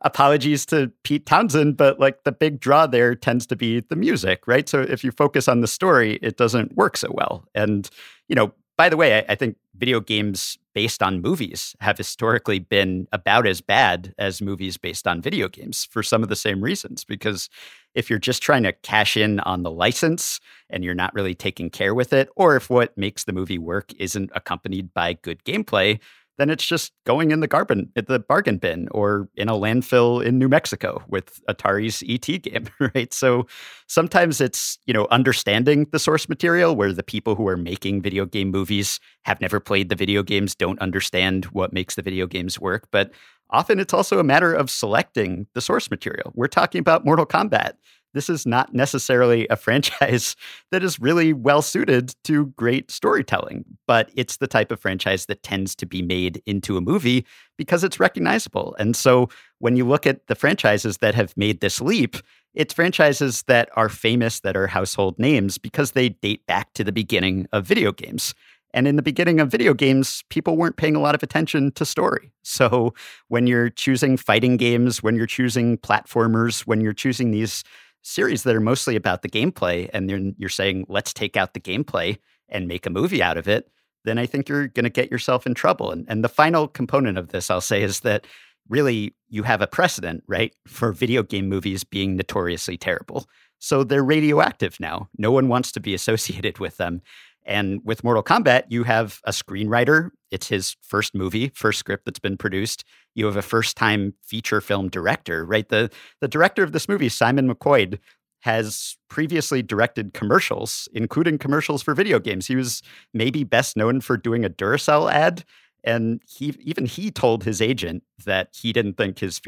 apologies 0.00 0.64
to 0.66 0.92
Pete 1.02 1.26
Townshend, 1.26 1.76
but 1.76 1.98
like 1.98 2.24
the 2.24 2.32
big 2.32 2.60
draw 2.60 2.86
there 2.86 3.14
tends 3.14 3.46
to 3.46 3.56
be 3.56 3.80
the 3.80 3.96
music, 3.96 4.46
right? 4.46 4.68
So 4.68 4.82
if 4.82 5.02
you 5.02 5.10
focus 5.10 5.48
on 5.48 5.60
the 5.60 5.66
story, 5.66 6.18
it 6.22 6.36
doesn't 6.36 6.76
work 6.76 6.96
so 6.96 7.08
well. 7.10 7.44
And, 7.54 7.88
you 8.28 8.36
know, 8.36 8.52
by 8.76 8.88
the 8.88 8.96
way, 8.96 9.18
I, 9.18 9.32
I 9.32 9.34
think 9.34 9.56
video 9.76 10.00
games 10.00 10.56
based 10.72 11.02
on 11.02 11.20
movies 11.20 11.74
have 11.80 11.98
historically 11.98 12.60
been 12.60 13.08
about 13.12 13.46
as 13.46 13.60
bad 13.60 14.14
as 14.18 14.40
movies 14.40 14.76
based 14.76 15.08
on 15.08 15.20
video 15.20 15.48
games 15.48 15.84
for 15.84 16.04
some 16.04 16.22
of 16.22 16.28
the 16.28 16.36
same 16.36 16.62
reasons. 16.62 17.04
Because 17.04 17.48
if 17.94 18.08
you're 18.08 18.20
just 18.20 18.40
trying 18.40 18.62
to 18.62 18.72
cash 18.72 19.16
in 19.16 19.40
on 19.40 19.64
the 19.64 19.70
license 19.70 20.38
and 20.70 20.84
you're 20.84 20.94
not 20.94 21.12
really 21.14 21.34
taking 21.34 21.70
care 21.70 21.94
with 21.94 22.12
it, 22.12 22.28
or 22.36 22.54
if 22.54 22.70
what 22.70 22.96
makes 22.96 23.24
the 23.24 23.32
movie 23.32 23.58
work 23.58 23.92
isn't 23.98 24.30
accompanied 24.36 24.94
by 24.94 25.14
good 25.14 25.42
gameplay, 25.42 25.98
then 26.38 26.50
it's 26.50 26.64
just 26.64 26.92
going 27.04 27.30
in 27.30 27.40
the 27.40 27.46
garden 27.46 27.90
at 27.96 28.06
the 28.06 28.18
bargain 28.18 28.58
bin 28.58 28.88
or 28.92 29.28
in 29.34 29.48
a 29.48 29.52
landfill 29.52 30.24
in 30.24 30.38
New 30.38 30.48
Mexico 30.48 31.02
with 31.08 31.40
Atari's 31.46 32.02
ET 32.08 32.42
game, 32.42 32.68
right? 32.94 33.12
So 33.12 33.46
sometimes 33.86 34.40
it's, 34.40 34.78
you 34.86 34.94
know, 34.94 35.06
understanding 35.10 35.86
the 35.92 35.98
source 35.98 36.28
material 36.28 36.74
where 36.76 36.92
the 36.92 37.02
people 37.02 37.34
who 37.34 37.46
are 37.48 37.56
making 37.56 38.02
video 38.02 38.24
game 38.24 38.50
movies 38.50 39.00
have 39.24 39.40
never 39.40 39.60
played 39.60 39.88
the 39.88 39.96
video 39.96 40.22
games, 40.22 40.54
don't 40.54 40.80
understand 40.80 41.46
what 41.46 41.72
makes 41.72 41.96
the 41.96 42.02
video 42.02 42.26
games 42.26 42.58
work, 42.58 42.88
but 42.90 43.10
often 43.50 43.80
it's 43.80 43.94
also 43.94 44.18
a 44.18 44.24
matter 44.24 44.52
of 44.52 44.70
selecting 44.70 45.46
the 45.54 45.60
source 45.60 45.90
material. 45.90 46.32
We're 46.34 46.48
talking 46.48 46.78
about 46.78 47.04
Mortal 47.04 47.26
Kombat 47.26 47.72
this 48.14 48.28
is 48.28 48.46
not 48.46 48.74
necessarily 48.74 49.46
a 49.48 49.56
franchise 49.56 50.36
that 50.70 50.82
is 50.82 51.00
really 51.00 51.32
well 51.32 51.62
suited 51.62 52.14
to 52.24 52.46
great 52.56 52.90
storytelling, 52.90 53.64
but 53.86 54.10
it's 54.14 54.38
the 54.38 54.46
type 54.46 54.72
of 54.72 54.80
franchise 54.80 55.26
that 55.26 55.42
tends 55.42 55.74
to 55.76 55.86
be 55.86 56.02
made 56.02 56.42
into 56.46 56.76
a 56.76 56.80
movie 56.80 57.26
because 57.56 57.84
it's 57.84 58.00
recognizable. 58.00 58.74
And 58.78 58.96
so 58.96 59.28
when 59.58 59.76
you 59.76 59.86
look 59.86 60.06
at 60.06 60.26
the 60.26 60.34
franchises 60.34 60.98
that 60.98 61.14
have 61.14 61.36
made 61.36 61.60
this 61.60 61.80
leap, 61.80 62.16
it's 62.54 62.74
franchises 62.74 63.44
that 63.44 63.68
are 63.76 63.88
famous, 63.88 64.40
that 64.40 64.56
are 64.56 64.66
household 64.66 65.18
names 65.18 65.58
because 65.58 65.92
they 65.92 66.10
date 66.10 66.46
back 66.46 66.72
to 66.74 66.84
the 66.84 66.92
beginning 66.92 67.46
of 67.52 67.66
video 67.66 67.92
games. 67.92 68.34
And 68.74 68.86
in 68.86 68.96
the 68.96 69.02
beginning 69.02 69.40
of 69.40 69.50
video 69.50 69.72
games, 69.72 70.22
people 70.28 70.56
weren't 70.56 70.76
paying 70.76 70.94
a 70.94 71.00
lot 71.00 71.14
of 71.14 71.22
attention 71.22 71.72
to 71.72 71.84
story. 71.84 72.32
So 72.42 72.94
when 73.28 73.46
you're 73.46 73.70
choosing 73.70 74.16
fighting 74.16 74.56
games, 74.56 75.02
when 75.02 75.14
you're 75.14 75.26
choosing 75.26 75.78
platformers, 75.78 76.62
when 76.62 76.80
you're 76.80 76.92
choosing 76.92 77.30
these 77.30 77.64
series 78.02 78.42
that 78.42 78.54
are 78.54 78.60
mostly 78.60 78.96
about 78.96 79.22
the 79.22 79.28
gameplay 79.28 79.88
and 79.92 80.08
then 80.08 80.34
you're 80.38 80.48
saying 80.48 80.84
let's 80.88 81.12
take 81.12 81.36
out 81.36 81.54
the 81.54 81.60
gameplay 81.60 82.18
and 82.48 82.68
make 82.68 82.86
a 82.86 82.90
movie 82.90 83.22
out 83.22 83.36
of 83.36 83.48
it 83.48 83.70
then 84.04 84.18
i 84.18 84.26
think 84.26 84.48
you're 84.48 84.68
going 84.68 84.84
to 84.84 84.90
get 84.90 85.10
yourself 85.10 85.46
in 85.46 85.54
trouble. 85.54 85.90
And, 85.90 86.06
and 86.08 86.24
the 86.24 86.28
final 86.28 86.68
component 86.68 87.18
of 87.18 87.28
this 87.28 87.50
i'll 87.50 87.60
say 87.60 87.82
is 87.82 88.00
that 88.00 88.26
really 88.68 89.14
you 89.28 89.42
have 89.42 89.62
a 89.62 89.66
precedent 89.66 90.22
right 90.26 90.54
for 90.66 90.92
video 90.92 91.22
game 91.22 91.48
movies 91.48 91.84
being 91.84 92.16
notoriously 92.16 92.76
terrible. 92.76 93.26
So 93.58 93.82
they're 93.82 94.04
radioactive 94.04 94.78
now. 94.78 95.08
No 95.18 95.32
one 95.32 95.48
wants 95.48 95.72
to 95.72 95.80
be 95.80 95.94
associated 95.94 96.58
with 96.58 96.76
them 96.76 97.02
and 97.48 97.80
with 97.82 98.04
Mortal 98.04 98.22
Kombat, 98.22 98.64
you 98.68 98.84
have 98.84 99.20
a 99.24 99.30
screenwriter. 99.30 100.10
It's 100.30 100.48
his 100.48 100.76
first 100.82 101.14
movie, 101.14 101.50
first 101.54 101.78
script 101.78 102.04
that's 102.04 102.18
been 102.18 102.36
produced. 102.36 102.84
You 103.14 103.24
have 103.24 103.36
a 103.36 103.42
first 103.42 103.76
time 103.76 104.14
feature 104.22 104.60
film 104.60 104.90
director, 104.90 105.46
right? 105.46 105.66
The, 105.68 105.90
the 106.20 106.28
director 106.28 106.62
of 106.62 106.72
this 106.72 106.88
movie, 106.88 107.08
Simon 107.08 107.52
McQuoid, 107.52 107.98
has 108.40 108.96
previously 109.08 109.62
directed 109.62 110.12
commercials, 110.12 110.88
including 110.92 111.38
commercials 111.38 111.82
for 111.82 111.94
video 111.94 112.18
games. 112.18 112.46
He 112.46 112.54
was 112.54 112.82
maybe 113.14 113.42
best 113.44 113.76
known 113.76 114.02
for 114.02 114.16
doing 114.16 114.44
a 114.44 114.50
Duracell 114.50 115.10
ad. 115.10 115.44
And 115.84 116.20
he 116.28 116.54
even 116.60 116.86
he 116.86 117.10
told 117.10 117.44
his 117.44 117.62
agent 117.62 118.02
that 118.26 118.48
he 118.52 118.72
didn't 118.72 118.94
think 118.98 119.20
his 119.20 119.40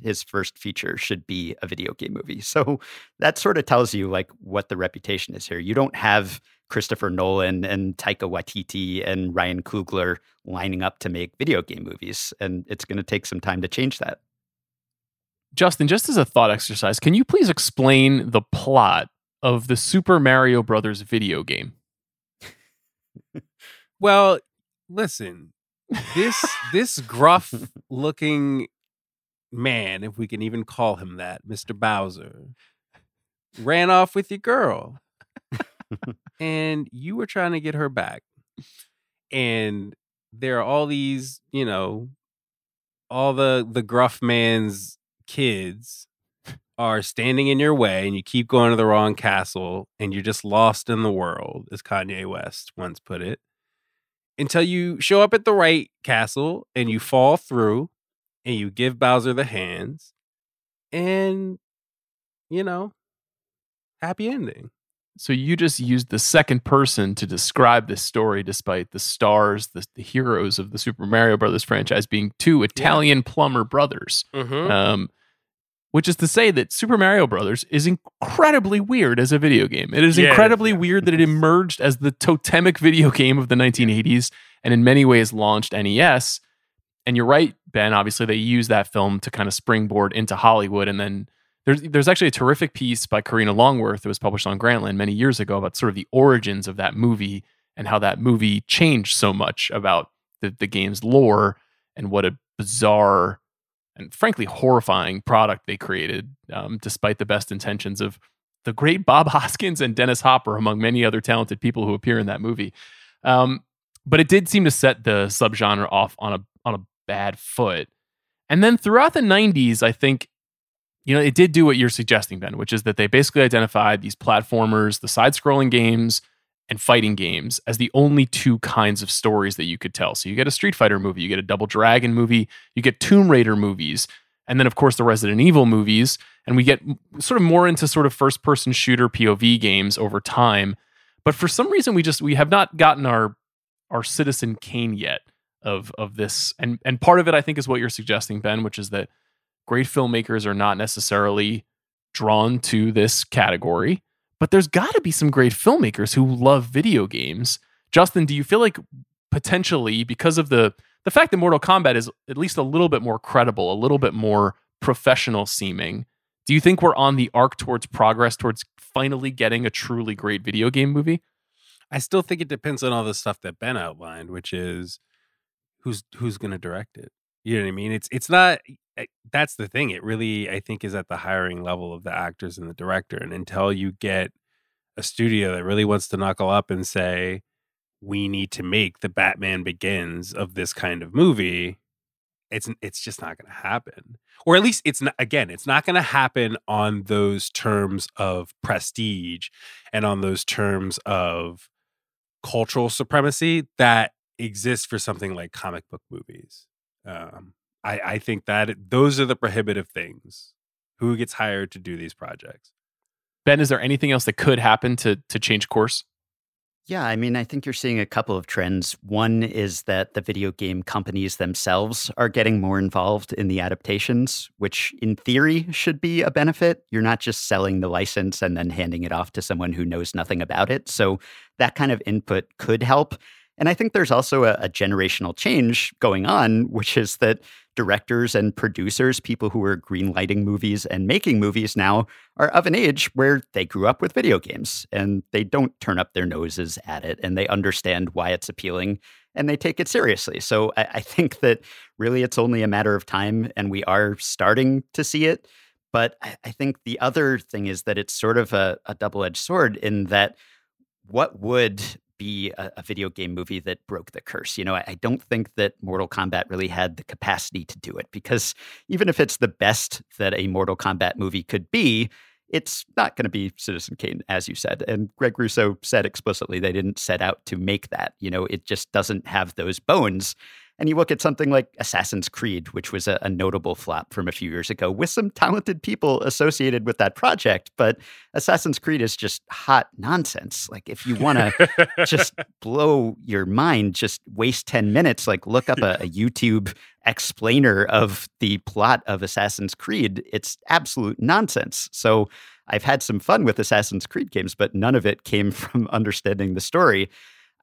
his 0.00 0.22
first 0.22 0.56
feature 0.56 0.96
should 0.96 1.26
be 1.26 1.54
a 1.60 1.66
video 1.66 1.92
game 1.94 2.14
movie. 2.14 2.40
So 2.40 2.80
that 3.18 3.36
sort 3.36 3.58
of 3.58 3.66
tells 3.66 3.92
you 3.92 4.08
like 4.08 4.30
what 4.40 4.68
the 4.68 4.76
reputation 4.76 5.34
is 5.34 5.46
here. 5.46 5.58
You 5.58 5.74
don't 5.74 5.94
have 5.96 6.40
Christopher 6.72 7.10
Nolan 7.10 7.66
and 7.66 7.98
Taika 7.98 8.30
Waititi 8.30 9.06
and 9.06 9.34
Ryan 9.34 9.62
Coogler 9.62 10.16
lining 10.46 10.82
up 10.82 11.00
to 11.00 11.10
make 11.10 11.36
video 11.36 11.60
game 11.60 11.84
movies. 11.84 12.32
And 12.40 12.64
it's 12.66 12.86
going 12.86 12.96
to 12.96 13.02
take 13.02 13.26
some 13.26 13.40
time 13.40 13.60
to 13.60 13.68
change 13.68 13.98
that. 13.98 14.20
Justin, 15.54 15.86
just 15.86 16.08
as 16.08 16.16
a 16.16 16.24
thought 16.24 16.50
exercise, 16.50 16.98
can 16.98 17.12
you 17.12 17.26
please 17.26 17.50
explain 17.50 18.30
the 18.30 18.40
plot 18.40 19.10
of 19.42 19.68
the 19.68 19.76
Super 19.76 20.18
Mario 20.18 20.62
Brothers 20.62 21.02
video 21.02 21.42
game? 21.42 21.74
well, 24.00 24.38
listen, 24.88 25.52
this 26.14 26.42
this 26.72 27.00
gruff 27.00 27.52
looking 27.90 28.68
man, 29.52 30.04
if 30.04 30.16
we 30.16 30.26
can 30.26 30.40
even 30.40 30.64
call 30.64 30.96
him 30.96 31.16
that, 31.18 31.46
Mr. 31.46 31.78
Bowser, 31.78 32.46
ran 33.60 33.90
off 33.90 34.14
with 34.14 34.30
your 34.30 34.38
girl 34.38 35.02
and 36.40 36.88
you 36.92 37.16
were 37.16 37.26
trying 37.26 37.52
to 37.52 37.60
get 37.60 37.74
her 37.74 37.88
back. 37.88 38.22
And 39.30 39.94
there 40.32 40.58
are 40.58 40.62
all 40.62 40.86
these, 40.86 41.40
you 41.52 41.64
know, 41.64 42.08
all 43.10 43.34
the 43.34 43.66
the 43.70 43.82
gruff 43.82 44.22
man's 44.22 44.98
kids 45.26 46.06
are 46.78 47.02
standing 47.02 47.48
in 47.48 47.60
your 47.60 47.74
way 47.74 48.06
and 48.06 48.16
you 48.16 48.22
keep 48.22 48.48
going 48.48 48.70
to 48.70 48.76
the 48.76 48.86
wrong 48.86 49.14
castle 49.14 49.88
and 50.00 50.12
you're 50.12 50.22
just 50.22 50.44
lost 50.44 50.88
in 50.88 51.02
the 51.02 51.12
world, 51.12 51.68
as 51.70 51.82
Kanye 51.82 52.26
West 52.26 52.72
once 52.76 52.98
put 52.98 53.22
it. 53.22 53.38
Until 54.38 54.62
you 54.62 55.00
show 55.00 55.20
up 55.22 55.34
at 55.34 55.44
the 55.44 55.52
right 55.52 55.90
castle 56.02 56.66
and 56.74 56.90
you 56.90 56.98
fall 56.98 57.36
through 57.36 57.90
and 58.44 58.56
you 58.56 58.70
give 58.70 58.98
Bowser 58.98 59.32
the 59.34 59.44
hands 59.44 60.12
and 60.90 61.58
you 62.50 62.62
know, 62.62 62.92
happy 64.02 64.28
ending. 64.28 64.70
So 65.18 65.32
you 65.32 65.56
just 65.56 65.78
used 65.78 66.08
the 66.08 66.18
second 66.18 66.64
person 66.64 67.14
to 67.16 67.26
describe 67.26 67.86
this 67.86 68.00
story, 68.00 68.42
despite 68.42 68.92
the 68.92 68.98
stars, 68.98 69.68
the, 69.68 69.84
the 69.94 70.02
heroes 70.02 70.58
of 70.58 70.70
the 70.70 70.78
Super 70.78 71.06
Mario 71.06 71.36
Brothers 71.36 71.62
franchise 71.62 72.06
being 72.06 72.32
two 72.38 72.62
Italian 72.62 73.18
yeah. 73.18 73.32
plumber 73.32 73.64
brothers. 73.64 74.24
Mm-hmm. 74.34 74.70
Um, 74.70 75.08
which 75.92 76.08
is 76.08 76.16
to 76.16 76.26
say 76.26 76.50
that 76.50 76.72
Super 76.72 76.96
Mario 76.96 77.26
Brothers 77.26 77.64
is 77.64 77.86
incredibly 77.86 78.80
weird 78.80 79.20
as 79.20 79.30
a 79.30 79.38
video 79.38 79.68
game. 79.68 79.92
It 79.92 80.02
is 80.02 80.16
yeah, 80.16 80.30
incredibly 80.30 80.70
yeah. 80.70 80.78
weird 80.78 81.04
that 81.04 81.14
it 81.14 81.20
emerged 81.20 81.82
as 81.82 81.98
the 81.98 82.10
totemic 82.10 82.78
video 82.78 83.10
game 83.10 83.38
of 83.38 83.48
the 83.48 83.54
1980s 83.54 84.32
and 84.64 84.72
in 84.72 84.82
many 84.82 85.04
ways 85.04 85.34
launched 85.34 85.74
NES. 85.74 86.40
And 87.04 87.16
you're 87.16 87.26
right, 87.26 87.54
Ben. 87.66 87.92
Obviously, 87.92 88.24
they 88.24 88.34
used 88.34 88.70
that 88.70 88.90
film 88.90 89.20
to 89.20 89.30
kind 89.30 89.46
of 89.46 89.52
springboard 89.52 90.14
into 90.14 90.34
Hollywood 90.34 90.88
and 90.88 90.98
then 90.98 91.28
there's 91.66 91.82
there's 91.82 92.08
actually 92.08 92.28
a 92.28 92.32
terrific 92.32 92.74
piece 92.74 93.06
by 93.06 93.20
Karina 93.20 93.52
Longworth 93.52 94.02
that 94.02 94.08
was 94.08 94.18
published 94.18 94.46
on 94.46 94.58
Grantland 94.58 94.96
many 94.96 95.12
years 95.12 95.40
ago 95.40 95.58
about 95.58 95.76
sort 95.76 95.90
of 95.90 95.94
the 95.94 96.08
origins 96.10 96.66
of 96.66 96.76
that 96.76 96.96
movie 96.96 97.44
and 97.76 97.88
how 97.88 97.98
that 97.98 98.20
movie 98.20 98.62
changed 98.62 99.16
so 99.16 99.32
much 99.32 99.70
about 99.72 100.10
the, 100.40 100.54
the 100.58 100.66
game's 100.66 101.04
lore 101.04 101.56
and 101.96 102.10
what 102.10 102.24
a 102.24 102.36
bizarre 102.58 103.40
and 103.96 104.12
frankly 104.12 104.44
horrifying 104.44 105.20
product 105.20 105.66
they 105.66 105.76
created, 105.76 106.34
um, 106.52 106.78
despite 106.80 107.18
the 107.18 107.26
best 107.26 107.52
intentions 107.52 108.00
of 108.00 108.18
the 108.64 108.72
great 108.72 109.04
Bob 109.04 109.28
Hoskins 109.30 109.80
and 109.80 109.94
Dennis 109.94 110.22
Hopper, 110.22 110.56
among 110.56 110.78
many 110.78 111.04
other 111.04 111.20
talented 111.20 111.60
people 111.60 111.86
who 111.86 111.94
appear 111.94 112.18
in 112.18 112.26
that 112.26 112.40
movie. 112.40 112.72
Um, 113.24 113.64
but 114.04 114.20
it 114.20 114.28
did 114.28 114.48
seem 114.48 114.64
to 114.64 114.70
set 114.70 115.04
the 115.04 115.26
subgenre 115.26 115.88
off 115.92 116.16
on 116.18 116.32
a 116.32 116.44
on 116.64 116.74
a 116.74 116.78
bad 117.06 117.38
foot. 117.38 117.88
And 118.48 118.62
then 118.62 118.76
throughout 118.76 119.14
the 119.14 119.20
90s, 119.20 119.82
I 119.82 119.92
think, 119.92 120.28
you 121.04 121.14
know, 121.14 121.20
it 121.20 121.34
did 121.34 121.52
do 121.52 121.64
what 121.64 121.76
you're 121.76 121.88
suggesting, 121.88 122.38
Ben, 122.38 122.56
which 122.56 122.72
is 122.72 122.84
that 122.84 122.96
they 122.96 123.06
basically 123.06 123.42
identified 123.42 124.02
these 124.02 124.14
platformers, 124.14 125.00
the 125.00 125.08
side 125.08 125.34
scrolling 125.34 125.70
games, 125.70 126.22
and 126.68 126.80
fighting 126.80 127.14
games 127.14 127.60
as 127.66 127.76
the 127.78 127.90
only 127.92 128.24
two 128.24 128.58
kinds 128.60 129.02
of 129.02 129.10
stories 129.10 129.56
that 129.56 129.64
you 129.64 129.76
could 129.76 129.92
tell. 129.92 130.14
So 130.14 130.28
you 130.28 130.34
get 130.34 130.46
a 130.46 130.50
Street 130.50 130.74
Fighter 130.74 130.98
movie, 130.98 131.22
you 131.22 131.28
get 131.28 131.38
a 131.38 131.42
Double 131.42 131.66
Dragon 131.66 132.14
movie, 132.14 132.48
you 132.74 132.82
get 132.82 133.00
Tomb 133.00 133.30
Raider 133.30 133.56
movies, 133.56 134.06
and 134.46 134.58
then 134.58 134.66
of 134.66 134.74
course 134.74 134.96
the 134.96 135.04
Resident 135.04 135.40
Evil 135.40 135.66
movies, 135.66 136.18
and 136.46 136.56
we 136.56 136.62
get 136.62 136.80
sort 137.18 137.40
of 137.40 137.42
more 137.42 137.68
into 137.68 137.86
sort 137.86 138.06
of 138.06 138.14
first 138.14 138.42
person 138.42 138.72
shooter 138.72 139.08
POV 139.08 139.60
games 139.60 139.98
over 139.98 140.20
time. 140.20 140.76
But 141.24 141.34
for 141.34 141.48
some 141.48 141.70
reason 141.70 141.94
we 141.94 142.02
just 142.02 142.22
we 142.22 142.36
have 142.36 142.50
not 142.50 142.76
gotten 142.76 143.06
our 143.06 143.36
our 143.90 144.02
Citizen 144.02 144.54
Kane 144.54 144.94
yet 144.94 145.20
of 145.62 145.92
of 145.98 146.16
this. 146.16 146.54
And 146.58 146.78
and 146.84 147.00
part 147.00 147.20
of 147.20 147.28
it 147.28 147.34
I 147.34 147.40
think 147.40 147.58
is 147.58 147.68
what 147.68 147.80
you're 147.80 147.90
suggesting 147.90 148.40
Ben, 148.40 148.62
which 148.62 148.78
is 148.78 148.90
that 148.90 149.08
great 149.66 149.86
filmmakers 149.86 150.46
are 150.46 150.54
not 150.54 150.76
necessarily 150.76 151.64
drawn 152.12 152.58
to 152.58 152.92
this 152.92 153.24
category 153.24 154.02
but 154.42 154.50
there's 154.50 154.66
got 154.66 154.92
to 154.92 155.00
be 155.00 155.12
some 155.12 155.30
great 155.30 155.52
filmmakers 155.52 156.16
who 156.16 156.26
love 156.26 156.64
video 156.64 157.06
games. 157.06 157.60
Justin, 157.92 158.26
do 158.26 158.34
you 158.34 158.42
feel 158.42 158.58
like 158.58 158.76
potentially 159.30 160.02
because 160.02 160.36
of 160.36 160.48
the 160.48 160.74
the 161.04 161.12
fact 161.12 161.30
that 161.30 161.36
Mortal 161.36 161.60
Kombat 161.60 161.94
is 161.94 162.10
at 162.28 162.36
least 162.36 162.56
a 162.56 162.62
little 162.64 162.88
bit 162.88 163.02
more 163.02 163.20
credible, 163.20 163.72
a 163.72 163.78
little 163.78 163.98
bit 163.98 164.14
more 164.14 164.56
professional 164.80 165.46
seeming, 165.46 166.06
do 166.44 166.54
you 166.54 166.60
think 166.60 166.82
we're 166.82 166.96
on 166.96 167.14
the 167.14 167.30
arc 167.32 167.56
towards 167.56 167.86
progress 167.86 168.34
towards 168.34 168.64
finally 168.76 169.30
getting 169.30 169.64
a 169.64 169.70
truly 169.70 170.16
great 170.16 170.42
video 170.42 170.70
game 170.70 170.90
movie? 170.90 171.22
I 171.92 172.00
still 172.00 172.22
think 172.22 172.40
it 172.40 172.48
depends 172.48 172.82
on 172.82 172.92
all 172.92 173.04
the 173.04 173.14
stuff 173.14 173.40
that 173.42 173.60
Ben 173.60 173.76
outlined, 173.76 174.30
which 174.30 174.52
is 174.52 174.98
who's 175.82 176.02
who's 176.16 176.36
going 176.36 176.50
to 176.50 176.58
direct 176.58 176.96
it. 176.96 177.12
You 177.44 177.58
know 177.58 177.62
what 177.66 177.68
I 177.68 177.72
mean? 177.72 177.92
It's 177.92 178.08
it's 178.10 178.28
not 178.28 178.58
that's 179.32 179.56
the 179.56 179.68
thing. 179.68 179.90
It 179.90 180.02
really 180.02 180.50
I 180.50 180.60
think 180.60 180.84
is 180.84 180.94
at 180.94 181.08
the 181.08 181.18
hiring 181.18 181.62
level 181.62 181.92
of 181.94 182.02
the 182.04 182.14
actors 182.14 182.58
and 182.58 182.68
the 182.68 182.74
director 182.74 183.16
and 183.16 183.32
until 183.32 183.72
you 183.72 183.92
get 183.92 184.32
a 184.96 185.02
studio 185.02 185.54
that 185.54 185.64
really 185.64 185.84
wants 185.84 186.08
to 186.08 186.16
knuckle 186.16 186.50
up 186.50 186.70
and 186.70 186.86
say 186.86 187.42
we 188.00 188.28
need 188.28 188.50
to 188.50 188.62
make 188.62 189.00
the 189.00 189.08
Batman 189.08 189.62
Begins 189.62 190.34
of 190.34 190.54
this 190.54 190.72
kind 190.72 191.02
of 191.02 191.14
movie, 191.14 191.78
it's 192.50 192.68
it's 192.82 193.00
just 193.00 193.22
not 193.22 193.38
going 193.38 193.50
to 193.50 193.60
happen. 193.62 194.18
Or 194.44 194.56
at 194.56 194.62
least 194.62 194.82
it's 194.84 195.00
not 195.00 195.14
again, 195.18 195.50
it's 195.50 195.66
not 195.66 195.86
going 195.86 195.94
to 195.94 196.02
happen 196.02 196.56
on 196.68 197.04
those 197.04 197.48
terms 197.50 198.08
of 198.16 198.50
prestige 198.62 199.48
and 199.92 200.04
on 200.04 200.20
those 200.20 200.44
terms 200.44 200.98
of 201.06 201.68
cultural 202.42 202.90
supremacy 202.90 203.68
that 203.78 204.12
exists 204.38 204.84
for 204.84 204.98
something 204.98 205.34
like 205.34 205.52
comic 205.52 205.84
book 205.90 206.02
movies. 206.10 206.66
Um, 207.06 207.54
I, 207.84 208.00
I 208.04 208.18
think 208.18 208.46
that 208.46 208.90
those 208.90 209.18
are 209.18 209.26
the 209.26 209.36
prohibitive 209.36 209.88
things. 209.88 210.54
Who 210.98 211.16
gets 211.16 211.34
hired 211.34 211.72
to 211.72 211.78
do 211.78 211.96
these 211.96 212.14
projects? 212.14 212.70
Ben, 213.44 213.58
is 213.58 213.68
there 213.68 213.80
anything 213.80 214.12
else 214.12 214.24
that 214.26 214.36
could 214.36 214.60
happen 214.60 214.94
to 214.96 215.16
to 215.28 215.38
change 215.38 215.68
course? 215.68 216.04
Yeah, 216.86 217.04
I 217.04 217.14
mean, 217.14 217.36
I 217.36 217.44
think 217.44 217.64
you're 217.64 217.72
seeing 217.72 218.00
a 218.00 218.06
couple 218.06 218.36
of 218.36 218.46
trends. 218.46 218.96
One 219.04 219.44
is 219.44 219.82
that 219.82 220.14
the 220.14 220.20
video 220.20 220.50
game 220.50 220.82
companies 220.82 221.36
themselves 221.36 222.10
are 222.16 222.28
getting 222.28 222.60
more 222.60 222.76
involved 222.76 223.32
in 223.34 223.46
the 223.46 223.60
adaptations, 223.60 224.50
which 224.58 224.92
in 225.00 225.14
theory 225.14 225.68
should 225.70 226.00
be 226.00 226.22
a 226.22 226.30
benefit. 226.30 226.84
You're 226.90 227.00
not 227.00 227.20
just 227.20 227.46
selling 227.46 227.80
the 227.80 227.88
license 227.88 228.42
and 228.42 228.56
then 228.56 228.70
handing 228.70 229.04
it 229.04 229.12
off 229.12 229.30
to 229.32 229.42
someone 229.42 229.72
who 229.72 229.84
knows 229.84 230.12
nothing 230.12 230.42
about 230.42 230.70
it. 230.70 230.88
So 230.88 231.20
that 231.58 231.76
kind 231.76 231.92
of 231.92 232.02
input 232.04 232.46
could 232.58 232.82
help. 232.82 233.14
And 233.62 233.68
I 233.68 233.74
think 233.74 233.92
there's 233.92 234.10
also 234.10 234.42
a, 234.42 234.54
a, 234.54 234.68
generational 234.68 235.36
change 235.36 235.94
going 236.00 236.26
on, 236.26 236.62
which 236.62 236.96
is 236.96 237.18
that 237.18 237.38
directors 237.76 238.34
and 238.34 238.56
producers, 238.56 239.20
people 239.20 239.50
who 239.50 239.62
are 239.62 239.76
greenlighting 239.76 240.42
movies 240.42 240.84
and 240.84 241.06
making 241.06 241.38
movies 241.38 241.76
now, 241.76 242.08
are 242.38 242.48
of 242.48 242.66
an 242.66 242.74
age 242.74 243.14
where 243.14 243.40
they 243.52 243.64
grew 243.64 243.86
up 243.86 244.02
with 244.02 244.14
video 244.14 244.40
games 244.40 244.84
and 244.90 245.22
they 245.30 245.44
don't 245.44 245.78
turn 245.80 246.00
up 246.00 246.12
their 246.12 246.26
noses 246.26 246.76
at 246.86 247.04
it 247.04 247.20
and 247.22 247.38
they 247.38 247.46
understand 247.46 248.08
why 248.14 248.30
it's 248.30 248.48
appealing 248.48 248.98
and 249.36 249.48
they 249.48 249.56
take 249.56 249.78
it 249.78 249.86
seriously. 249.86 250.40
So 250.40 250.72
I, 250.76 250.88
I 250.94 251.00
think 251.00 251.38
that 251.38 251.60
really 252.00 252.24
it's 252.24 252.38
only 252.38 252.64
a 252.64 252.66
matter 252.66 252.96
of 252.96 253.06
time 253.06 253.52
and 253.56 253.70
we 253.70 253.84
are 253.84 254.18
starting 254.18 254.82
to 254.94 255.04
see 255.04 255.26
it. 255.26 255.46
But 255.92 256.16
I, 256.20 256.36
I 256.42 256.50
think 256.50 256.78
the 256.84 256.98
other 256.98 257.38
thing 257.38 257.66
is 257.68 257.84
that 257.84 257.96
it's 257.96 258.12
sort 258.12 258.38
of 258.38 258.52
a, 258.52 258.78
a 258.86 258.96
double 258.96 259.22
edged 259.22 259.36
sword 259.36 259.76
in 259.76 260.06
that 260.06 260.34
what 261.06 261.38
would 261.38 261.80
be 262.22 262.52
a, 262.56 262.70
a, 262.76 262.82
video 262.82 263.10
game 263.10 263.34
movie 263.34 263.58
that 263.58 263.84
broke 263.88 264.12
the 264.12 264.20
curse. 264.20 264.56
You 264.56 264.64
know, 264.64 264.76
I, 264.76 264.84
I, 264.86 264.94
don't 264.94 265.20
think 265.22 265.50
that 265.56 265.74
Mortal 265.82 266.06
Kombat 266.06 266.44
really 266.48 266.68
had 266.68 266.96
the 266.96 267.04
capacity 267.04 267.64
to 267.64 267.78
do 267.78 267.92
it 267.96 268.06
because 268.12 268.54
even 268.88 269.08
if 269.08 269.18
it's 269.18 269.38
the 269.38 269.48
best 269.48 270.02
that 270.18 270.32
a 270.38 270.46
Mortal 270.46 270.76
Kombat 270.76 271.16
movie 271.16 271.42
could 271.42 271.68
be, 271.72 272.10
it's 272.48 272.84
not 272.96 273.16
going 273.16 273.24
to 273.24 273.30
be 273.30 273.52
Citizen 273.56 273.96
Kane, 273.96 274.22
as 274.28 274.48
you 274.48 274.54
said. 274.54 274.84
And 274.86 275.08
Greg 275.16 275.36
Russo 275.38 275.78
said 275.82 276.06
explicitly 276.06 276.60
they 276.60 276.70
didn't 276.70 276.98
set 276.98 277.20
out 277.20 277.44
to 277.46 277.56
make 277.56 277.88
that. 277.88 278.14
You 278.20 278.30
know, 278.30 278.44
it 278.46 278.64
just 278.66 278.92
doesn't 278.92 279.26
have 279.26 279.54
those 279.56 279.80
bones. 279.80 280.36
And 280.82 280.88
you 280.88 280.96
look 280.96 281.12
at 281.12 281.22
something 281.22 281.48
like 281.48 281.68
Assassin's 281.78 282.28
Creed, 282.28 282.70
which 282.70 282.90
was 282.90 283.06
a, 283.06 283.16
a, 283.22 283.28
notable 283.28 283.76
flop 283.76 284.12
from 284.12 284.26
a 284.26 284.32
few 284.32 284.50
years 284.50 284.68
ago, 284.68 284.90
with 284.90 285.10
some 285.10 285.30
talented 285.30 285.80
people 285.80 286.20
associated 286.22 286.86
with 286.86 286.98
that 286.98 287.14
project. 287.14 287.70
But 287.76 287.98
Assassin's 288.34 288.80
Creed 288.80 289.00
is 289.00 289.16
just 289.16 289.42
hot 289.48 289.86
nonsense. 289.96 290.68
Like, 290.68 290.88
if 290.88 291.06
you 291.06 291.14
want 291.14 291.38
to 291.38 291.88
just 292.04 292.34
blow 292.60 293.16
your 293.22 293.46
mind, 293.46 293.94
just 293.94 294.22
waste 294.34 294.66
10 294.66 294.92
minutes, 294.92 295.28
like, 295.28 295.46
look 295.46 295.68
up 295.68 295.78
a, 295.78 295.98
a 296.00 296.08
YouTube 296.08 296.74
explainer 297.06 297.84
of 297.84 298.28
the 298.40 298.58
plot 298.58 299.04
of 299.06 299.22
Assassin's 299.22 299.76
Creed. 299.76 300.24
It's 300.32 300.58
absolute 300.68 301.22
nonsense. 301.22 301.88
So, 301.92 302.28
I've 302.66 302.84
had 302.84 303.04
some 303.04 303.20
fun 303.20 303.44
with 303.44 303.58
Assassin's 303.58 304.06
Creed 304.06 304.30
games, 304.32 304.54
but 304.56 304.74
none 304.74 304.96
of 304.96 305.06
it 305.06 305.22
came 305.22 305.50
from 305.52 305.86
understanding 305.92 306.54
the 306.54 306.60
story. 306.60 307.08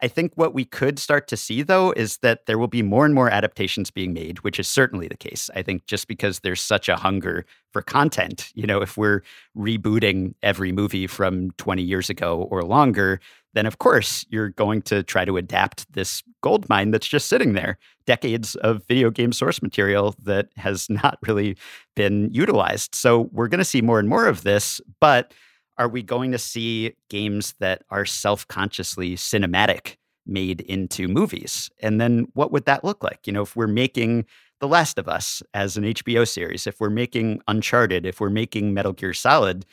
I 0.02 0.08
think 0.08 0.32
what 0.36 0.54
we 0.54 0.64
could 0.64 0.97
start 0.97 1.28
to 1.28 1.38
see, 1.38 1.62
though, 1.62 1.91
is 1.91 2.18
that 2.18 2.45
there 2.45 2.58
will 2.58 2.68
be 2.68 2.82
more 2.82 3.06
and 3.06 3.14
more 3.14 3.30
adaptations 3.30 3.91
being 3.91 4.14
made, 4.14 4.39
which 4.39 4.60
is 4.60 4.68
certainly 4.68 5.08
the 5.08 5.18
case. 5.18 5.50
I 5.56 5.62
think 5.62 5.86
just 5.88 6.08
because 6.08 6.39
there's 6.39 6.62
such 6.62 6.88
a 6.88 6.95
hunger 6.95 7.45
for 7.72 7.82
content, 7.82 8.52
you 8.56 8.66
know, 8.66 8.82
if 8.82 8.95
we're 8.97 9.22
rebooting 9.58 10.36
every 10.41 10.72
movie 10.72 11.06
from 11.06 11.52
20 11.52 11.84
years 11.84 12.10
ago 12.10 12.47
or 12.50 12.64
longer, 12.64 13.20
then 13.54 13.66
of 13.66 13.80
course 13.80 14.26
you're 14.30 14.50
going 14.50 14.82
to 14.84 15.04
try 15.04 15.26
to 15.26 15.36
adapt 15.36 15.91
this 15.93 16.24
gold 16.41 16.70
mine 16.70 16.91
that's 16.91 17.08
just 17.08 17.28
sitting 17.28 17.54
there 17.54 17.78
decades 18.06 18.56
of 18.56 18.84
video 18.88 19.10
game 19.10 19.32
source 19.32 19.62
material 19.62 20.16
that 20.24 20.47
has 20.56 20.89
not 20.89 21.18
really 21.28 21.58
been 21.95 22.30
utilized. 22.32 22.95
So 22.95 23.30
we're 23.32 23.47
going 23.47 23.60
to 23.60 23.66
see 23.66 23.82
more 23.82 24.00
and 24.00 24.08
more 24.08 24.28
of 24.28 24.43
this, 24.43 24.80
but 25.00 25.34
are 25.80 25.88
we 25.88 26.03
going 26.03 26.32
to 26.34 26.38
see 26.38 26.93
games 27.09 27.55
that 27.59 27.84
are 27.89 28.05
self 28.05 28.47
consciously 28.47 29.15
cinematic 29.15 29.95
made 30.27 30.61
into 30.61 31.07
movies? 31.07 31.71
And 31.82 31.99
then 31.99 32.27
what 32.34 32.51
would 32.51 32.65
that 32.65 32.84
look 32.84 33.03
like? 33.03 33.21
You 33.25 33.34
know, 33.34 33.41
if 33.41 33.55
we're 33.55 33.65
making 33.65 34.25
The 34.59 34.67
Last 34.67 34.99
of 34.99 35.07
Us 35.07 35.41
as 35.53 35.77
an 35.77 35.86
HBO 35.86 36.27
series, 36.27 36.67
if 36.67 36.80
we're 36.80 36.89
making 36.89 37.41
Uncharted, 37.47 38.05
if 38.05 38.19
we're 38.19 38.30
making 38.30 38.73
Metal 38.73 38.93
Gear 38.93 39.13
Solid, 39.13 39.65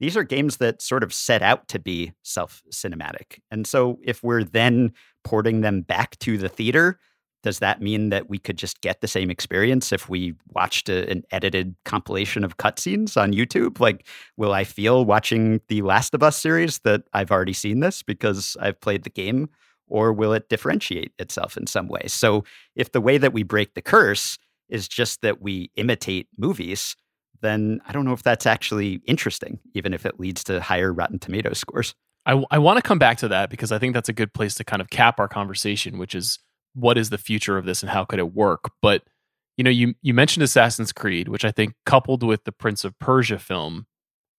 these 0.00 0.16
are 0.16 0.24
games 0.24 0.56
that 0.56 0.82
sort 0.82 1.04
of 1.04 1.14
set 1.14 1.42
out 1.42 1.68
to 1.68 1.78
be 1.78 2.12
self 2.24 2.62
cinematic. 2.70 3.38
And 3.52 3.66
so 3.66 4.00
if 4.02 4.22
we're 4.22 4.44
then 4.44 4.92
porting 5.22 5.60
them 5.60 5.82
back 5.82 6.18
to 6.18 6.36
the 6.36 6.48
theater, 6.48 6.98
does 7.42 7.58
that 7.58 7.82
mean 7.82 8.10
that 8.10 8.28
we 8.28 8.38
could 8.38 8.56
just 8.56 8.80
get 8.80 9.00
the 9.00 9.08
same 9.08 9.30
experience 9.30 9.92
if 9.92 10.08
we 10.08 10.34
watched 10.48 10.88
a, 10.88 11.08
an 11.10 11.24
edited 11.30 11.74
compilation 11.84 12.44
of 12.44 12.56
cutscenes 12.56 13.20
on 13.20 13.32
YouTube? 13.32 13.80
Like, 13.80 14.06
will 14.36 14.52
I 14.52 14.64
feel 14.64 15.04
watching 15.04 15.60
the 15.68 15.82
Last 15.82 16.14
of 16.14 16.22
Us 16.22 16.36
series 16.36 16.78
that 16.80 17.02
I've 17.12 17.30
already 17.30 17.52
seen 17.52 17.80
this 17.80 18.02
because 18.02 18.56
I've 18.60 18.80
played 18.80 19.02
the 19.02 19.10
game? 19.10 19.48
Or 19.88 20.12
will 20.12 20.32
it 20.32 20.48
differentiate 20.48 21.12
itself 21.18 21.56
in 21.56 21.66
some 21.66 21.88
way? 21.88 22.04
So, 22.06 22.44
if 22.74 22.92
the 22.92 23.00
way 23.00 23.18
that 23.18 23.32
we 23.32 23.42
break 23.42 23.74
the 23.74 23.82
curse 23.82 24.38
is 24.70 24.88
just 24.88 25.20
that 25.20 25.42
we 25.42 25.70
imitate 25.76 26.28
movies, 26.38 26.96
then 27.42 27.80
I 27.86 27.92
don't 27.92 28.06
know 28.06 28.14
if 28.14 28.22
that's 28.22 28.46
actually 28.46 29.02
interesting, 29.06 29.58
even 29.74 29.92
if 29.92 30.06
it 30.06 30.18
leads 30.18 30.44
to 30.44 30.62
higher 30.62 30.92
Rotten 30.92 31.18
Tomato 31.18 31.52
scores. 31.52 31.94
I, 32.24 32.42
I 32.50 32.58
want 32.58 32.78
to 32.78 32.82
come 32.82 32.98
back 32.98 33.18
to 33.18 33.28
that 33.28 33.50
because 33.50 33.72
I 33.72 33.78
think 33.78 33.94
that's 33.94 34.08
a 34.08 34.12
good 34.14 34.32
place 34.32 34.54
to 34.54 34.64
kind 34.64 34.80
of 34.80 34.88
cap 34.88 35.18
our 35.18 35.28
conversation, 35.28 35.98
which 35.98 36.14
is 36.14 36.38
what 36.74 36.98
is 36.98 37.10
the 37.10 37.18
future 37.18 37.58
of 37.58 37.64
this 37.64 37.82
and 37.82 37.90
how 37.90 38.04
could 38.04 38.18
it 38.18 38.34
work? 38.34 38.70
But 38.80 39.02
you 39.56 39.64
know, 39.64 39.70
you 39.70 39.94
you 40.02 40.14
mentioned 40.14 40.42
Assassin's 40.42 40.92
Creed, 40.92 41.28
which 41.28 41.44
I 41.44 41.50
think 41.50 41.74
coupled 41.84 42.22
with 42.22 42.44
the 42.44 42.52
Prince 42.52 42.84
of 42.84 42.98
Persia 42.98 43.38
film 43.38 43.86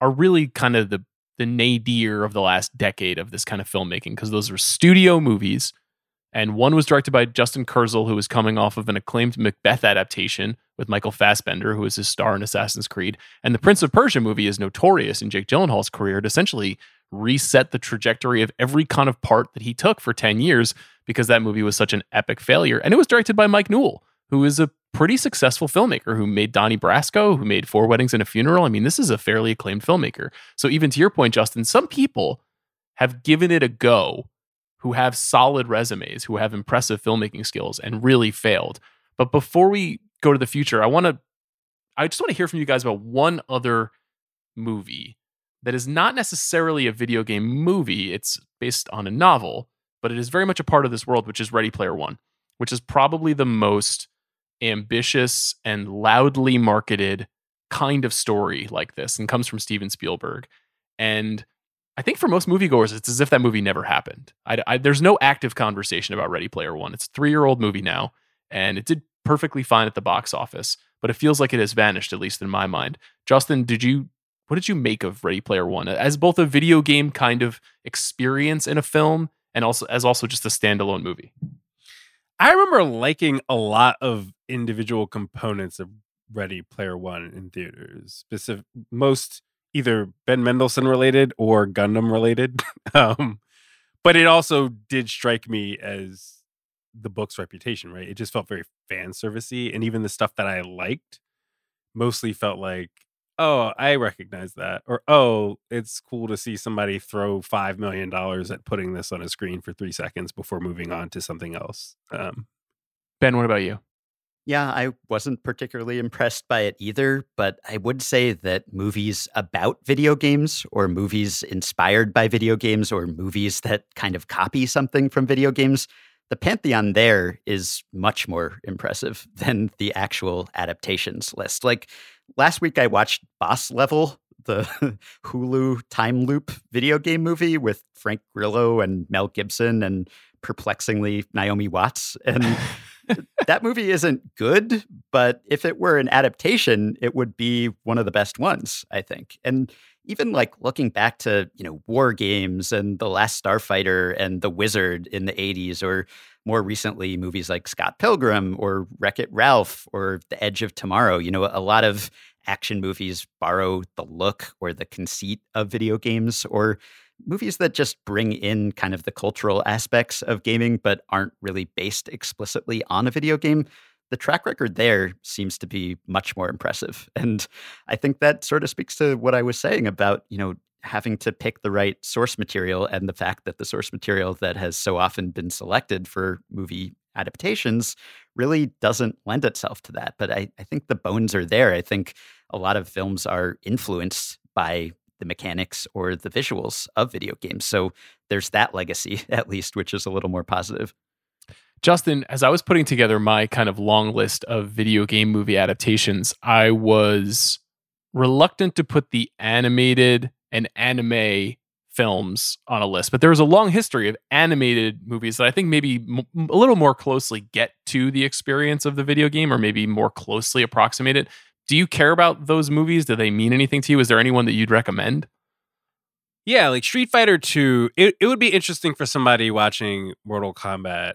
are 0.01 0.11
really 0.11 0.47
kind 0.47 0.75
of 0.75 0.89
the 0.89 1.03
the 1.37 1.45
nadir 1.45 2.23
of 2.23 2.33
the 2.33 2.41
last 2.41 2.77
decade 2.77 3.17
of 3.17 3.31
this 3.31 3.45
kind 3.45 3.61
of 3.61 3.69
filmmaking 3.69 4.11
because 4.11 4.31
those 4.31 4.51
were 4.51 4.57
studio 4.57 5.19
movies. 5.19 5.73
And 6.35 6.55
one 6.55 6.73
was 6.73 6.87
directed 6.87 7.11
by 7.11 7.25
Justin 7.25 7.63
Kurzel, 7.63 8.07
who 8.07 8.15
was 8.15 8.27
coming 8.27 8.57
off 8.57 8.75
of 8.75 8.89
an 8.89 8.97
acclaimed 8.97 9.37
Macbeth 9.37 9.83
adaptation 9.83 10.57
with 10.79 10.89
Michael 10.89 11.11
Fassbender, 11.11 11.75
who 11.75 11.81
was 11.81 11.95
his 11.95 12.07
star 12.07 12.35
in 12.35 12.41
Assassin's 12.41 12.87
Creed. 12.87 13.19
And 13.43 13.53
the 13.53 13.59
Prince 13.59 13.83
of 13.83 13.91
Persia 13.91 14.19
movie 14.19 14.47
is 14.47 14.59
notorious 14.59 15.21
in 15.21 15.29
Jake 15.29 15.45
Gyllenhaal's 15.45 15.91
career 15.91 16.21
to 16.21 16.27
essentially 16.27 16.79
reset 17.13 17.71
the 17.71 17.79
trajectory 17.79 18.41
of 18.41 18.51
every 18.59 18.85
kind 18.85 19.09
of 19.09 19.21
part 19.21 19.53
that 19.53 19.63
he 19.63 19.73
took 19.73 20.01
for 20.01 20.13
10 20.13 20.41
years 20.41 20.73
because 21.05 21.27
that 21.27 21.41
movie 21.41 21.63
was 21.63 21.75
such 21.75 21.93
an 21.93 22.03
epic 22.11 22.39
failure. 22.39 22.79
And 22.79 22.93
it 22.93 22.97
was 22.97 23.07
directed 23.07 23.35
by 23.35 23.47
Mike 23.47 23.69
Newell, 23.69 24.03
who 24.29 24.43
is 24.43 24.59
a 24.59 24.71
pretty 24.93 25.17
successful 25.17 25.67
filmmaker 25.67 26.15
who 26.15 26.27
made 26.27 26.51
Donnie 26.51 26.77
Brasco, 26.77 27.37
who 27.37 27.45
made 27.45 27.67
Four 27.67 27.87
Weddings 27.87 28.13
and 28.13 28.21
a 28.21 28.25
Funeral. 28.25 28.65
I 28.65 28.69
mean, 28.69 28.83
this 28.83 28.99
is 28.99 29.09
a 29.09 29.17
fairly 29.17 29.51
acclaimed 29.51 29.83
filmmaker. 29.83 30.29
So 30.55 30.67
even 30.67 30.89
to 30.91 30.99
your 30.99 31.09
point, 31.09 31.33
Justin, 31.33 31.65
some 31.65 31.87
people 31.87 32.41
have 32.95 33.23
given 33.23 33.51
it 33.51 33.63
a 33.63 33.67
go 33.67 34.29
who 34.77 34.93
have 34.93 35.15
solid 35.15 35.67
resumes, 35.67 36.25
who 36.25 36.37
have 36.37 36.53
impressive 36.53 37.01
filmmaking 37.01 37.45
skills 37.45 37.79
and 37.79 38.03
really 38.03 38.31
failed. 38.31 38.79
But 39.17 39.31
before 39.31 39.69
we 39.69 39.99
go 40.21 40.31
to 40.33 40.39
the 40.39 40.45
future, 40.45 40.83
I 40.83 40.87
want 40.87 41.05
to 41.05 41.19
I 41.95 42.07
just 42.07 42.19
want 42.19 42.29
to 42.31 42.35
hear 42.35 42.47
from 42.47 42.59
you 42.59 42.65
guys 42.65 42.83
about 42.83 43.01
one 43.01 43.41
other 43.47 43.91
movie 44.55 45.17
that 45.63 45.73
is 45.73 45.87
not 45.87 46.13
necessarily 46.13 46.87
a 46.87 46.91
video 46.91 47.23
game 47.23 47.47
movie. 47.47 48.13
It's 48.13 48.39
based 48.59 48.89
on 48.91 49.07
a 49.07 49.11
novel, 49.11 49.69
but 50.01 50.11
it 50.11 50.17
is 50.17 50.29
very 50.29 50.45
much 50.45 50.59
a 50.59 50.63
part 50.63 50.85
of 50.85 50.91
this 50.91 51.07
world, 51.07 51.25
which 51.25 51.41
is 51.41 51.51
Ready 51.51 51.71
Player 51.71 51.95
One, 51.95 52.19
which 52.57 52.71
is 52.71 52.79
probably 52.79 53.33
the 53.33 53.45
most 53.45 54.07
ambitious 54.61 55.55
and 55.65 55.87
loudly 55.87 56.57
marketed 56.57 57.27
kind 57.69 58.05
of 58.05 58.13
story 58.13 58.67
like 58.69 58.95
this 58.95 59.17
and 59.17 59.27
comes 59.27 59.47
from 59.47 59.59
Steven 59.59 59.89
Spielberg. 59.89 60.47
And 60.99 61.45
I 61.97 62.01
think 62.01 62.17
for 62.17 62.27
most 62.27 62.47
moviegoers, 62.47 62.95
it's 62.95 63.09
as 63.09 63.19
if 63.19 63.29
that 63.29 63.41
movie 63.41 63.61
never 63.61 63.83
happened. 63.83 64.33
I, 64.45 64.57
I, 64.67 64.77
there's 64.77 65.01
no 65.01 65.17
active 65.21 65.55
conversation 65.55 66.13
about 66.13 66.29
Ready 66.29 66.47
Player 66.47 66.75
One. 66.75 66.93
It's 66.93 67.07
a 67.07 67.11
three 67.13 67.29
year 67.29 67.45
old 67.45 67.61
movie 67.61 67.81
now, 67.81 68.11
and 68.51 68.77
it 68.77 68.85
did 68.85 69.01
perfectly 69.25 69.63
fine 69.63 69.87
at 69.87 69.95
the 69.95 70.01
box 70.01 70.33
office, 70.33 70.77
but 71.01 71.09
it 71.09 71.15
feels 71.15 71.39
like 71.39 71.53
it 71.53 71.59
has 71.59 71.73
vanished, 71.73 72.11
at 72.11 72.19
least 72.19 72.41
in 72.41 72.49
my 72.49 72.67
mind. 72.67 72.97
Justin, 73.25 73.63
did 73.63 73.83
you 73.83 74.09
what 74.47 74.55
did 74.55 74.67
you 74.67 74.75
make 74.75 75.03
of 75.03 75.23
Ready 75.23 75.41
Player 75.41 75.65
One 75.65 75.87
as 75.87 76.17
both 76.17 76.37
a 76.37 76.45
video 76.45 76.81
game 76.81 77.11
kind 77.11 77.41
of 77.41 77.59
experience 77.85 78.67
in 78.67 78.77
a 78.77 78.81
film 78.81 79.29
and 79.53 79.63
also 79.63 79.85
as 79.87 80.03
also 80.05 80.27
just 80.27 80.45
a 80.45 80.49
standalone 80.49 81.03
movie? 81.03 81.33
I 82.39 82.51
remember 82.51 82.83
liking 82.83 83.41
a 83.47 83.55
lot 83.55 83.95
of 84.01 84.33
individual 84.49 85.07
components 85.07 85.79
of 85.79 85.89
Ready 86.31 86.61
Player 86.61 86.97
One 86.97 87.31
in 87.35 87.49
theaters. 87.49 88.13
Specific, 88.13 88.65
most 88.91 89.41
either 89.73 90.09
Ben 90.27 90.43
Mendelsohn 90.43 90.87
related 90.87 91.33
or 91.37 91.67
Gundam 91.67 92.11
related. 92.11 92.61
um, 92.93 93.39
but 94.03 94.15
it 94.15 94.27
also 94.27 94.69
did 94.69 95.09
strike 95.09 95.49
me 95.49 95.77
as 95.79 96.43
the 96.93 97.09
book's 97.09 97.39
reputation, 97.39 97.91
right? 97.91 98.07
It 98.07 98.15
just 98.15 98.33
felt 98.33 98.47
very 98.47 98.63
fan 98.89 99.11
servicey, 99.11 99.73
and 99.73 99.83
even 99.83 100.03
the 100.03 100.09
stuff 100.09 100.35
that 100.35 100.47
I 100.47 100.61
liked 100.61 101.19
mostly 101.95 102.33
felt 102.33 102.59
like, 102.59 102.91
oh, 103.39 103.73
I 103.77 103.95
recognize 103.95 104.53
that, 104.53 104.83
or 104.87 105.01
oh, 105.07 105.57
it's 105.69 105.99
cool 105.99 106.27
to 106.27 106.37
see 106.37 106.55
somebody 106.55 106.99
throw 106.99 107.41
five 107.41 107.79
million 107.79 108.09
dollars 108.09 108.51
at 108.51 108.65
putting 108.65 108.93
this 108.93 109.11
on 109.11 109.21
a 109.21 109.29
screen 109.29 109.61
for 109.61 109.73
three 109.73 109.91
seconds 109.91 110.31
before 110.31 110.59
moving 110.59 110.91
on 110.91 111.09
to 111.09 111.21
something 111.21 111.55
else. 111.55 111.95
Um, 112.11 112.47
ben, 113.19 113.37
what 113.37 113.45
about 113.45 113.63
you? 113.63 113.79
Yeah, 114.45 114.69
I 114.69 114.89
wasn't 115.07 115.41
particularly 115.43 115.99
impressed 115.99 116.49
by 116.49 116.61
it 116.61 116.75
either, 116.77 117.25
but 117.37 117.59
I 117.69 117.77
would 117.77 118.01
say 118.01 118.33
that 118.33 118.65
movies 118.73 119.27
about 119.35 119.77
video 119.85 120.17
games 120.17 120.65
or 120.73 120.89
movies 120.89 121.43
inspired 121.43 122.13
by 122.13 122.27
video 122.27 122.57
games 122.57 122.91
or 122.91 123.07
movies 123.07 123.61
that 123.61 123.85
kind 123.95 124.17
of 124.17 124.27
copy 124.27 124.65
something 124.65 125.09
from 125.09 125.25
video 125.25 125.49
games, 125.49 125.87
the 126.29 126.35
pantheon 126.35 126.91
there 126.91 127.39
is 127.45 127.83
much 127.93 128.27
more 128.27 128.59
impressive 128.65 129.25
than 129.35 129.69
the 129.77 129.93
actual 129.95 130.49
adaptations 130.55 131.33
list. 131.37 131.63
Like 131.63 131.89
last 132.37 132.61
week, 132.61 132.77
I 132.77 132.87
watched 132.87 133.23
Boss 133.39 133.71
Level, 133.71 134.19
the 134.45 134.97
Hulu 135.25 135.81
time 135.89 136.25
loop 136.25 136.51
video 136.71 136.99
game 136.99 137.23
movie 137.23 137.57
with 137.57 137.83
Frank 137.95 138.21
Grillo 138.35 138.81
and 138.81 139.05
Mel 139.09 139.27
Gibson 139.27 139.83
and 139.83 140.09
perplexingly 140.41 141.25
Naomi 141.33 141.67
Watts. 141.67 142.17
And 142.25 142.43
that 143.47 143.63
movie 143.63 143.91
isn't 143.91 144.35
good, 144.35 144.83
but 145.11 145.41
if 145.45 145.65
it 145.65 145.79
were 145.79 145.97
an 145.97 146.09
adaptation, 146.09 146.95
it 147.01 147.15
would 147.15 147.35
be 147.35 147.69
one 147.83 147.97
of 147.97 148.05
the 148.05 148.11
best 148.11 148.39
ones, 148.39 148.85
I 148.91 149.01
think. 149.01 149.37
And 149.43 149.71
even 150.05 150.31
like 150.31 150.53
looking 150.59 150.89
back 150.89 151.17
to, 151.19 151.49
you 151.55 151.63
know, 151.63 151.81
war 151.87 152.13
games 152.13 152.71
and 152.71 152.99
The 152.99 153.09
Last 153.09 153.43
Starfighter 153.43 154.15
and 154.17 154.41
The 154.41 154.49
Wizard 154.49 155.07
in 155.07 155.25
the 155.25 155.33
80s, 155.33 155.81
or 155.83 156.07
more 156.45 156.61
recently, 156.61 157.15
movies 157.15 157.49
like 157.49 157.67
Scott 157.67 157.99
Pilgrim 157.99 158.55
or 158.59 158.87
Wreck 158.99 159.19
It 159.19 159.31
Ralph 159.31 159.87
or 159.93 160.19
The 160.29 160.43
Edge 160.43 160.61
of 160.61 160.75
Tomorrow, 160.75 161.17
you 161.19 161.31
know, 161.31 161.49
a 161.51 161.61
lot 161.61 161.83
of 161.83 162.09
action 162.45 162.81
movies 162.81 163.25
borrow 163.39 163.83
the 163.95 164.03
look 164.03 164.53
or 164.59 164.73
the 164.73 164.85
conceit 164.85 165.39
of 165.55 165.69
video 165.69 165.97
games 165.97 166.45
or 166.45 166.77
movies 167.25 167.57
that 167.57 167.73
just 167.73 168.03
bring 168.05 168.33
in 168.33 168.71
kind 168.71 168.93
of 168.93 169.03
the 169.03 169.11
cultural 169.11 169.63
aspects 169.65 170.21
of 170.21 170.43
gaming 170.43 170.77
but 170.77 171.01
aren't 171.09 171.33
really 171.41 171.65
based 171.75 172.07
explicitly 172.09 172.83
on 172.89 173.07
a 173.07 173.11
video 173.11 173.37
game 173.37 173.65
the 174.11 174.17
track 174.17 174.45
record 174.45 174.75
there 174.75 175.13
seems 175.23 175.57
to 175.57 175.65
be 175.65 175.97
much 176.05 176.37
more 176.37 176.47
impressive. 176.49 177.09
And 177.15 177.45
i 177.87 177.95
think 177.95 178.19
that 178.19 178.43
sort 178.43 178.63
of 178.63 178.69
speaks 178.69 178.95
to 178.97 179.15
what 179.15 179.35
i 179.35 179.41
was 179.41 179.57
saying 179.57 179.87
about 179.87 180.25
you 180.29 180.37
know 180.37 180.55
having 180.83 181.17
to 181.17 181.31
pick 181.31 181.61
the 181.61 181.71
right 181.71 181.97
source 182.03 182.37
material 182.37 182.85
and 182.85 183.07
the 183.07 183.13
fact 183.13 183.45
that 183.45 183.57
the 183.57 183.65
source 183.65 183.93
material 183.93 184.33
that 184.35 184.57
has 184.57 184.75
so 184.75 184.97
often 184.97 185.31
been 185.31 185.49
selected 185.49 186.07
for 186.07 186.41
movie 186.51 186.93
adaptations 187.15 187.95
really 188.35 188.67
doesn't 188.81 189.17
lend 189.25 189.45
itself 189.45 189.81
to 189.83 189.91
that. 189.93 190.15
But 190.17 190.31
I, 190.31 190.49
I 190.59 190.63
think 190.63 190.87
the 190.87 190.95
bones 190.95 191.33
are 191.33 191.45
there. 191.45 191.73
I 191.73 191.81
think 191.81 192.13
a 192.49 192.57
lot 192.57 192.75
of 192.75 192.89
films 192.89 193.25
are 193.25 193.57
influenced 193.63 194.39
by 194.55 194.91
the 195.23 195.27
mechanics 195.27 195.87
or 195.93 196.15
the 196.15 196.29
visuals 196.29 196.87
of 196.97 197.11
video 197.11 197.35
games. 197.41 197.63
So 197.63 197.93
there's 198.29 198.49
that 198.49 198.75
legacy, 198.75 199.21
at 199.29 199.47
least, 199.47 199.75
which 199.75 199.93
is 199.93 200.05
a 200.05 200.09
little 200.11 200.29
more 200.29 200.43
positive. 200.43 200.93
Justin, 201.81 202.25
as 202.29 202.43
I 202.43 202.49
was 202.49 202.61
putting 202.61 202.85
together 202.85 203.19
my 203.19 203.47
kind 203.47 203.67
of 203.67 203.79
long 203.79 204.13
list 204.13 204.43
of 204.45 204.69
video 204.69 205.05
game 205.05 205.29
movie 205.29 205.57
adaptations, 205.57 206.33
I 206.41 206.71
was 206.71 207.59
reluctant 208.13 208.75
to 208.75 208.83
put 208.83 209.11
the 209.11 209.29
animated 209.39 210.31
and 210.51 210.69
anime 210.75 211.55
films 211.91 212.57
on 212.67 212.81
a 212.81 212.87
list, 212.87 213.11
but 213.11 213.21
there 213.21 213.29
was 213.29 213.39
a 213.39 213.45
long 213.45 213.69
history 213.69 214.09
of 214.09 214.17
animated 214.31 215.01
movies 215.05 215.37
that 215.37 215.45
I 215.45 215.51
think 215.51 215.67
maybe 215.67 215.95
m- 215.95 216.47
a 216.49 216.55
little 216.55 216.75
more 216.75 216.95
closely 216.95 217.41
get 217.51 217.71
to 217.87 218.11
the 218.11 218.23
experience 218.23 218.85
of 218.85 218.95
the 218.95 219.03
video 219.03 219.29
game 219.29 219.53
or 219.53 219.57
maybe 219.57 219.85
more 219.85 220.09
closely 220.09 220.63
approximate 220.63 221.15
it 221.15 221.27
do 221.67 221.77
you 221.77 221.87
care 221.87 222.11
about 222.11 222.45
those 222.47 222.69
movies? 222.69 223.05
Do 223.05 223.15
they 223.15 223.31
mean 223.31 223.53
anything 223.53 223.81
to 223.81 223.91
you? 223.91 223.99
Is 223.99 224.07
there 224.07 224.19
anyone 224.19 224.45
that 224.45 224.53
you'd 224.53 224.71
recommend? 224.71 225.27
Yeah, 226.45 226.67
like 226.69 226.83
Street 226.83 227.09
Fighter 227.09 227.37
2, 227.37 227.91
it, 227.95 228.15
it 228.19 228.27
would 228.27 228.39
be 228.39 228.49
interesting 228.49 228.95
for 228.95 229.05
somebody 229.05 229.49
watching 229.49 230.13
Mortal 230.25 230.53
Kombat, 230.53 231.13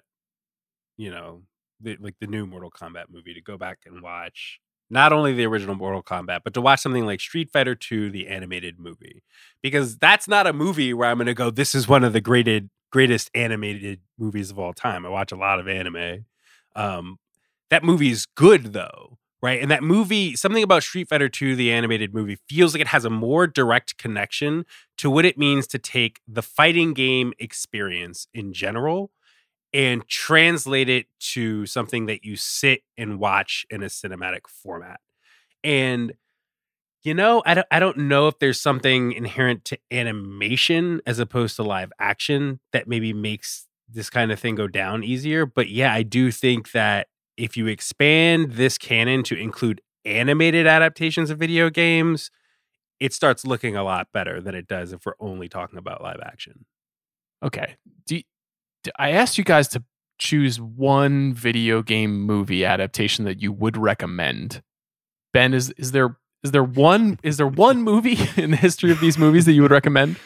you 0.96 1.10
know, 1.10 1.42
the, 1.80 1.98
like 2.00 2.14
the 2.18 2.26
new 2.26 2.46
Mortal 2.46 2.70
Kombat 2.70 3.04
movie 3.10 3.34
to 3.34 3.42
go 3.42 3.58
back 3.58 3.80
and 3.84 4.02
watch 4.02 4.58
not 4.88 5.12
only 5.12 5.34
the 5.34 5.44
original 5.44 5.74
Mortal 5.74 6.02
Kombat, 6.02 6.40
but 6.44 6.54
to 6.54 6.62
watch 6.62 6.80
something 6.80 7.04
like 7.04 7.20
Street 7.20 7.50
Fighter 7.52 7.74
2, 7.74 8.10
the 8.10 8.26
animated 8.26 8.78
movie. 8.78 9.22
Because 9.62 9.98
that's 9.98 10.26
not 10.26 10.46
a 10.46 10.54
movie 10.54 10.94
where 10.94 11.10
I'm 11.10 11.18
going 11.18 11.26
to 11.26 11.34
go, 11.34 11.50
this 11.50 11.74
is 11.74 11.86
one 11.86 12.04
of 12.04 12.14
the 12.14 12.22
greatest, 12.22 12.64
greatest 12.90 13.30
animated 13.34 14.00
movies 14.18 14.50
of 14.50 14.58
all 14.58 14.72
time. 14.72 15.04
I 15.04 15.10
watch 15.10 15.30
a 15.30 15.36
lot 15.36 15.60
of 15.60 15.68
anime. 15.68 16.24
Um, 16.74 17.18
that 17.68 17.84
movie 17.84 18.10
is 18.10 18.24
good, 18.24 18.72
though 18.72 19.18
right? 19.42 19.60
And 19.60 19.70
that 19.70 19.82
movie, 19.82 20.34
something 20.36 20.62
about 20.62 20.82
Street 20.82 21.08
Fighter 21.08 21.28
2, 21.28 21.56
the 21.56 21.72
animated 21.72 22.12
movie, 22.14 22.38
feels 22.48 22.74
like 22.74 22.80
it 22.80 22.88
has 22.88 23.04
a 23.04 23.10
more 23.10 23.46
direct 23.46 23.98
connection 23.98 24.64
to 24.98 25.10
what 25.10 25.24
it 25.24 25.38
means 25.38 25.66
to 25.68 25.78
take 25.78 26.20
the 26.26 26.42
fighting 26.42 26.92
game 26.92 27.32
experience 27.38 28.26
in 28.34 28.52
general 28.52 29.10
and 29.72 30.06
translate 30.08 30.88
it 30.88 31.06
to 31.20 31.66
something 31.66 32.06
that 32.06 32.24
you 32.24 32.36
sit 32.36 32.82
and 32.96 33.18
watch 33.18 33.66
in 33.70 33.82
a 33.82 33.86
cinematic 33.86 34.46
format. 34.48 35.00
And 35.64 36.14
you 37.04 37.14
know, 37.14 37.42
I 37.46 37.54
don't 37.54 37.66
I 37.70 37.78
don't 37.80 37.96
know 37.96 38.28
if 38.28 38.38
there's 38.38 38.60
something 38.60 39.12
inherent 39.12 39.64
to 39.66 39.78
animation 39.90 41.00
as 41.06 41.18
opposed 41.18 41.56
to 41.56 41.62
live 41.62 41.92
action 41.98 42.60
that 42.72 42.88
maybe 42.88 43.12
makes 43.12 43.66
this 43.88 44.10
kind 44.10 44.32
of 44.32 44.38
thing 44.40 44.54
go 44.54 44.68
down 44.68 45.04
easier, 45.04 45.46
but 45.46 45.68
yeah, 45.68 45.92
I 45.92 46.02
do 46.02 46.30
think 46.30 46.72
that 46.72 47.08
if 47.38 47.56
you 47.56 47.66
expand 47.66 48.52
this 48.52 48.76
canon 48.76 49.22
to 49.22 49.36
include 49.36 49.80
animated 50.04 50.66
adaptations 50.66 51.30
of 51.30 51.38
video 51.38 51.70
games, 51.70 52.30
it 53.00 53.14
starts 53.14 53.46
looking 53.46 53.76
a 53.76 53.84
lot 53.84 54.08
better 54.12 54.40
than 54.40 54.54
it 54.54 54.66
does 54.66 54.92
if 54.92 55.06
we're 55.06 55.14
only 55.20 55.48
talking 55.48 55.78
about 55.78 56.02
live 56.02 56.20
action. 56.22 56.66
Okay. 57.42 57.76
Do, 58.06 58.20
do 58.82 58.90
I 58.98 59.12
asked 59.12 59.38
you 59.38 59.44
guys 59.44 59.68
to 59.68 59.84
choose 60.18 60.60
one 60.60 61.32
video 61.32 61.80
game 61.82 62.20
movie 62.20 62.64
adaptation 62.64 63.24
that 63.24 63.40
you 63.40 63.52
would 63.52 63.76
recommend. 63.76 64.62
Ben, 65.32 65.54
is 65.54 65.70
is 65.78 65.92
there 65.92 66.16
Is 66.42 66.50
there 66.50 66.64
one? 66.64 67.18
Is 67.22 67.36
there 67.36 67.46
one 67.46 67.82
movie 67.82 68.18
in 68.36 68.50
the 68.50 68.56
history 68.56 68.90
of 68.90 69.00
these 69.00 69.16
movies 69.16 69.44
that 69.46 69.52
you 69.52 69.62
would 69.62 69.70
recommend? 69.70 70.16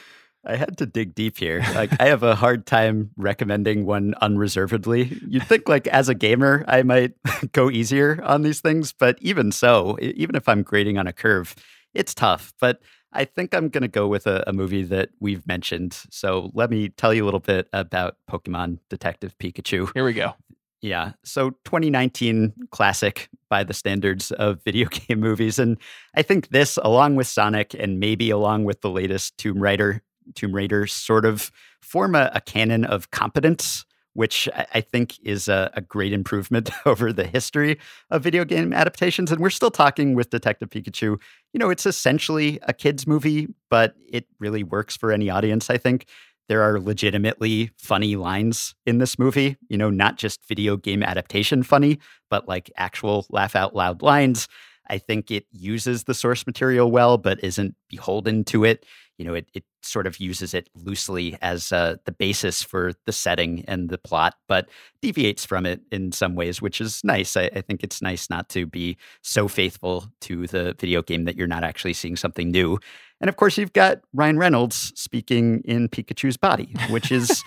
I 0.45 0.57
had 0.57 0.76
to 0.78 0.86
dig 0.86 1.14
deep 1.14 1.38
here. 1.38 1.64
Like 1.74 1.93
I 2.01 2.07
have 2.07 2.22
a 2.22 2.34
hard 2.34 2.66
time 2.66 3.11
recommending 3.16 3.86
one 3.86 4.14
unreservedly. 4.20 5.18
You'd 5.26 5.47
think 5.47 5.68
like 5.68 5.86
as 5.86 6.09
a 6.09 6.14
gamer 6.14 6.64
I 6.66 6.82
might 6.82 7.12
go 7.53 7.70
easier 7.70 8.20
on 8.24 8.43
these 8.43 8.61
things, 8.61 8.93
but 8.93 9.18
even 9.20 9.53
so, 9.53 9.97
even 10.01 10.34
if 10.34 10.49
I'm 10.49 10.62
grading 10.62 10.99
on 10.99 11.07
a 11.07 11.12
curve, 11.12 11.55
it's 11.95 12.14
tough. 12.14 12.53
But 12.61 12.80
I 13.12 13.24
think 13.24 13.55
I'm 13.55 13.68
going 13.68 13.82
to 13.82 13.88
go 13.88 14.09
with 14.09 14.26
a, 14.26 14.43
a, 14.47 14.53
movie 14.53 14.84
that 14.84 15.11
we've 15.20 15.47
mentioned. 15.47 15.93
So 16.11 16.51
let 16.55 16.70
me 16.70 16.88
tell 16.88 17.12
you 17.12 17.24
a 17.24 17.26
little 17.26 17.40
bit 17.40 17.68
about 17.72 18.16
Pokemon 18.30 18.78
Detective 18.88 19.36
Pikachu. 19.38 19.90
Here 19.93 20.05
we 20.05 20.14
go. 20.14 20.32
Yeah. 20.80 21.12
So 21.22 21.51
2019 21.64 22.55
classic 22.70 23.28
by 23.49 23.64
the 23.64 23.74
standards 23.74 24.32
of 24.32 24.62
video 24.64 24.88
game 24.88 25.20
movies. 25.20 25.59
And 25.59 25.78
I 26.14 26.22
think 26.22 26.49
this, 26.49 26.78
along 26.82 27.16
with 27.16 27.26
Sonic 27.26 27.74
and 27.74 28.01
maybe 28.01 28.30
along 28.30 28.64
with 28.64 28.80
the 28.80 28.90
latest 28.90 29.36
Tomb 29.36 29.62
Raider, 29.62 30.03
Tomb 30.35 30.55
Raider, 30.55 30.87
sort 30.87 31.25
of 31.25 31.51
form 31.81 32.14
a, 32.14 32.31
a 32.35 32.41
canon 32.41 32.85
of 32.85 33.11
competence 33.11 33.85
which 34.14 34.49
I 34.75 34.81
think 34.81 35.18
is 35.23 35.49
a, 35.49 35.70
a, 35.75 35.81
great 35.81 36.12
improvement 36.12 36.70
over 36.87 37.12
the 37.12 37.27
history 37.27 37.79
of 38.11 38.23
video 38.23 38.45
game 38.45 38.73
adaptations. 38.73 39.33
And 39.33 39.41
we're 39.41 39.51
still 39.51 39.70
talking 39.70 40.14
with 40.14 40.31
Detective 40.31 40.68
Pikachu. 40.68 41.18
You 41.53 41.59
know, 41.59 41.70
it's 41.70 41.87
essentially 41.87 42.59
a 42.62 42.73
kid's 42.73 43.07
movie, 43.07 43.49
but 43.70 43.95
it 44.11 44.27
really 44.39 44.62
works 44.62 44.97
for 44.97 45.12
any 45.12 45.31
audience, 45.31 45.70
I 45.70 45.79
think. 45.79 46.07
There 46.49 46.62
are 46.62 46.81
legitimately 46.81 47.70
funny 47.79 48.16
lines 48.16 48.75
in 48.85 48.99
this 48.99 49.18
movie, 49.18 49.57
you 49.68 49.79
know, 49.79 49.91
not 49.91 50.18
just 50.18 50.47
video 50.47 50.77
game 50.77 51.03
adaptation 51.03 51.62
funny, 51.62 51.99
but 52.29 52.47
like 52.49 52.70
actual 52.77 53.27
laugh 53.31 53.57
out 53.57 53.75
loud 53.75 54.03
lines. 54.03 54.49
I 54.91 54.99
think 54.99 55.31
it 55.31 55.47
uses 55.53 56.05
the 56.05 56.12
source 56.12 56.47
material 56.47 56.91
well, 56.91 57.16
but 57.16 57.43
isn't 57.43 57.77
beholden 57.89 58.45
to 58.45 58.64
it 58.64 58.85
you 59.23 59.29
know, 59.29 59.35
it, 59.35 59.47
it 59.55 59.62
sort 59.83 60.09
of 60.09 60.18
uses 60.18 60.53
it 60.53 60.68
loosely 60.75 61.39
as 61.41 61.70
uh, 61.70 61.95
the 62.07 62.11
basis 62.11 62.61
for 62.61 62.93
the 63.07 63.12
setting 63.12 63.64
and 63.68 63.89
the 63.89 63.97
plot, 63.97 64.35
but 64.49 64.68
deviates 65.01 65.45
from 65.45 65.64
it 65.64 65.81
in 65.93 66.11
some 66.11 66.35
ways, 66.35 66.61
which 66.61 66.81
is 66.81 67.05
nice. 67.05 67.37
I, 67.37 67.49
I, 67.55 67.61
think 67.61 67.85
it's 67.85 68.03
nice 68.03 68.29
not 68.29 68.49
to 68.49 68.66
be 68.66 68.97
so 69.23 69.47
faithful 69.47 70.11
to 70.23 70.49
the 70.49 70.75
video 70.77 71.03
game 71.03 71.25
that 71.27 71.37
you're 71.37 71.47
not 71.47 71.62
actually 71.62 71.93
seeing 71.93 72.16
something 72.16 72.51
new. 72.51 72.81
And 73.20 73.29
of 73.29 73.37
course, 73.37 73.57
you've 73.57 73.73
got 73.73 74.01
Ryan 74.12 74.39
Reynolds 74.39 74.93
speaking 74.97 75.62
in 75.64 75.89
Pikachu's 75.89 76.37
body, 76.37 76.75
which 76.91 77.12
is. 77.12 77.45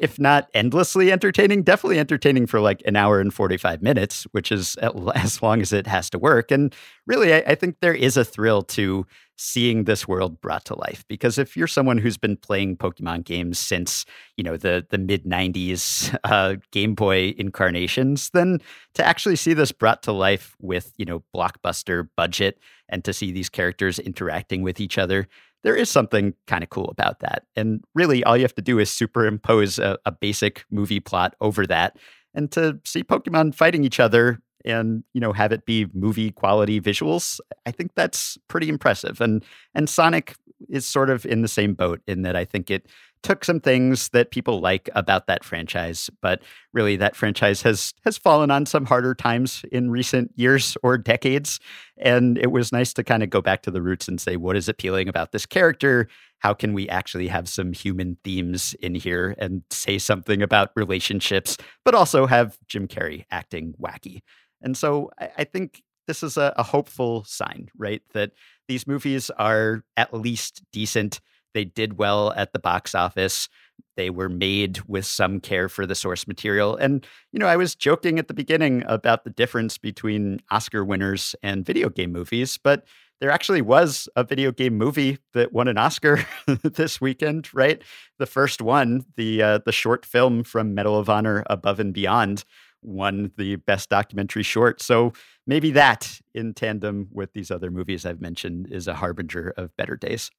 If 0.00 0.18
not 0.18 0.48
endlessly 0.54 1.12
entertaining, 1.12 1.62
definitely 1.62 1.98
entertaining 1.98 2.46
for 2.46 2.60
like 2.60 2.82
an 2.86 2.96
hour 2.96 3.20
and 3.20 3.32
45 3.32 3.82
minutes, 3.82 4.24
which 4.32 4.52
is 4.52 4.76
as 4.76 5.42
long 5.42 5.60
as 5.60 5.72
it 5.72 5.86
has 5.86 6.10
to 6.10 6.18
work. 6.18 6.50
And 6.50 6.74
really, 7.06 7.34
I, 7.34 7.38
I, 7.48 7.54
think 7.54 7.76
there 7.80 7.94
is 7.94 8.16
a 8.16 8.24
thrill 8.24 8.62
to 8.62 9.06
seeing 9.36 9.84
this 9.84 10.06
world 10.06 10.40
brought 10.40 10.64
to 10.66 10.78
life. 10.78 11.04
Because 11.08 11.38
if 11.38 11.56
you're 11.56 11.66
someone 11.66 11.98
who's 11.98 12.18
been 12.18 12.36
playing 12.36 12.76
Pokemon 12.76 13.24
games 13.24 13.58
since, 13.58 14.04
you 14.36 14.44
know, 14.44 14.56
the, 14.56 14.86
the 14.90 14.98
mid 14.98 15.24
90s 15.24 16.16
uh, 16.24 16.56
Game 16.72 16.94
Boy 16.94 17.34
incarnations, 17.38 18.30
then 18.30 18.60
to 18.94 19.06
actually 19.06 19.36
see 19.36 19.54
this 19.54 19.72
brought 19.72 20.02
to 20.02 20.12
life 20.12 20.56
with, 20.60 20.92
you 20.96 21.04
know, 21.04 21.22
blockbuster 21.34 22.08
budget 22.16 22.58
and 22.88 23.04
to 23.04 23.12
see 23.12 23.30
these 23.30 23.48
characters 23.48 23.98
interacting 23.98 24.62
with 24.62 24.80
each 24.80 24.98
other, 24.98 25.28
there 25.64 25.76
is 25.76 25.90
something 25.90 26.34
kind 26.46 26.62
of 26.62 26.70
cool 26.70 26.88
about 26.88 27.20
that. 27.20 27.44
And 27.56 27.82
really, 27.94 28.22
all 28.24 28.36
you 28.36 28.42
have 28.42 28.54
to 28.54 28.62
do 28.62 28.78
is 28.78 28.90
superimpose 28.90 29.78
a, 29.78 29.98
a, 30.04 30.12
basic 30.12 30.64
movie 30.70 31.00
plot 31.00 31.34
over 31.40 31.66
that. 31.66 31.96
And 32.34 32.50
to 32.52 32.78
see 32.84 33.02
Pokemon 33.02 33.54
fighting 33.54 33.84
each 33.84 33.98
other 33.98 34.38
and 34.64 35.04
you 35.14 35.20
know 35.20 35.32
have 35.32 35.52
it 35.52 35.64
be 35.66 35.86
movie 35.92 36.30
quality 36.30 36.80
visuals 36.80 37.38
i 37.66 37.70
think 37.70 37.92
that's 37.94 38.36
pretty 38.48 38.68
impressive 38.68 39.20
and 39.20 39.44
and 39.74 39.88
sonic 39.88 40.34
is 40.68 40.86
sort 40.86 41.10
of 41.10 41.24
in 41.24 41.42
the 41.42 41.48
same 41.48 41.74
boat 41.74 42.00
in 42.06 42.22
that 42.22 42.34
i 42.34 42.44
think 42.44 42.70
it 42.70 42.86
took 43.22 43.44
some 43.44 43.60
things 43.60 44.08
that 44.10 44.30
people 44.30 44.60
like 44.60 44.88
about 44.94 45.26
that 45.26 45.44
franchise, 45.44 46.10
but 46.20 46.42
really 46.72 46.96
that 46.96 47.16
franchise 47.16 47.62
has 47.62 47.94
has 48.04 48.18
fallen 48.18 48.50
on 48.50 48.66
some 48.66 48.86
harder 48.86 49.14
times 49.14 49.64
in 49.72 49.90
recent 49.90 50.32
years 50.36 50.76
or 50.82 50.98
decades. 50.98 51.60
And 51.96 52.38
it 52.38 52.50
was 52.50 52.72
nice 52.72 52.92
to 52.94 53.04
kind 53.04 53.22
of 53.22 53.30
go 53.30 53.40
back 53.40 53.62
to 53.62 53.70
the 53.70 53.82
roots 53.82 54.08
and 54.08 54.20
say, 54.20 54.36
what 54.36 54.56
is 54.56 54.68
appealing 54.68 55.08
about 55.08 55.32
this 55.32 55.46
character? 55.46 56.08
How 56.40 56.54
can 56.54 56.72
we 56.72 56.88
actually 56.88 57.28
have 57.28 57.48
some 57.48 57.72
human 57.72 58.16
themes 58.22 58.74
in 58.80 58.94
here 58.94 59.34
and 59.38 59.62
say 59.70 59.98
something 59.98 60.42
about 60.42 60.70
relationships, 60.76 61.56
but 61.84 61.94
also 61.94 62.26
have 62.26 62.56
Jim 62.68 62.86
Carrey 62.86 63.24
acting 63.30 63.74
wacky? 63.80 64.20
And 64.62 64.76
so 64.76 65.10
I, 65.18 65.30
I 65.38 65.44
think 65.44 65.82
this 66.06 66.22
is 66.22 66.36
a, 66.36 66.52
a 66.56 66.62
hopeful 66.62 67.24
sign, 67.24 67.68
right? 67.76 68.02
That 68.14 68.32
these 68.66 68.86
movies 68.86 69.30
are 69.30 69.84
at 69.96 70.12
least 70.14 70.62
decent 70.72 71.20
they 71.58 71.64
did 71.64 71.98
well 71.98 72.32
at 72.36 72.52
the 72.52 72.60
box 72.60 72.94
office. 72.94 73.48
They 73.96 74.10
were 74.10 74.28
made 74.28 74.78
with 74.86 75.04
some 75.04 75.40
care 75.40 75.68
for 75.68 75.86
the 75.86 75.96
source 75.96 76.28
material. 76.28 76.76
And, 76.76 77.04
you 77.32 77.40
know, 77.40 77.48
I 77.48 77.56
was 77.56 77.74
joking 77.74 78.20
at 78.20 78.28
the 78.28 78.34
beginning 78.34 78.84
about 78.86 79.24
the 79.24 79.30
difference 79.30 79.76
between 79.76 80.38
Oscar 80.52 80.84
winners 80.84 81.34
and 81.42 81.66
video 81.66 81.88
game 81.88 82.12
movies, 82.12 82.60
but 82.62 82.86
there 83.20 83.32
actually 83.32 83.60
was 83.60 84.08
a 84.14 84.22
video 84.22 84.52
game 84.52 84.78
movie 84.78 85.18
that 85.34 85.52
won 85.52 85.66
an 85.66 85.78
Oscar 85.78 86.24
this 86.62 87.00
weekend, 87.00 87.52
right? 87.52 87.82
The 88.20 88.26
first 88.26 88.62
one, 88.62 89.04
the 89.16 89.42
uh, 89.42 89.58
the 89.66 89.72
short 89.72 90.06
film 90.06 90.44
from 90.44 90.76
Medal 90.76 90.96
of 90.96 91.10
Honor 91.10 91.42
Above 91.50 91.80
and 91.80 91.92
Beyond, 91.92 92.44
won 92.82 93.32
the 93.36 93.56
best 93.56 93.88
documentary 93.88 94.44
short. 94.44 94.80
So 94.80 95.12
maybe 95.44 95.72
that, 95.72 96.20
in 96.36 96.54
tandem 96.54 97.08
with 97.10 97.32
these 97.32 97.50
other 97.50 97.72
movies 97.72 98.06
I've 98.06 98.20
mentioned, 98.20 98.68
is 98.70 98.86
a 98.86 98.94
harbinger 98.94 99.52
of 99.56 99.76
better 99.76 99.96
days 99.96 100.30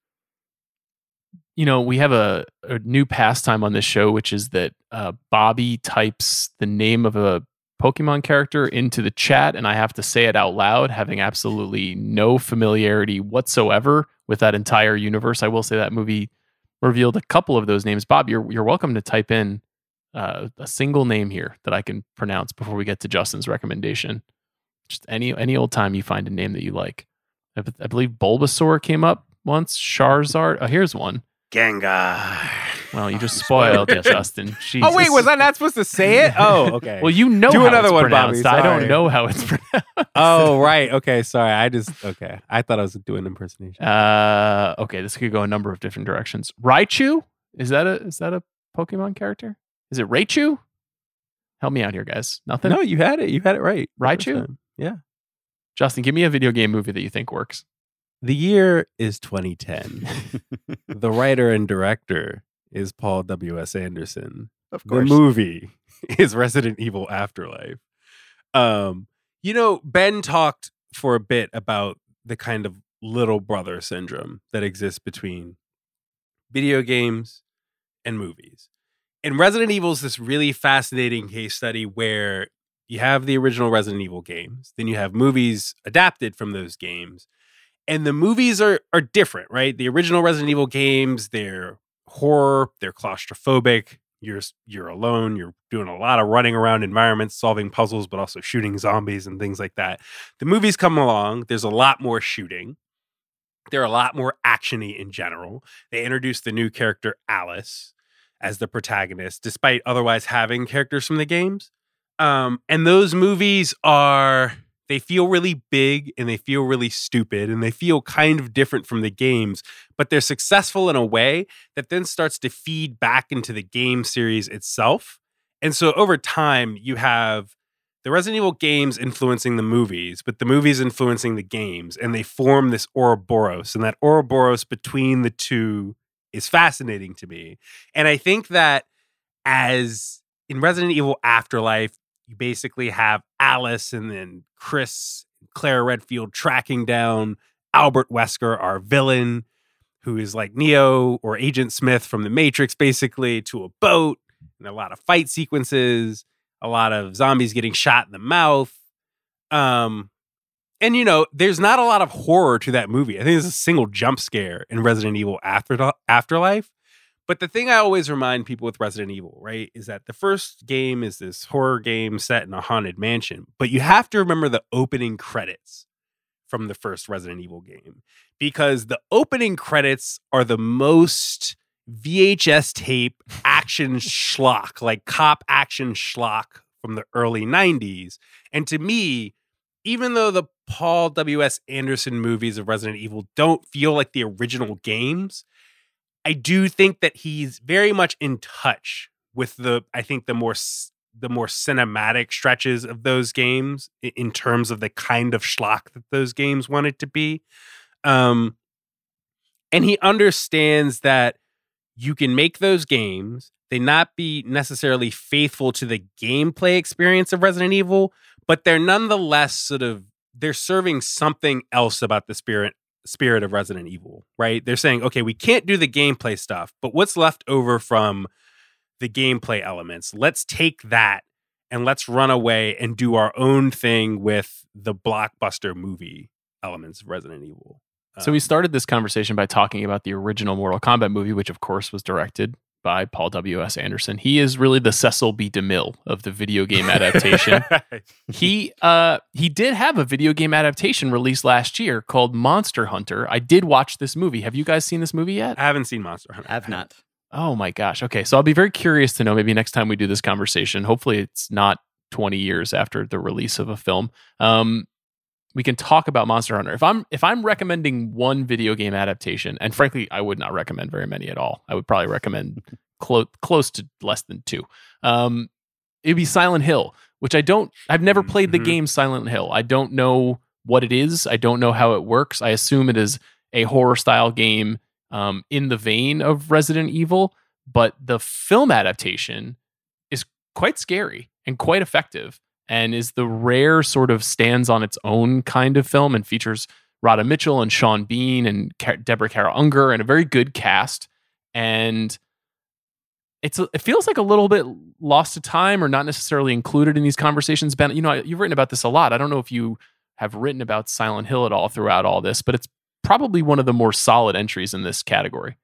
you 1.56 1.66
know, 1.66 1.82
we 1.82 1.98
have 1.98 2.12
a, 2.12 2.46
a 2.64 2.80
new 2.80 3.06
pastime 3.06 3.64
on 3.64 3.74
this 3.74 3.86
show, 3.86 4.12
which 4.12 4.32
is 4.32 4.50
that 4.50 4.74
uh, 4.92 5.12
Bobby 5.30 5.78
types 5.78 6.50
the 6.60 6.66
name 6.66 7.06
of 7.06 7.16
a 7.16 7.44
Pokemon 7.82 8.24
character 8.24 8.68
into 8.68 9.02
the 9.02 9.12
chat, 9.12 9.56
and 9.56 9.68
I 9.68 9.74
have 9.74 9.94
to 9.94 10.04
say 10.04 10.26
it 10.26 10.36
out 10.36 10.54
loud, 10.54 10.92
having 10.92 11.22
absolutely 11.22 11.96
no 11.96 12.38
familiarity 12.38 13.20
whatsoever 13.20 14.08
with 14.28 14.40
that 14.40 14.54
entire 14.54 14.96
universe. 14.96 15.42
I 15.44 15.48
will 15.48 15.64
say 15.64 15.78
that 15.78 15.94
movie 15.94 16.30
revealed 16.82 17.16
a 17.18 17.22
couple 17.22 17.58
of 17.58 17.68
those 17.68 17.86
names. 17.86 18.06
Bob, 18.06 18.30
you're 18.30 18.52
you're 18.52 18.64
welcome 18.64 18.96
to 18.96 19.02
type 19.02 19.32
in 19.32 19.62
uh, 20.14 20.50
a 20.58 20.68
single 20.68 21.06
name 21.06 21.30
here 21.30 21.58
that 21.64 21.74
I 21.74 21.82
can 21.82 22.04
pronounce 22.18 22.52
before 22.52 22.76
we 22.76 22.86
get 22.86 23.00
to 23.02 23.08
Justin's 23.08 23.48
recommendation. 23.48 24.24
Just 24.90 25.06
any 25.08 25.36
any 25.38 25.56
old 25.56 25.72
time 25.72 25.96
you 25.96 26.04
find 26.04 26.28
a 26.28 26.32
name 26.32 26.54
that 26.54 26.64
you 26.64 26.72
like. 26.72 27.08
I, 27.56 27.64
I 27.80 27.88
believe 27.88 28.12
Bulbasaur 28.12 28.82
came 28.82 29.04
up 29.04 29.26
once. 29.50 29.78
Charizard. 29.78 30.60
Oh, 30.62 30.68
here's 30.68 30.96
one. 30.96 31.24
Gengar. 31.52 32.48
Well, 32.94 33.10
you 33.10 33.18
just 33.18 33.38
spoiled 33.44 33.90
it, 33.92 34.04
Justin. 34.04 34.56
Jesus. 34.62 34.82
Oh 34.90 34.96
wait, 34.96 35.10
was 35.10 35.28
I 35.28 35.36
not 35.36 35.56
supposed 35.56 35.76
to 35.76 35.84
say 35.84 36.26
it? 36.26 36.34
Oh, 36.40 36.76
okay. 36.76 37.00
well, 37.02 37.12
you 37.12 37.28
know. 37.28 37.50
Do 37.52 37.66
another 37.66 37.92
one, 37.92 38.10
Bobby. 38.10 38.44
I 38.46 38.62
don't 38.62 38.88
know 38.88 39.10
how 39.10 39.26
it's 39.26 39.44
pronounced. 39.44 40.12
oh, 40.16 40.60
right. 40.60 40.92
Okay, 40.92 41.24
sorry. 41.24 41.52
I 41.52 41.70
just 41.70 42.06
okay. 42.06 42.40
I 42.50 42.62
thought 42.62 42.80
I 42.80 42.84
was 42.84 42.94
doing 42.94 43.26
impersonation. 43.26 43.84
Uh, 43.84 44.76
okay. 44.80 45.02
This 45.02 45.18
could 45.18 45.32
go 45.32 45.42
a 45.42 45.48
number 45.48 45.72
of 45.72 45.80
different 45.80 46.06
directions. 46.06 46.54
Raichu 46.62 47.24
is 47.58 47.70
that 47.70 47.88
a 47.88 47.96
is 48.06 48.20
that 48.20 48.34
a 48.34 48.44
Pokemon 48.78 49.16
character? 49.16 49.58
Is 49.92 50.00
it 50.00 50.08
Raichu? 50.08 50.60
Help 51.62 51.74
me 51.74 51.82
out 51.84 51.94
here, 51.94 52.06
guys. 52.06 52.42
Nothing. 52.46 52.72
No, 52.72 52.80
you 52.82 52.98
had 52.98 53.20
it. 53.20 53.30
You 53.30 53.42
had 53.42 53.56
it 53.56 53.62
right. 53.62 53.90
Raichu. 54.00 54.56
Yeah. 54.78 54.98
Justin, 55.76 56.04
give 56.04 56.16
me 56.16 56.24
a 56.24 56.30
video 56.30 56.52
game 56.52 56.72
movie 56.72 56.92
that 56.92 57.02
you 57.02 57.10
think 57.10 57.32
works. 57.32 57.66
The 58.22 58.36
year 58.36 58.88
is 58.98 59.20
2010. 59.20 60.08
the 60.88 61.12
writer 61.12 61.52
and 61.52 61.68
director 61.68 62.44
is 62.72 62.92
Paul 62.92 63.24
W.S. 63.24 63.76
Anderson. 63.76 64.50
Of 64.72 64.86
course. 64.86 65.10
The 65.10 65.16
movie 65.16 65.70
is 66.18 66.36
Resident 66.36 66.80
Evil 66.80 67.10
Afterlife. 67.10 67.80
Um, 68.54 69.08
you 69.42 69.54
know, 69.54 69.80
Ben 69.84 70.22
talked 70.22 70.72
for 70.94 71.16
a 71.16 71.20
bit 71.20 71.50
about 71.54 71.98
the 72.26 72.36
kind 72.36 72.66
of 72.66 72.82
little 73.02 73.40
brother 73.40 73.80
syndrome 73.80 74.42
that 74.52 74.64
exists 74.64 75.00
between 75.00 75.56
video 76.52 76.82
games 76.82 77.42
and 78.04 78.18
movies. 78.18 78.70
And 79.24 79.40
Resident 79.40 79.72
Evil 79.72 79.92
is 79.92 80.02
this 80.02 80.20
really 80.20 80.52
fascinating 80.52 81.30
case 81.30 81.56
study 81.56 81.86
where 81.86 82.48
you 82.88 83.00
have 83.00 83.26
the 83.26 83.38
original 83.38 83.70
Resident 83.70 84.02
Evil 84.02 84.22
games, 84.22 84.74
then 84.78 84.88
you 84.88 84.96
have 84.96 85.14
movies 85.14 85.76
adapted 85.86 86.36
from 86.36 86.52
those 86.52 86.76
games, 86.76 87.28
and 87.90 88.06
the 88.06 88.14
movies 88.14 88.62
are 88.62 88.80
are 88.94 89.02
different, 89.02 89.50
right? 89.52 89.78
The 89.78 89.90
original 89.90 90.22
Resident 90.22 90.50
Evil 90.50 90.68
games, 90.68 91.30
they're 91.30 91.80
horror, 92.08 92.70
they're 92.80 92.94
claustrophobic. 92.94 93.98
You're 94.22 94.42
you're 94.68 94.88
alone. 94.88 95.36
You're 95.36 95.56
doing 95.72 95.88
a 95.88 95.98
lot 95.98 96.20
of 96.20 96.28
running 96.28 96.56
around 96.56 96.84
environments, 96.84 97.36
solving 97.36 97.70
puzzles, 97.70 98.08
but 98.08 98.20
also 98.20 98.42
shooting 98.42 98.78
zombies 98.78 99.26
and 99.26 99.40
things 99.40 99.60
like 99.60 99.76
that. 99.76 100.00
The 100.40 100.46
movies 100.46 100.78
come 100.78 100.98
along. 100.98 101.46
There's 101.48 101.64
a 101.64 101.70
lot 101.70 102.00
more 102.00 102.22
shooting. 102.22 102.78
They're 103.72 103.84
a 103.84 103.90
lot 103.90 104.16
more 104.16 104.36
actiony 104.46 104.98
in 104.98 105.12
general. 105.12 105.64
They 105.92 106.04
introduce 106.04 106.42
the 106.42 106.52
new 106.52 106.70
character 106.70 107.16
Alice 107.28 107.94
as 108.42 108.58
the 108.60 108.68
protagonist, 108.68 109.42
despite 109.42 109.82
otherwise 109.86 110.26
having 110.26 110.66
characters 110.66 111.06
from 111.08 111.18
the 111.18 111.26
games. 111.26 111.72
Um, 112.20 112.62
and 112.68 112.86
those 112.86 113.16
movies 113.16 113.74
are 113.84 114.54
they 114.90 115.00
feel 115.00 115.28
really 115.28 115.62
big 115.72 116.12
and 116.18 116.28
they 116.28 116.36
feel 116.36 116.64
really 116.64 116.90
stupid 116.90 117.50
and 117.50 117.64
they 117.64 117.72
feel 117.72 118.02
kind 118.02 118.40
of 118.40 118.54
different 118.54 118.88
from 118.88 119.02
the 119.02 119.12
games, 119.12 119.64
but 119.98 120.10
they're 120.10 120.20
successful 120.20 120.90
in 120.90 120.96
a 120.96 121.06
way 121.06 121.46
that 121.76 121.90
then 121.90 122.04
starts 122.04 122.40
to 122.40 122.50
feed 122.50 123.00
back 123.00 123.28
into 123.32 123.54
the 123.54 123.64
game 123.64 124.04
series 124.04 124.48
itself. 124.48 125.20
And 125.62 125.76
so 125.76 125.94
over 125.94 126.18
time, 126.18 126.78
you 126.82 126.96
have 126.96 127.56
the 128.04 128.12
Resident 128.12 128.38
Evil 128.38 128.54
games 128.54 128.98
influencing 128.98 129.58
the 129.58 129.64
movies, 129.64 130.22
but 130.22 130.40
the 130.40 130.46
movies 130.46 130.80
influencing 130.80 131.36
the 131.36 131.44
games, 131.44 131.96
and 131.96 132.16
they 132.16 132.24
form 132.24 132.70
this 132.70 132.88
Ouroboros. 132.96 133.76
And 133.76 133.84
that 133.84 133.98
Ouroboros 134.02 134.64
between 134.64 135.22
the 135.22 135.30
two 135.30 135.96
is 136.34 136.48
fascinating 136.48 137.14
to 137.16 137.28
me. 137.28 137.58
And 137.94 138.08
I 138.08 138.18
think 138.18 138.48
that 138.48 138.86
as 139.46 140.22
in 140.48 140.62
Resident 140.62 140.94
Evil 140.94 141.20
Afterlife, 141.24 141.98
you 142.30 142.36
basically 142.36 142.92
have 142.92 143.24
Alice 143.40 143.92
and 143.92 144.12
then 144.12 144.44
Chris, 144.56 145.26
Claire 145.56 145.84
Redfield 145.84 146.32
tracking 146.32 146.86
down 146.86 147.38
Albert 147.74 148.10
Wesker, 148.10 148.62
our 148.62 148.80
villain, 148.80 149.46
who 150.04 150.16
is 150.18 150.36
like 150.36 150.56
Neo 150.56 151.20
or 151.24 151.38
Agent 151.38 151.74
Smith 151.74 152.06
from 152.06 152.24
the 152.24 152.30
Matrix, 152.30 152.76
basically, 152.76 153.42
to 153.44 153.64
a 153.64 153.70
boat 153.82 154.20
and 154.60 154.68
a 154.68 154.72
lot 154.72 154.92
of 154.92 155.00
fight 155.00 155.28
sequences, 155.28 156.24
a 156.62 156.68
lot 156.68 156.94
of 156.94 157.16
zombies 157.16 157.52
getting 157.52 157.74
shot 157.74 158.06
in 158.06 158.12
the 158.12 158.20
mouth. 158.20 158.74
Um, 159.50 160.12
and 160.80 160.96
you 160.96 161.04
know, 161.04 161.26
there's 161.34 161.60
not 161.60 161.80
a 161.80 161.84
lot 161.84 162.02
of 162.02 162.12
horror 162.12 162.60
to 162.60 162.72
that 162.72 162.90
movie. 162.90 163.16
I 163.16 163.24
think 163.24 163.34
there's 163.34 163.46
a 163.46 163.52
single 163.52 163.88
jump 163.88 164.20
scare 164.20 164.66
in 164.70 164.84
Resident 164.84 165.18
Evil 165.18 165.40
After 165.44 165.92
Afterlife, 166.08 166.70
but 167.30 167.40
the 167.40 167.48
thing 167.48 167.70
I 167.70 167.76
always 167.76 168.10
remind 168.10 168.48
people 168.48 168.66
with 168.66 168.80
Resident 168.80 169.12
Evil, 169.12 169.38
right, 169.40 169.70
is 169.76 169.86
that 169.86 170.08
the 170.08 170.14
first 170.14 170.66
game 170.66 171.04
is 171.04 171.20
this 171.20 171.46
horror 171.46 171.80
game 171.80 172.18
set 172.18 172.42
in 172.42 172.56
a 172.56 172.60
haunted 172.60 172.98
mansion, 172.98 173.46
but 173.60 173.70
you 173.70 173.82
have 173.82 174.10
to 174.10 174.18
remember 174.18 174.50
the 174.50 174.64
opening 174.74 175.16
credits 175.16 175.86
from 176.48 176.70
the 176.70 176.74
first 176.74 177.08
Resident 177.08 177.40
Evil 177.40 177.62
game 177.62 178.02
because 178.40 178.88
the 178.88 179.00
opening 179.12 179.56
credits 179.56 180.20
are 180.34 180.44
the 180.44 180.58
most 180.58 181.56
VHS 181.88 182.74
tape 182.74 183.22
action 183.46 183.98
schlock, 183.98 184.82
like 184.82 185.06
cop 185.06 185.44
action 185.48 185.94
schlock 185.94 186.64
from 186.82 186.96
the 186.96 187.04
early 187.14 187.46
90s. 187.46 188.18
And 188.52 188.66
to 188.66 188.80
me, 188.80 189.36
even 189.84 190.16
though 190.16 190.32
the 190.32 190.46
Paul 190.66 191.12
W.S. 191.12 191.60
Anderson 191.68 192.20
movies 192.20 192.58
of 192.58 192.68
Resident 192.68 192.98
Evil 192.98 193.28
don't 193.36 193.64
feel 193.68 193.94
like 193.94 194.14
the 194.14 194.24
original 194.24 194.78
games, 194.78 195.46
I 196.26 196.34
do 196.34 196.68
think 196.68 197.00
that 197.00 197.18
he's 197.18 197.60
very 197.60 197.92
much 197.92 198.16
in 198.20 198.38
touch 198.40 199.10
with 199.34 199.56
the 199.56 199.84
I 199.94 200.02
think 200.02 200.26
the 200.26 200.34
more 200.34 200.56
the 201.18 201.30
more 201.30 201.48
cinematic 201.48 202.32
stretches 202.32 202.86
of 202.86 203.04
those 203.04 203.32
games 203.32 203.90
in 204.02 204.32
terms 204.32 204.72
of 204.72 204.80
the 204.80 204.90
kind 204.90 205.34
of 205.34 205.44
schlock 205.44 205.92
that 205.94 206.04
those 206.12 206.34
games 206.34 206.70
wanted 206.70 207.00
to 207.00 207.08
be. 207.08 207.42
Um 208.04 208.58
and 209.72 209.86
he 209.86 209.98
understands 210.00 211.02
that 211.02 211.38
you 211.96 212.16
can 212.16 212.36
make 212.36 212.60
those 212.60 212.86
games 212.86 213.52
they 213.70 213.80
not 213.80 214.16
be 214.16 214.44
necessarily 214.48 215.12
faithful 215.12 215.72
to 215.74 215.86
the 215.86 216.04
gameplay 216.22 216.78
experience 216.78 217.32
of 217.34 217.44
Resident 217.44 217.74
Evil, 217.74 218.14
but 218.48 218.64
they're 218.64 218.80
nonetheless 218.80 219.54
sort 219.54 219.84
of 219.84 220.04
they're 220.34 220.54
serving 220.54 221.02
something 221.02 221.62
else 221.72 222.02
about 222.02 222.28
the 222.28 222.34
spirit 222.34 222.74
spirit 223.10 223.44
of 223.44 223.52
Resident 223.52 223.88
Evil, 223.88 224.26
right? 224.38 224.64
They're 224.64 224.76
saying, 224.76 225.04
okay, 225.04 225.22
we 225.22 225.34
can't 225.34 225.66
do 225.66 225.78
the 225.78 225.88
gameplay 225.88 226.38
stuff, 226.38 226.74
but 226.82 226.94
what's 226.94 227.18
left 227.18 227.44
over 227.48 227.80
from 227.80 228.28
the 229.00 229.10
gameplay 229.10 229.64
elements? 229.64 230.14
Let's 230.14 230.46
take 230.46 230.82
that 230.84 231.24
and 231.72 231.86
let's 231.86 232.08
run 232.08 232.32
away 232.32 232.76
and 232.78 232.96
do 232.96 233.16
our 233.16 233.34
own 233.38 233.72
thing 233.72 234.22
with 234.22 234.66
the 234.74 234.94
blockbuster 234.94 235.76
movie 235.76 236.30
elements 236.64 237.02
of 237.02 237.10
Resident 237.10 237.44
Evil. 237.44 237.82
So 238.20 238.32
we 238.32 238.38
um, 238.38 238.42
started 238.42 238.74
this 238.74 238.86
conversation 238.86 239.36
by 239.36 239.46
talking 239.46 239.86
about 239.86 240.04
the 240.04 240.14
original 240.14 240.56
Mortal 240.56 240.80
Kombat 240.80 241.12
movie, 241.12 241.34
which 241.34 241.50
of 241.50 241.60
course 241.60 241.92
was 241.92 242.04
directed 242.04 242.56
by 242.84 243.06
Paul 243.06 243.30
W.S. 243.30 243.78
Anderson. 243.78 244.18
He 244.18 244.40
is 244.40 244.58
really 244.58 244.80
the 244.80 244.92
Cecil 244.92 245.34
B. 245.34 245.50
DeMille 245.50 245.96
of 246.06 246.24
the 246.24 246.32
video 246.32 246.66
game 246.66 246.90
adaptation. 246.90 247.64
he 248.28 248.72
uh, 248.82 249.20
he 249.34 249.50
did 249.50 249.74
have 249.74 249.98
a 249.98 250.06
video 250.06 250.34
game 250.34 250.54
adaptation 250.54 251.12
released 251.12 251.44
last 251.44 251.80
year 251.80 252.02
called 252.02 252.36
Monster 252.36 252.88
Hunter. 252.88 253.28
I 253.30 253.40
did 253.40 253.66
watch 253.66 253.98
this 253.98 254.16
movie. 254.16 254.42
Have 254.42 254.56
you 254.56 254.64
guys 254.64 254.86
seen 254.86 255.00
this 255.00 255.14
movie 255.14 255.34
yet? 255.34 255.60
I 255.60 255.64
haven't 255.64 255.86
seen 255.86 256.02
Monster 256.02 256.34
Hunter. 256.34 256.50
I 256.50 256.54
have 256.54 256.70
not. 256.70 256.94
Oh 257.32 257.56
my 257.56 257.72
gosh. 257.72 258.02
Okay, 258.04 258.24
so 258.24 258.38
I'll 258.38 258.44
be 258.44 258.54
very 258.54 258.72
curious 258.72 259.14
to 259.14 259.24
know 259.24 259.36
maybe 259.36 259.54
next 259.54 259.72
time 259.72 259.88
we 259.88 259.96
do 259.96 260.08
this 260.08 260.22
conversation. 260.22 260.84
Hopefully 260.84 261.20
it's 261.20 261.52
not 261.52 261.78
20 262.12 262.38
years 262.38 262.74
after 262.74 263.06
the 263.06 263.20
release 263.20 263.60
of 263.60 263.70
a 263.70 263.78
film. 263.78 264.10
Um, 264.40 264.86
we 265.60 265.64
can 265.64 265.76
talk 265.76 266.08
about 266.08 266.26
Monster 266.26 266.56
Hunter. 266.56 266.72
If 266.72 266.82
I'm 266.82 267.06
if 267.12 267.22
I'm 267.22 267.46
recommending 267.46 268.14
one 268.14 268.46
video 268.46 268.76
game 268.76 268.94
adaptation, 268.94 269.58
and 269.60 269.76
frankly, 269.76 270.10
I 270.10 270.22
would 270.22 270.40
not 270.40 270.54
recommend 270.54 270.90
very 270.90 271.06
many 271.06 271.28
at 271.28 271.38
all. 271.38 271.66
I 271.68 271.76
would 271.76 271.86
probably 271.86 272.08
recommend 272.08 272.62
close 273.02 273.26
close 273.42 273.70
to 273.72 273.86
less 274.02 274.22
than 274.22 274.42
two. 274.46 274.64
Um, 275.04 275.50
it'd 276.02 276.16
be 276.16 276.24
Silent 276.24 276.64
Hill, 276.64 276.96
which 277.20 277.36
I 277.36 277.42
don't. 277.42 277.74
I've 277.90 278.02
never 278.02 278.24
played 278.24 278.54
the 278.54 278.60
Mhm. 278.60 278.64
game 278.66 278.88
Silent 278.88 279.28
Hill. 279.28 279.50
I 279.52 279.62
don't 279.62 279.92
know 279.92 280.40
what 280.64 280.86
it 280.86 280.94
is. 280.94 281.28
I 281.28 281.36
don't 281.36 281.60
know 281.60 281.74
how 281.74 281.94
it 281.96 282.06
works. 282.06 282.42
I 282.42 282.52
assume 282.52 282.88
it 282.90 282.96
is 282.96 283.20
a 283.52 283.64
horror 283.64 283.98
style 283.98 284.32
game 284.32 284.80
um, 285.12 285.44
in 285.50 285.68
the 285.68 285.76
vein 285.76 286.22
of 286.22 286.52
Resident 286.52 286.90
Evil, 286.90 287.36
but 287.70 287.96
the 288.00 288.18
film 288.18 288.72
adaptation 288.72 289.58
is 290.10 290.24
quite 290.56 290.80
scary 290.80 291.30
and 291.46 291.60
quite 291.60 291.82
effective 291.82 292.40
and 292.70 292.94
is 292.94 293.12
the 293.12 293.28
rare 293.28 293.84
sort 293.84 294.12
of 294.12 294.24
stands 294.24 294.70
on 294.70 294.84
its 294.84 294.98
own 295.04 295.42
kind 295.42 295.76
of 295.76 295.88
film 295.88 296.16
and 296.16 296.26
features 296.26 296.68
Radha 297.02 297.24
Mitchell 297.24 297.62
and 297.62 297.72
Sean 297.72 298.04
Bean 298.04 298.46
and 298.46 298.72
Deborah 299.04 299.30
Kara 299.30 299.54
Unger 299.54 299.92
and 299.92 300.02
a 300.02 300.06
very 300.06 300.24
good 300.24 300.54
cast. 300.54 301.08
And 301.54 302.18
it's 303.42 303.58
it 303.58 303.82
feels 303.82 304.06
like 304.06 304.18
a 304.18 304.22
little 304.22 304.50
bit 304.50 304.66
lost 305.00 305.34
to 305.34 305.42
time 305.42 305.84
or 305.84 305.88
not 305.88 306.06
necessarily 306.06 306.54
included 306.54 306.98
in 306.98 307.04
these 307.04 307.16
conversations. 307.16 307.74
Ben, 307.74 307.96
you 307.96 308.02
know, 308.02 308.14
you've 308.14 308.40
written 308.40 308.54
about 308.54 308.70
this 308.70 308.84
a 308.84 308.90
lot. 308.90 309.14
I 309.14 309.18
don't 309.18 309.30
know 309.30 309.40
if 309.40 309.52
you 309.52 309.78
have 310.18 310.36
written 310.36 310.62
about 310.62 310.90
Silent 310.90 311.28
Hill 311.28 311.46
at 311.46 311.54
all 311.54 311.70
throughout 311.70 312.06
all 312.06 312.22
this, 312.22 312.42
but 312.42 312.54
it's 312.54 312.68
probably 313.02 313.42
one 313.42 313.60
of 313.60 313.66
the 313.66 313.74
more 313.74 313.94
solid 313.94 314.36
entries 314.36 314.74
in 314.74 314.84
this 314.84 315.02
category. 315.02 315.56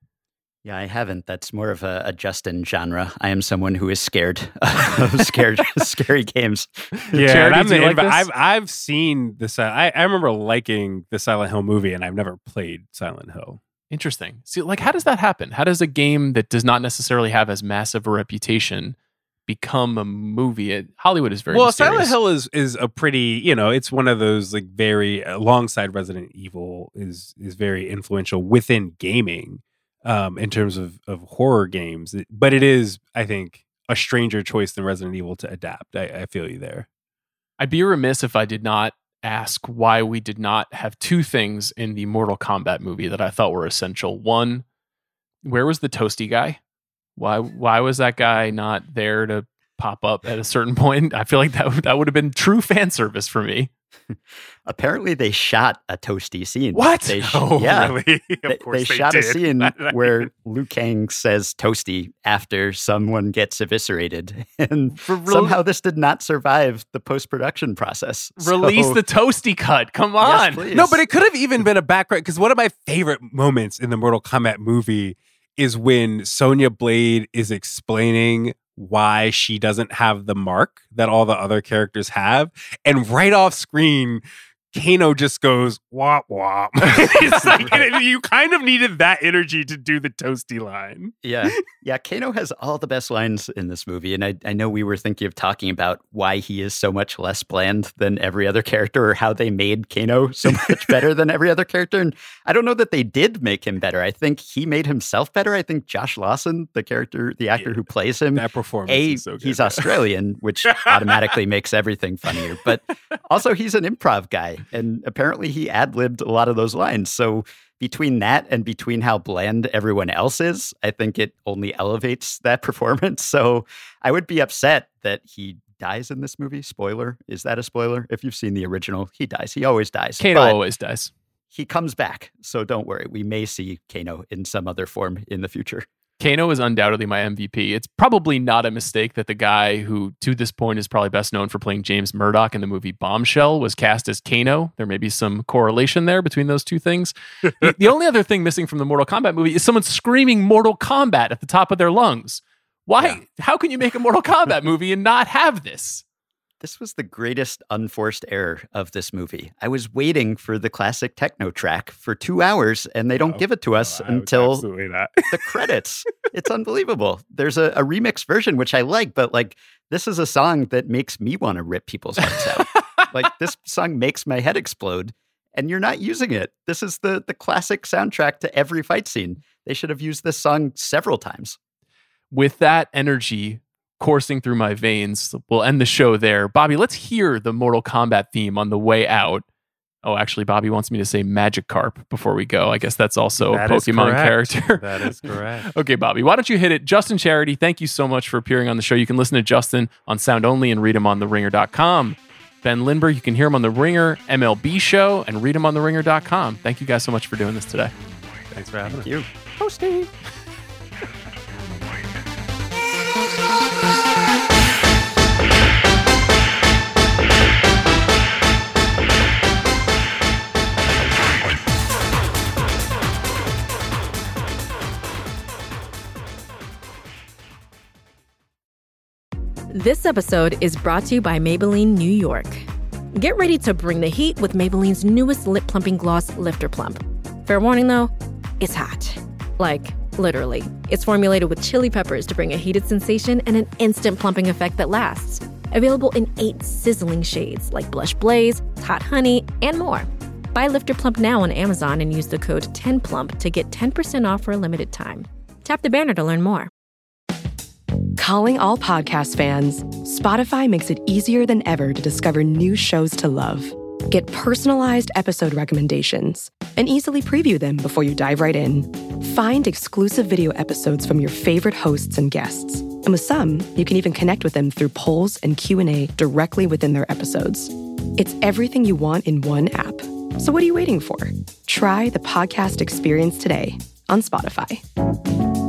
Yeah, 0.66 0.80
I 0.80 0.88
haven't. 0.88 1.28
That's 1.28 1.54
more 1.54 1.70
of 1.70 1.84
a, 1.84 2.02
a 2.06 2.12
Justin 2.12 2.64
genre. 2.64 3.14
I 3.22 3.30
am 3.30 3.44
someone 3.44 3.76
who 3.76 3.88
is 3.88 4.00
scared 4.00 4.50
of 4.98 5.22
scared 5.26 5.62
scary 5.78 6.24
games. 6.24 6.68
Yeah, 7.14 7.28
Charity, 7.28 7.38
and 7.38 7.54
I'm 7.56 7.68
the, 7.68 7.80
like 7.82 7.98
inv- 7.98 8.10
I've 8.10 8.32
I've 8.34 8.70
seen 8.72 9.36
the 9.38 9.54
I, 9.60 9.92
I 9.96 10.02
remember 10.02 10.32
liking 10.32 11.06
the 11.12 11.20
Silent 11.20 11.52
Hill 11.52 11.62
movie, 11.62 11.94
and 11.94 12.04
I've 12.04 12.16
never 12.16 12.40
played 12.48 12.88
Silent 12.92 13.32
Hill. 13.32 13.62
Interesting. 13.92 14.42
See, 14.44 14.64
like, 14.64 14.80
how 14.80 14.92
does 14.92 15.04
that 15.04 15.20
happen? 15.20 15.52
How 15.52 15.66
does 15.66 15.82
a 15.82 15.88
game 15.88 16.34
that 16.34 16.50
does 16.50 16.66
not 16.66 16.82
necessarily 16.82 17.30
have 17.30 17.48
as 17.52 17.62
massive 17.62 18.08
a 18.08 18.10
reputation 18.10 18.96
become 19.46 20.00
a 20.00 20.04
movie? 20.04 20.72
It, 20.72 20.88
Hollywood 20.98 21.32
is 21.32 21.44
very 21.44 21.58
well, 21.58 21.68
mysterious. 21.68 22.10
Silent 22.10 22.10
Hill 22.10 22.28
is 22.28 22.48
is 22.54 22.76
a 22.82 22.88
pretty 22.88 23.40
you 23.44 23.54
know 23.54 23.70
it's 23.70 23.92
one 23.92 24.08
of 24.08 24.18
those 24.18 24.52
like 24.52 24.66
very 24.66 25.22
alongside 25.22 25.94
Resident 25.94 26.32
Evil 26.34 26.92
is 26.96 27.36
is 27.38 27.54
very 27.54 27.88
influential 27.88 28.42
within 28.42 28.94
gaming 28.98 29.62
um, 30.06 30.38
in 30.38 30.50
terms 30.50 30.78
of 30.78 31.00
of 31.08 31.22
horror 31.24 31.68
games, 31.68 32.16
but 32.30 32.54
it 32.54 32.64
is 32.64 33.00
I 33.14 33.26
think 33.26 33.66
a 33.90 33.96
stranger 33.96 34.44
choice 34.44 34.72
than 34.72 34.86
Resident 34.86 35.16
Evil 35.16 35.36
to 35.38 35.52
adapt. 35.52 35.96
I, 35.96 36.04
I 36.06 36.26
feel 36.28 36.50
you 36.50 36.60
there. 36.60 36.88
I'd 37.60 37.70
be 37.70 37.84
remiss 37.84 38.24
if 38.24 38.36
I 38.36 38.46
did 38.46 38.64
not 38.64 38.94
ask 39.24 39.66
why 39.68 40.04
we 40.04 40.20
did 40.20 40.38
not 40.38 40.72
have 40.74 40.98
two 41.00 41.24
things 41.24 41.72
in 41.72 41.96
the 41.96 42.06
Mortal 42.06 42.38
Kombat 42.38 42.80
movie 42.80 43.08
that 43.08 43.22
I 43.22 43.32
thought 43.32 43.52
were 43.52 43.66
essential. 43.66 44.20
One, 44.20 44.64
where 45.42 45.66
was 45.66 45.80
the 45.80 45.90
toasty 45.90 46.30
guy? 46.30 46.60
Why 47.16 47.40
why 47.40 47.80
was 47.80 47.98
that 47.98 48.18
guy 48.18 48.52
not 48.52 48.94
there 48.94 49.26
to 49.26 49.46
pop 49.78 50.06
up 50.06 50.28
at 50.28 50.40
a 50.40 50.44
certain 50.44 50.76
point? 50.86 51.14
I 51.14 51.24
feel 51.24 51.40
like 51.40 51.54
that 51.54 51.84
that 51.84 51.98
would 51.98 52.08
have 52.08 52.14
been 52.14 52.32
true 52.32 52.62
fan 52.62 52.92
service 52.92 53.28
for 53.28 53.42
me. 53.42 53.72
Apparently, 54.66 55.14
they 55.14 55.32
shot 55.32 55.82
a 55.90 55.98
toasty 55.98 56.46
scene. 56.46 56.74
What? 56.74 57.02
They 57.02 57.22
sh- 57.22 57.32
Oh, 57.36 57.60
yeah. 57.60 57.88
really? 57.92 58.22
They, 58.44 58.58
they 58.72 58.84
shot 58.84 59.16
a 59.16 59.22
scene 59.24 59.62
where 59.94 60.32
Liu 60.46 60.66
Kang 60.66 61.10
says 61.10 61.54
toasty 61.54 62.12
after 62.24 62.74
someone 62.74 63.32
gets 63.32 63.62
eviscerated. 63.62 64.46
And 64.58 65.00
rel- 65.10 65.26
somehow 65.28 65.62
this 65.62 65.82
did 65.82 65.98
not 65.98 66.22
survive 66.24 66.86
the 66.94 67.00
post 67.00 67.30
production 67.30 67.76
process. 67.76 68.32
release 68.46 68.88
So- 68.88 68.94
the 68.94 69.04
toasty 69.04 69.56
cut. 69.56 69.94
Come 69.94 70.16
on. 70.16 70.54
please. 70.54 70.76
No, 70.76 70.88
but 70.88 71.00
it 71.00 71.10
could 71.10 71.24
have 71.24 71.36
even 71.36 71.64
been 71.64 71.78
a 71.78 71.82
background 71.82 72.24
because 72.24 72.40
one 72.40 72.52
of 72.52 72.58
my 72.58 72.70
favorite 72.86 73.20
moments 73.22 73.80
in 73.80 73.90
the 73.90 73.98
Mortal 73.98 74.22
Kombat 74.22 74.58
movie 74.60 75.18
is 75.58 75.78
when 75.78 76.26
Sonya 76.26 76.70
Blade 76.70 77.28
is 77.32 77.50
explaining 77.52 78.54
why 78.76 79.30
she 79.30 79.58
doesn't 79.58 79.94
have 79.94 80.26
the 80.26 80.36
mark 80.36 80.82
that 80.94 81.10
all 81.10 81.26
the 81.26 81.34
other 81.34 81.62
characters 81.62 82.10
have. 82.10 82.52
And 82.84 83.08
right 83.08 83.34
off 83.34 83.54
screen, 83.54 84.22
Kano 84.76 85.14
just 85.14 85.42
goes 85.42 85.80
wop 85.92 86.26
wop. 86.28 86.72
it's 86.76 87.46
like 87.46 87.70
you 88.02 88.20
kind 88.20 88.54
of 88.54 88.62
needed 88.62 88.98
that 89.00 89.20
energy 89.22 89.64
to 89.64 89.78
do 89.78 90.00
the 90.00 90.10
toasty 90.10 90.60
line. 90.60 91.14
Yeah. 91.24 91.50
Yeah. 91.84 92.00
Kano 92.00 92.32
has 92.32 92.52
all 92.62 92.80
the 92.80 92.88
best 92.88 93.12
lines 93.12 93.48
in 93.50 93.68
this 93.68 93.86
movie. 93.86 94.16
And 94.16 94.26
I, 94.26 94.34
I 94.44 94.54
know 94.54 94.68
we 94.68 94.82
were 94.82 94.98
thinking 94.98 95.28
of 95.28 95.36
talking 95.36 95.70
about 95.70 96.00
why 96.12 96.38
he 96.38 96.64
is 96.64 96.74
so 96.74 96.92
much 96.92 97.20
less 97.20 97.44
bland 97.44 97.94
than 97.98 98.18
every 98.18 98.48
other 98.48 98.64
character 98.64 99.08
or 99.08 99.14
how 99.14 99.34
they 99.34 99.52
made 99.52 99.88
Kano 99.92 100.32
so 100.32 100.50
much 100.50 100.88
better 100.90 101.14
than 101.14 101.30
every 101.30 101.48
other 101.48 101.64
character. 101.64 102.02
And 102.02 102.16
I 102.48 102.54
don't 102.54 102.66
know 102.66 102.74
that 102.74 102.90
they 102.90 103.04
did 103.04 103.44
make 103.44 103.68
him 103.68 103.78
better. 103.78 104.02
I 104.02 104.10
think 104.10 104.40
he 104.40 104.66
made 104.66 104.88
himself 104.88 105.32
better. 105.32 105.54
I 105.54 105.62
think 105.62 105.86
Josh 105.86 106.18
Lawson, 106.18 106.70
the 106.74 106.82
character, 106.82 107.36
the 107.38 107.50
actor 107.50 107.70
yeah, 107.70 107.76
who 107.76 107.84
plays 107.84 108.20
him, 108.20 108.34
that 108.34 108.52
performance 108.52 108.92
a, 108.92 109.16
so 109.18 109.38
he's 109.38 109.60
Australian, 109.60 110.38
which 110.40 110.66
automatically 110.88 111.46
makes 111.46 111.72
everything 111.72 112.18
funnier. 112.18 112.58
But 112.66 112.82
also 113.30 113.54
he's 113.54 113.76
an 113.76 113.84
improv 113.84 114.32
guy 114.32 114.58
and 114.72 115.04
apparently 115.06 115.50
he 115.50 115.70
ad 115.70 115.96
libbed 115.96 116.22
a 116.22 116.32
lot 116.32 116.48
of 116.48 116.56
those 116.56 116.76
lines. 116.76 117.10
So 117.10 117.44
between 117.80 118.20
that 118.20 118.48
and 118.50 118.64
between 118.64 119.02
how 119.02 119.18
bland 119.18 119.68
everyone 119.68 120.10
else 120.10 120.40
is, 120.40 120.74
I 120.82 120.92
think 120.92 121.20
it 121.20 121.34
only 121.46 121.74
elevates 121.76 122.40
that 122.40 122.62
performance. 122.62 123.24
So 123.24 123.66
I 124.02 124.12
would 124.12 124.28
be 124.28 124.40
upset 124.40 124.90
that 125.02 125.22
he 125.26 125.58
dies 125.80 126.10
in 126.10 126.22
this 126.22 126.40
movie. 126.40 126.62
Spoiler. 126.62 127.18
Is 127.28 127.44
that 127.44 127.60
a 127.60 127.64
spoiler? 127.64 128.08
If 128.10 128.24
you've 128.24 128.36
seen 128.36 128.54
the 128.54 128.66
original, 128.66 129.10
he 129.14 129.26
dies. 129.26 129.54
He 129.54 129.66
always 129.66 129.92
dies. 129.92 130.18
Kano 130.18 130.42
always 130.42 130.78
dies. 130.78 131.12
He 131.48 131.66
comes 131.66 131.96
back. 131.96 132.32
So 132.42 132.64
don't 132.64 132.88
worry. 132.88 133.08
We 133.10 133.24
may 133.24 133.46
see 133.46 133.80
Kano 133.92 134.24
in 134.30 134.46
some 134.46 134.68
other 134.68 134.86
form 134.86 135.24
in 135.28 135.42
the 135.42 135.48
future. 135.50 135.84
Kano 136.22 136.50
is 136.50 136.60
undoubtedly 136.60 137.06
my 137.06 137.20
MVP. 137.20 137.76
It's 137.76 137.88
probably 137.88 138.40
not 138.40 138.66
a 138.66 138.72
mistake 138.72 139.16
that 139.16 139.28
the 139.28 139.34
guy 139.34 139.78
who, 139.78 140.14
to 140.22 140.34
this 140.34 140.52
point, 140.52 140.80
is 140.80 140.88
probably 140.88 141.10
best 141.10 141.34
known 141.34 141.50
for 141.50 141.60
playing 141.60 141.84
James 141.84 142.14
Murdock 142.14 142.56
in 142.56 142.62
the 142.62 142.68
movie 142.68 142.94
Bombshell 142.94 143.60
was 143.60 143.76
cast 143.76 144.08
as 144.08 144.22
Kano. 144.22 144.72
There 144.78 144.86
may 144.86 144.98
be 144.98 145.10
some 145.10 145.44
correlation 145.44 146.06
there 146.06 146.22
between 146.22 146.48
those 146.48 146.64
two 146.64 146.80
things. 146.80 147.14
the, 147.42 147.76
the 147.78 147.88
only 147.88 148.06
other 148.06 148.24
thing 148.24 148.44
missing 148.44 148.66
from 148.66 148.80
the 148.80 148.86
Mortal 148.86 149.06
Kombat 149.06 149.36
movie 149.36 149.56
is 149.56 149.64
someone 149.64 149.84
screaming 149.84 150.42
Mortal 150.42 150.78
Kombat 150.78 151.32
at 151.32 151.42
the 151.42 151.46
top 151.46 151.72
of 151.72 151.78
their 151.78 151.92
lungs. 151.92 152.42
Why? 152.86 153.08
Yeah. 153.08 153.20
How 153.40 153.58
can 153.58 153.72
you 153.72 153.78
make 153.78 153.96
a 153.96 154.00
Mortal 154.00 154.22
Kombat 154.22 154.64
movie 154.64 154.94
and 154.94 155.04
not 155.04 155.28
have 155.28 155.64
this? 155.64 156.06
This 156.62 156.80
was 156.80 156.94
the 156.94 157.04
greatest 157.04 157.62
unforced 157.70 158.24
error 158.30 158.62
of 158.74 158.92
this 158.92 159.12
movie. 159.12 159.52
I 159.62 159.68
was 159.68 159.94
waiting 159.94 160.38
for 160.38 160.58
the 160.58 160.70
classic 160.70 161.16
techno 161.16 161.52
track 161.52 161.92
for 161.92 162.16
two 162.16 162.42
hours, 162.42 162.86
and 162.88 163.12
they 163.12 163.18
don't 163.18 163.36
oh, 163.36 163.38
give 163.38 163.52
it 163.52 163.62
to 163.64 163.76
us 163.76 164.00
until 164.00 164.56
the 164.58 165.40
credits. 165.48 166.04
It's 166.34 166.52
unbelievable. 166.52 167.22
There's 167.30 167.58
a, 167.58 167.72
a 167.78 167.84
remix 167.84 168.28
version 168.28 168.58
which 168.58 168.74
I 168.74 168.82
like, 168.82 169.14
but 169.14 169.34
like 169.34 169.56
this 169.90 170.06
is 170.06 170.20
a 170.20 170.26
song 170.26 170.66
that 170.66 170.90
makes 170.90 171.18
me 171.18 171.38
want 171.38 171.56
to 171.56 171.64
rip 171.64 171.86
people's 171.86 172.18
hearts 172.18 172.48
out. 172.48 173.14
like 173.14 173.26
this 173.40 173.56
song 173.64 174.00
makes 174.00 174.28
my 174.28 174.42
head 174.42 174.58
explode, 174.58 175.14
and 175.54 175.70
you're 175.70 175.80
not 175.80 176.00
using 176.00 176.32
it. 176.32 176.52
This 176.68 176.84
is 176.84 176.98
the 176.98 177.24
the 177.26 177.34
classic 177.34 177.84
soundtrack 177.84 178.40
to 178.40 178.54
every 178.54 178.84
fight 178.84 179.08
scene. 179.08 179.44
They 179.66 179.74
should 179.74 179.90
have 179.90 180.02
used 180.02 180.26
this 180.26 180.38
song 180.38 180.74
several 180.76 181.18
times. 181.18 181.58
With 182.32 182.58
that 182.58 182.90
energy, 182.94 183.62
coursing 184.00 184.42
through 184.42 184.56
my 184.56 184.74
veins. 184.74 185.34
We'll 185.50 185.64
end 185.64 185.80
the 185.80 185.86
show 185.86 186.18
there. 186.18 186.48
Bobby, 186.48 186.78
let's 186.78 186.94
hear 186.94 187.40
the 187.40 187.54
Mortal 187.54 187.82
Kombat 187.82 188.32
theme 188.32 188.58
on 188.58 188.70
the 188.70 188.78
way 188.78 189.08
out. 189.08 189.44
Oh, 190.04 190.16
actually, 190.16 190.44
Bobby 190.44 190.70
wants 190.70 190.92
me 190.92 191.00
to 191.00 191.06
say 191.06 191.24
Magikarp 191.24 192.08
before 192.10 192.36
we 192.36 192.46
go. 192.46 192.72
I 192.72 192.78
guess 192.78 192.96
that's 192.96 193.18
also 193.18 193.54
that 193.54 193.72
a 193.72 193.74
Pokemon 193.74 194.12
character. 194.12 194.78
that 194.84 195.02
is 195.02 195.20
correct. 195.20 195.76
okay, 195.76 195.96
Bobby, 195.96 196.22
why 196.22 196.36
don't 196.36 196.48
you 196.48 196.60
hit 196.60 196.72
it? 196.72 196.86
Justin 196.86 197.18
Charity, 197.18 197.56
thank 197.56 197.82
you 197.82 197.88
so 197.88 198.08
much 198.08 198.30
for 198.30 198.38
appearing 198.38 198.70
on 198.70 198.76
the 198.78 198.84
show. 198.84 198.94
You 198.94 199.08
can 199.08 199.18
listen 199.18 199.36
to 199.36 199.42
Justin 199.42 199.90
on 200.08 200.20
Sound 200.20 200.46
Only 200.46 200.70
and 200.70 200.80
read 200.82 200.96
him 200.96 201.08
on 201.08 201.20
TheRinger.com. 201.20 202.18
Ben 202.62 202.86
Lindbergh, 202.86 203.16
you 203.16 203.22
can 203.22 203.34
hear 203.34 203.48
him 203.48 203.56
on 203.56 203.64
The 203.64 203.72
Ringer 203.72 204.16
MLB 204.28 204.80
show 204.80 205.24
and 205.28 205.42
read 205.42 205.56
him 205.56 205.66
on 205.66 205.74
TheRinger.com. 205.74 206.58
Thank 206.58 206.82
you 206.82 206.88
guys 206.88 207.04
so 207.04 207.12
much 207.12 207.26
for 207.26 207.36
doing 207.36 207.56
this 207.56 207.66
today. 207.66 207.90
Thanks 208.52 208.70
for 208.70 208.78
having 208.78 209.02
Thank 209.02 209.08
you. 209.08 209.24
Hosting. 209.58 210.08
This 229.76 230.06
episode 230.06 230.58
is 230.62 230.78
brought 230.78 231.04
to 231.08 231.16
you 231.16 231.22
by 231.22 231.38
Maybelline 231.38 231.98
New 231.98 232.10
York. 232.10 232.48
Get 233.20 233.36
ready 233.36 233.58
to 233.58 233.74
bring 233.74 234.00
the 234.00 234.08
heat 234.08 234.40
with 234.40 234.54
Maybelline's 234.54 235.04
newest 235.04 235.48
lip 235.48 235.68
plumping 235.68 235.98
gloss, 235.98 236.34
Lifter 236.38 236.70
Plump. 236.70 237.04
Fair 237.46 237.60
warning 237.60 237.88
though, 237.88 238.10
it's 238.62 238.74
hot. 238.74 239.18
Like, 239.60 239.86
literally. 240.18 240.64
It's 240.90 241.04
formulated 241.04 241.50
with 241.50 241.62
chili 241.62 241.90
peppers 241.90 242.26
to 242.28 242.36
bring 242.36 242.54
a 242.54 242.58
heated 242.58 242.88
sensation 242.88 243.42
and 243.46 243.58
an 243.58 243.68
instant 243.78 244.18
plumping 244.18 244.48
effect 244.50 244.78
that 244.78 244.90
lasts. 244.90 245.46
Available 245.74 246.12
in 246.12 246.34
eight 246.38 246.64
sizzling 246.64 247.22
shades 247.22 247.74
like 247.74 247.92
Blush 247.92 248.14
Blaze, 248.14 248.62
Hot 248.84 249.02
Honey, 249.02 249.44
and 249.62 249.78
more. 249.78 250.06
Buy 250.54 250.68
Lifter 250.68 250.94
Plump 250.94 251.18
now 251.18 251.42
on 251.42 251.52
Amazon 251.52 252.00
and 252.00 252.14
use 252.14 252.28
the 252.30 252.40
code 252.40 252.64
10PLUMP 252.74 253.40
to 253.40 253.50
get 253.50 253.72
10% 253.72 254.26
off 254.26 254.42
for 254.42 254.54
a 254.54 254.58
limited 254.58 254.94
time. 254.94 255.28
Tap 255.66 255.82
the 255.82 255.90
banner 255.90 256.14
to 256.14 256.24
learn 256.24 256.42
more. 256.42 256.70
Calling 258.18 258.60
all 258.60 258.78
podcast 258.78 259.38
fans, 259.38 259.84
Spotify 260.20 260.70
makes 260.70 260.90
it 260.90 261.00
easier 261.06 261.46
than 261.46 261.68
ever 261.68 261.94
to 261.94 262.02
discover 262.02 262.44
new 262.44 262.76
shows 262.76 263.12
to 263.18 263.28
love. 263.28 263.64
Get 264.10 264.28
personalized 264.28 265.12
episode 265.16 265.54
recommendations 265.54 266.52
and 266.78 266.88
easily 266.88 267.22
preview 267.22 267.60
them 267.60 267.78
before 267.78 268.04
you 268.04 268.14
dive 268.14 268.42
right 268.42 268.56
in. 268.56 268.92
Find 269.36 269.68
exclusive 269.68 270.28
video 270.28 270.52
episodes 270.52 271.06
from 271.06 271.20
your 271.20 271.30
favorite 271.30 271.74
hosts 271.74 272.18
and 272.18 272.30
guests. 272.30 272.80
And 272.80 273.10
with 273.10 273.22
some, 273.22 273.62
you 273.76 273.86
can 273.86 273.98
even 273.98 274.14
connect 274.14 274.44
with 274.44 274.54
them 274.54 274.72
through 274.72 274.90
polls 274.90 275.38
and 275.38 275.58
Q&A 275.58 276.08
directly 276.18 276.68
within 276.68 276.94
their 276.94 277.10
episodes. 277.12 277.70
It's 278.18 278.36
everything 278.42 278.86
you 278.86 278.96
want 278.96 279.26
in 279.26 279.42
one 279.42 279.70
app. 279.70 280.00
So 280.40 280.52
what 280.52 280.62
are 280.62 280.66
you 280.66 280.74
waiting 280.74 281.00
for? 281.00 281.18
Try 281.66 282.10
the 282.10 282.20
podcast 282.20 282.82
experience 282.82 283.38
today 283.38 283.78
on 284.10 284.22
Spotify. 284.22 285.65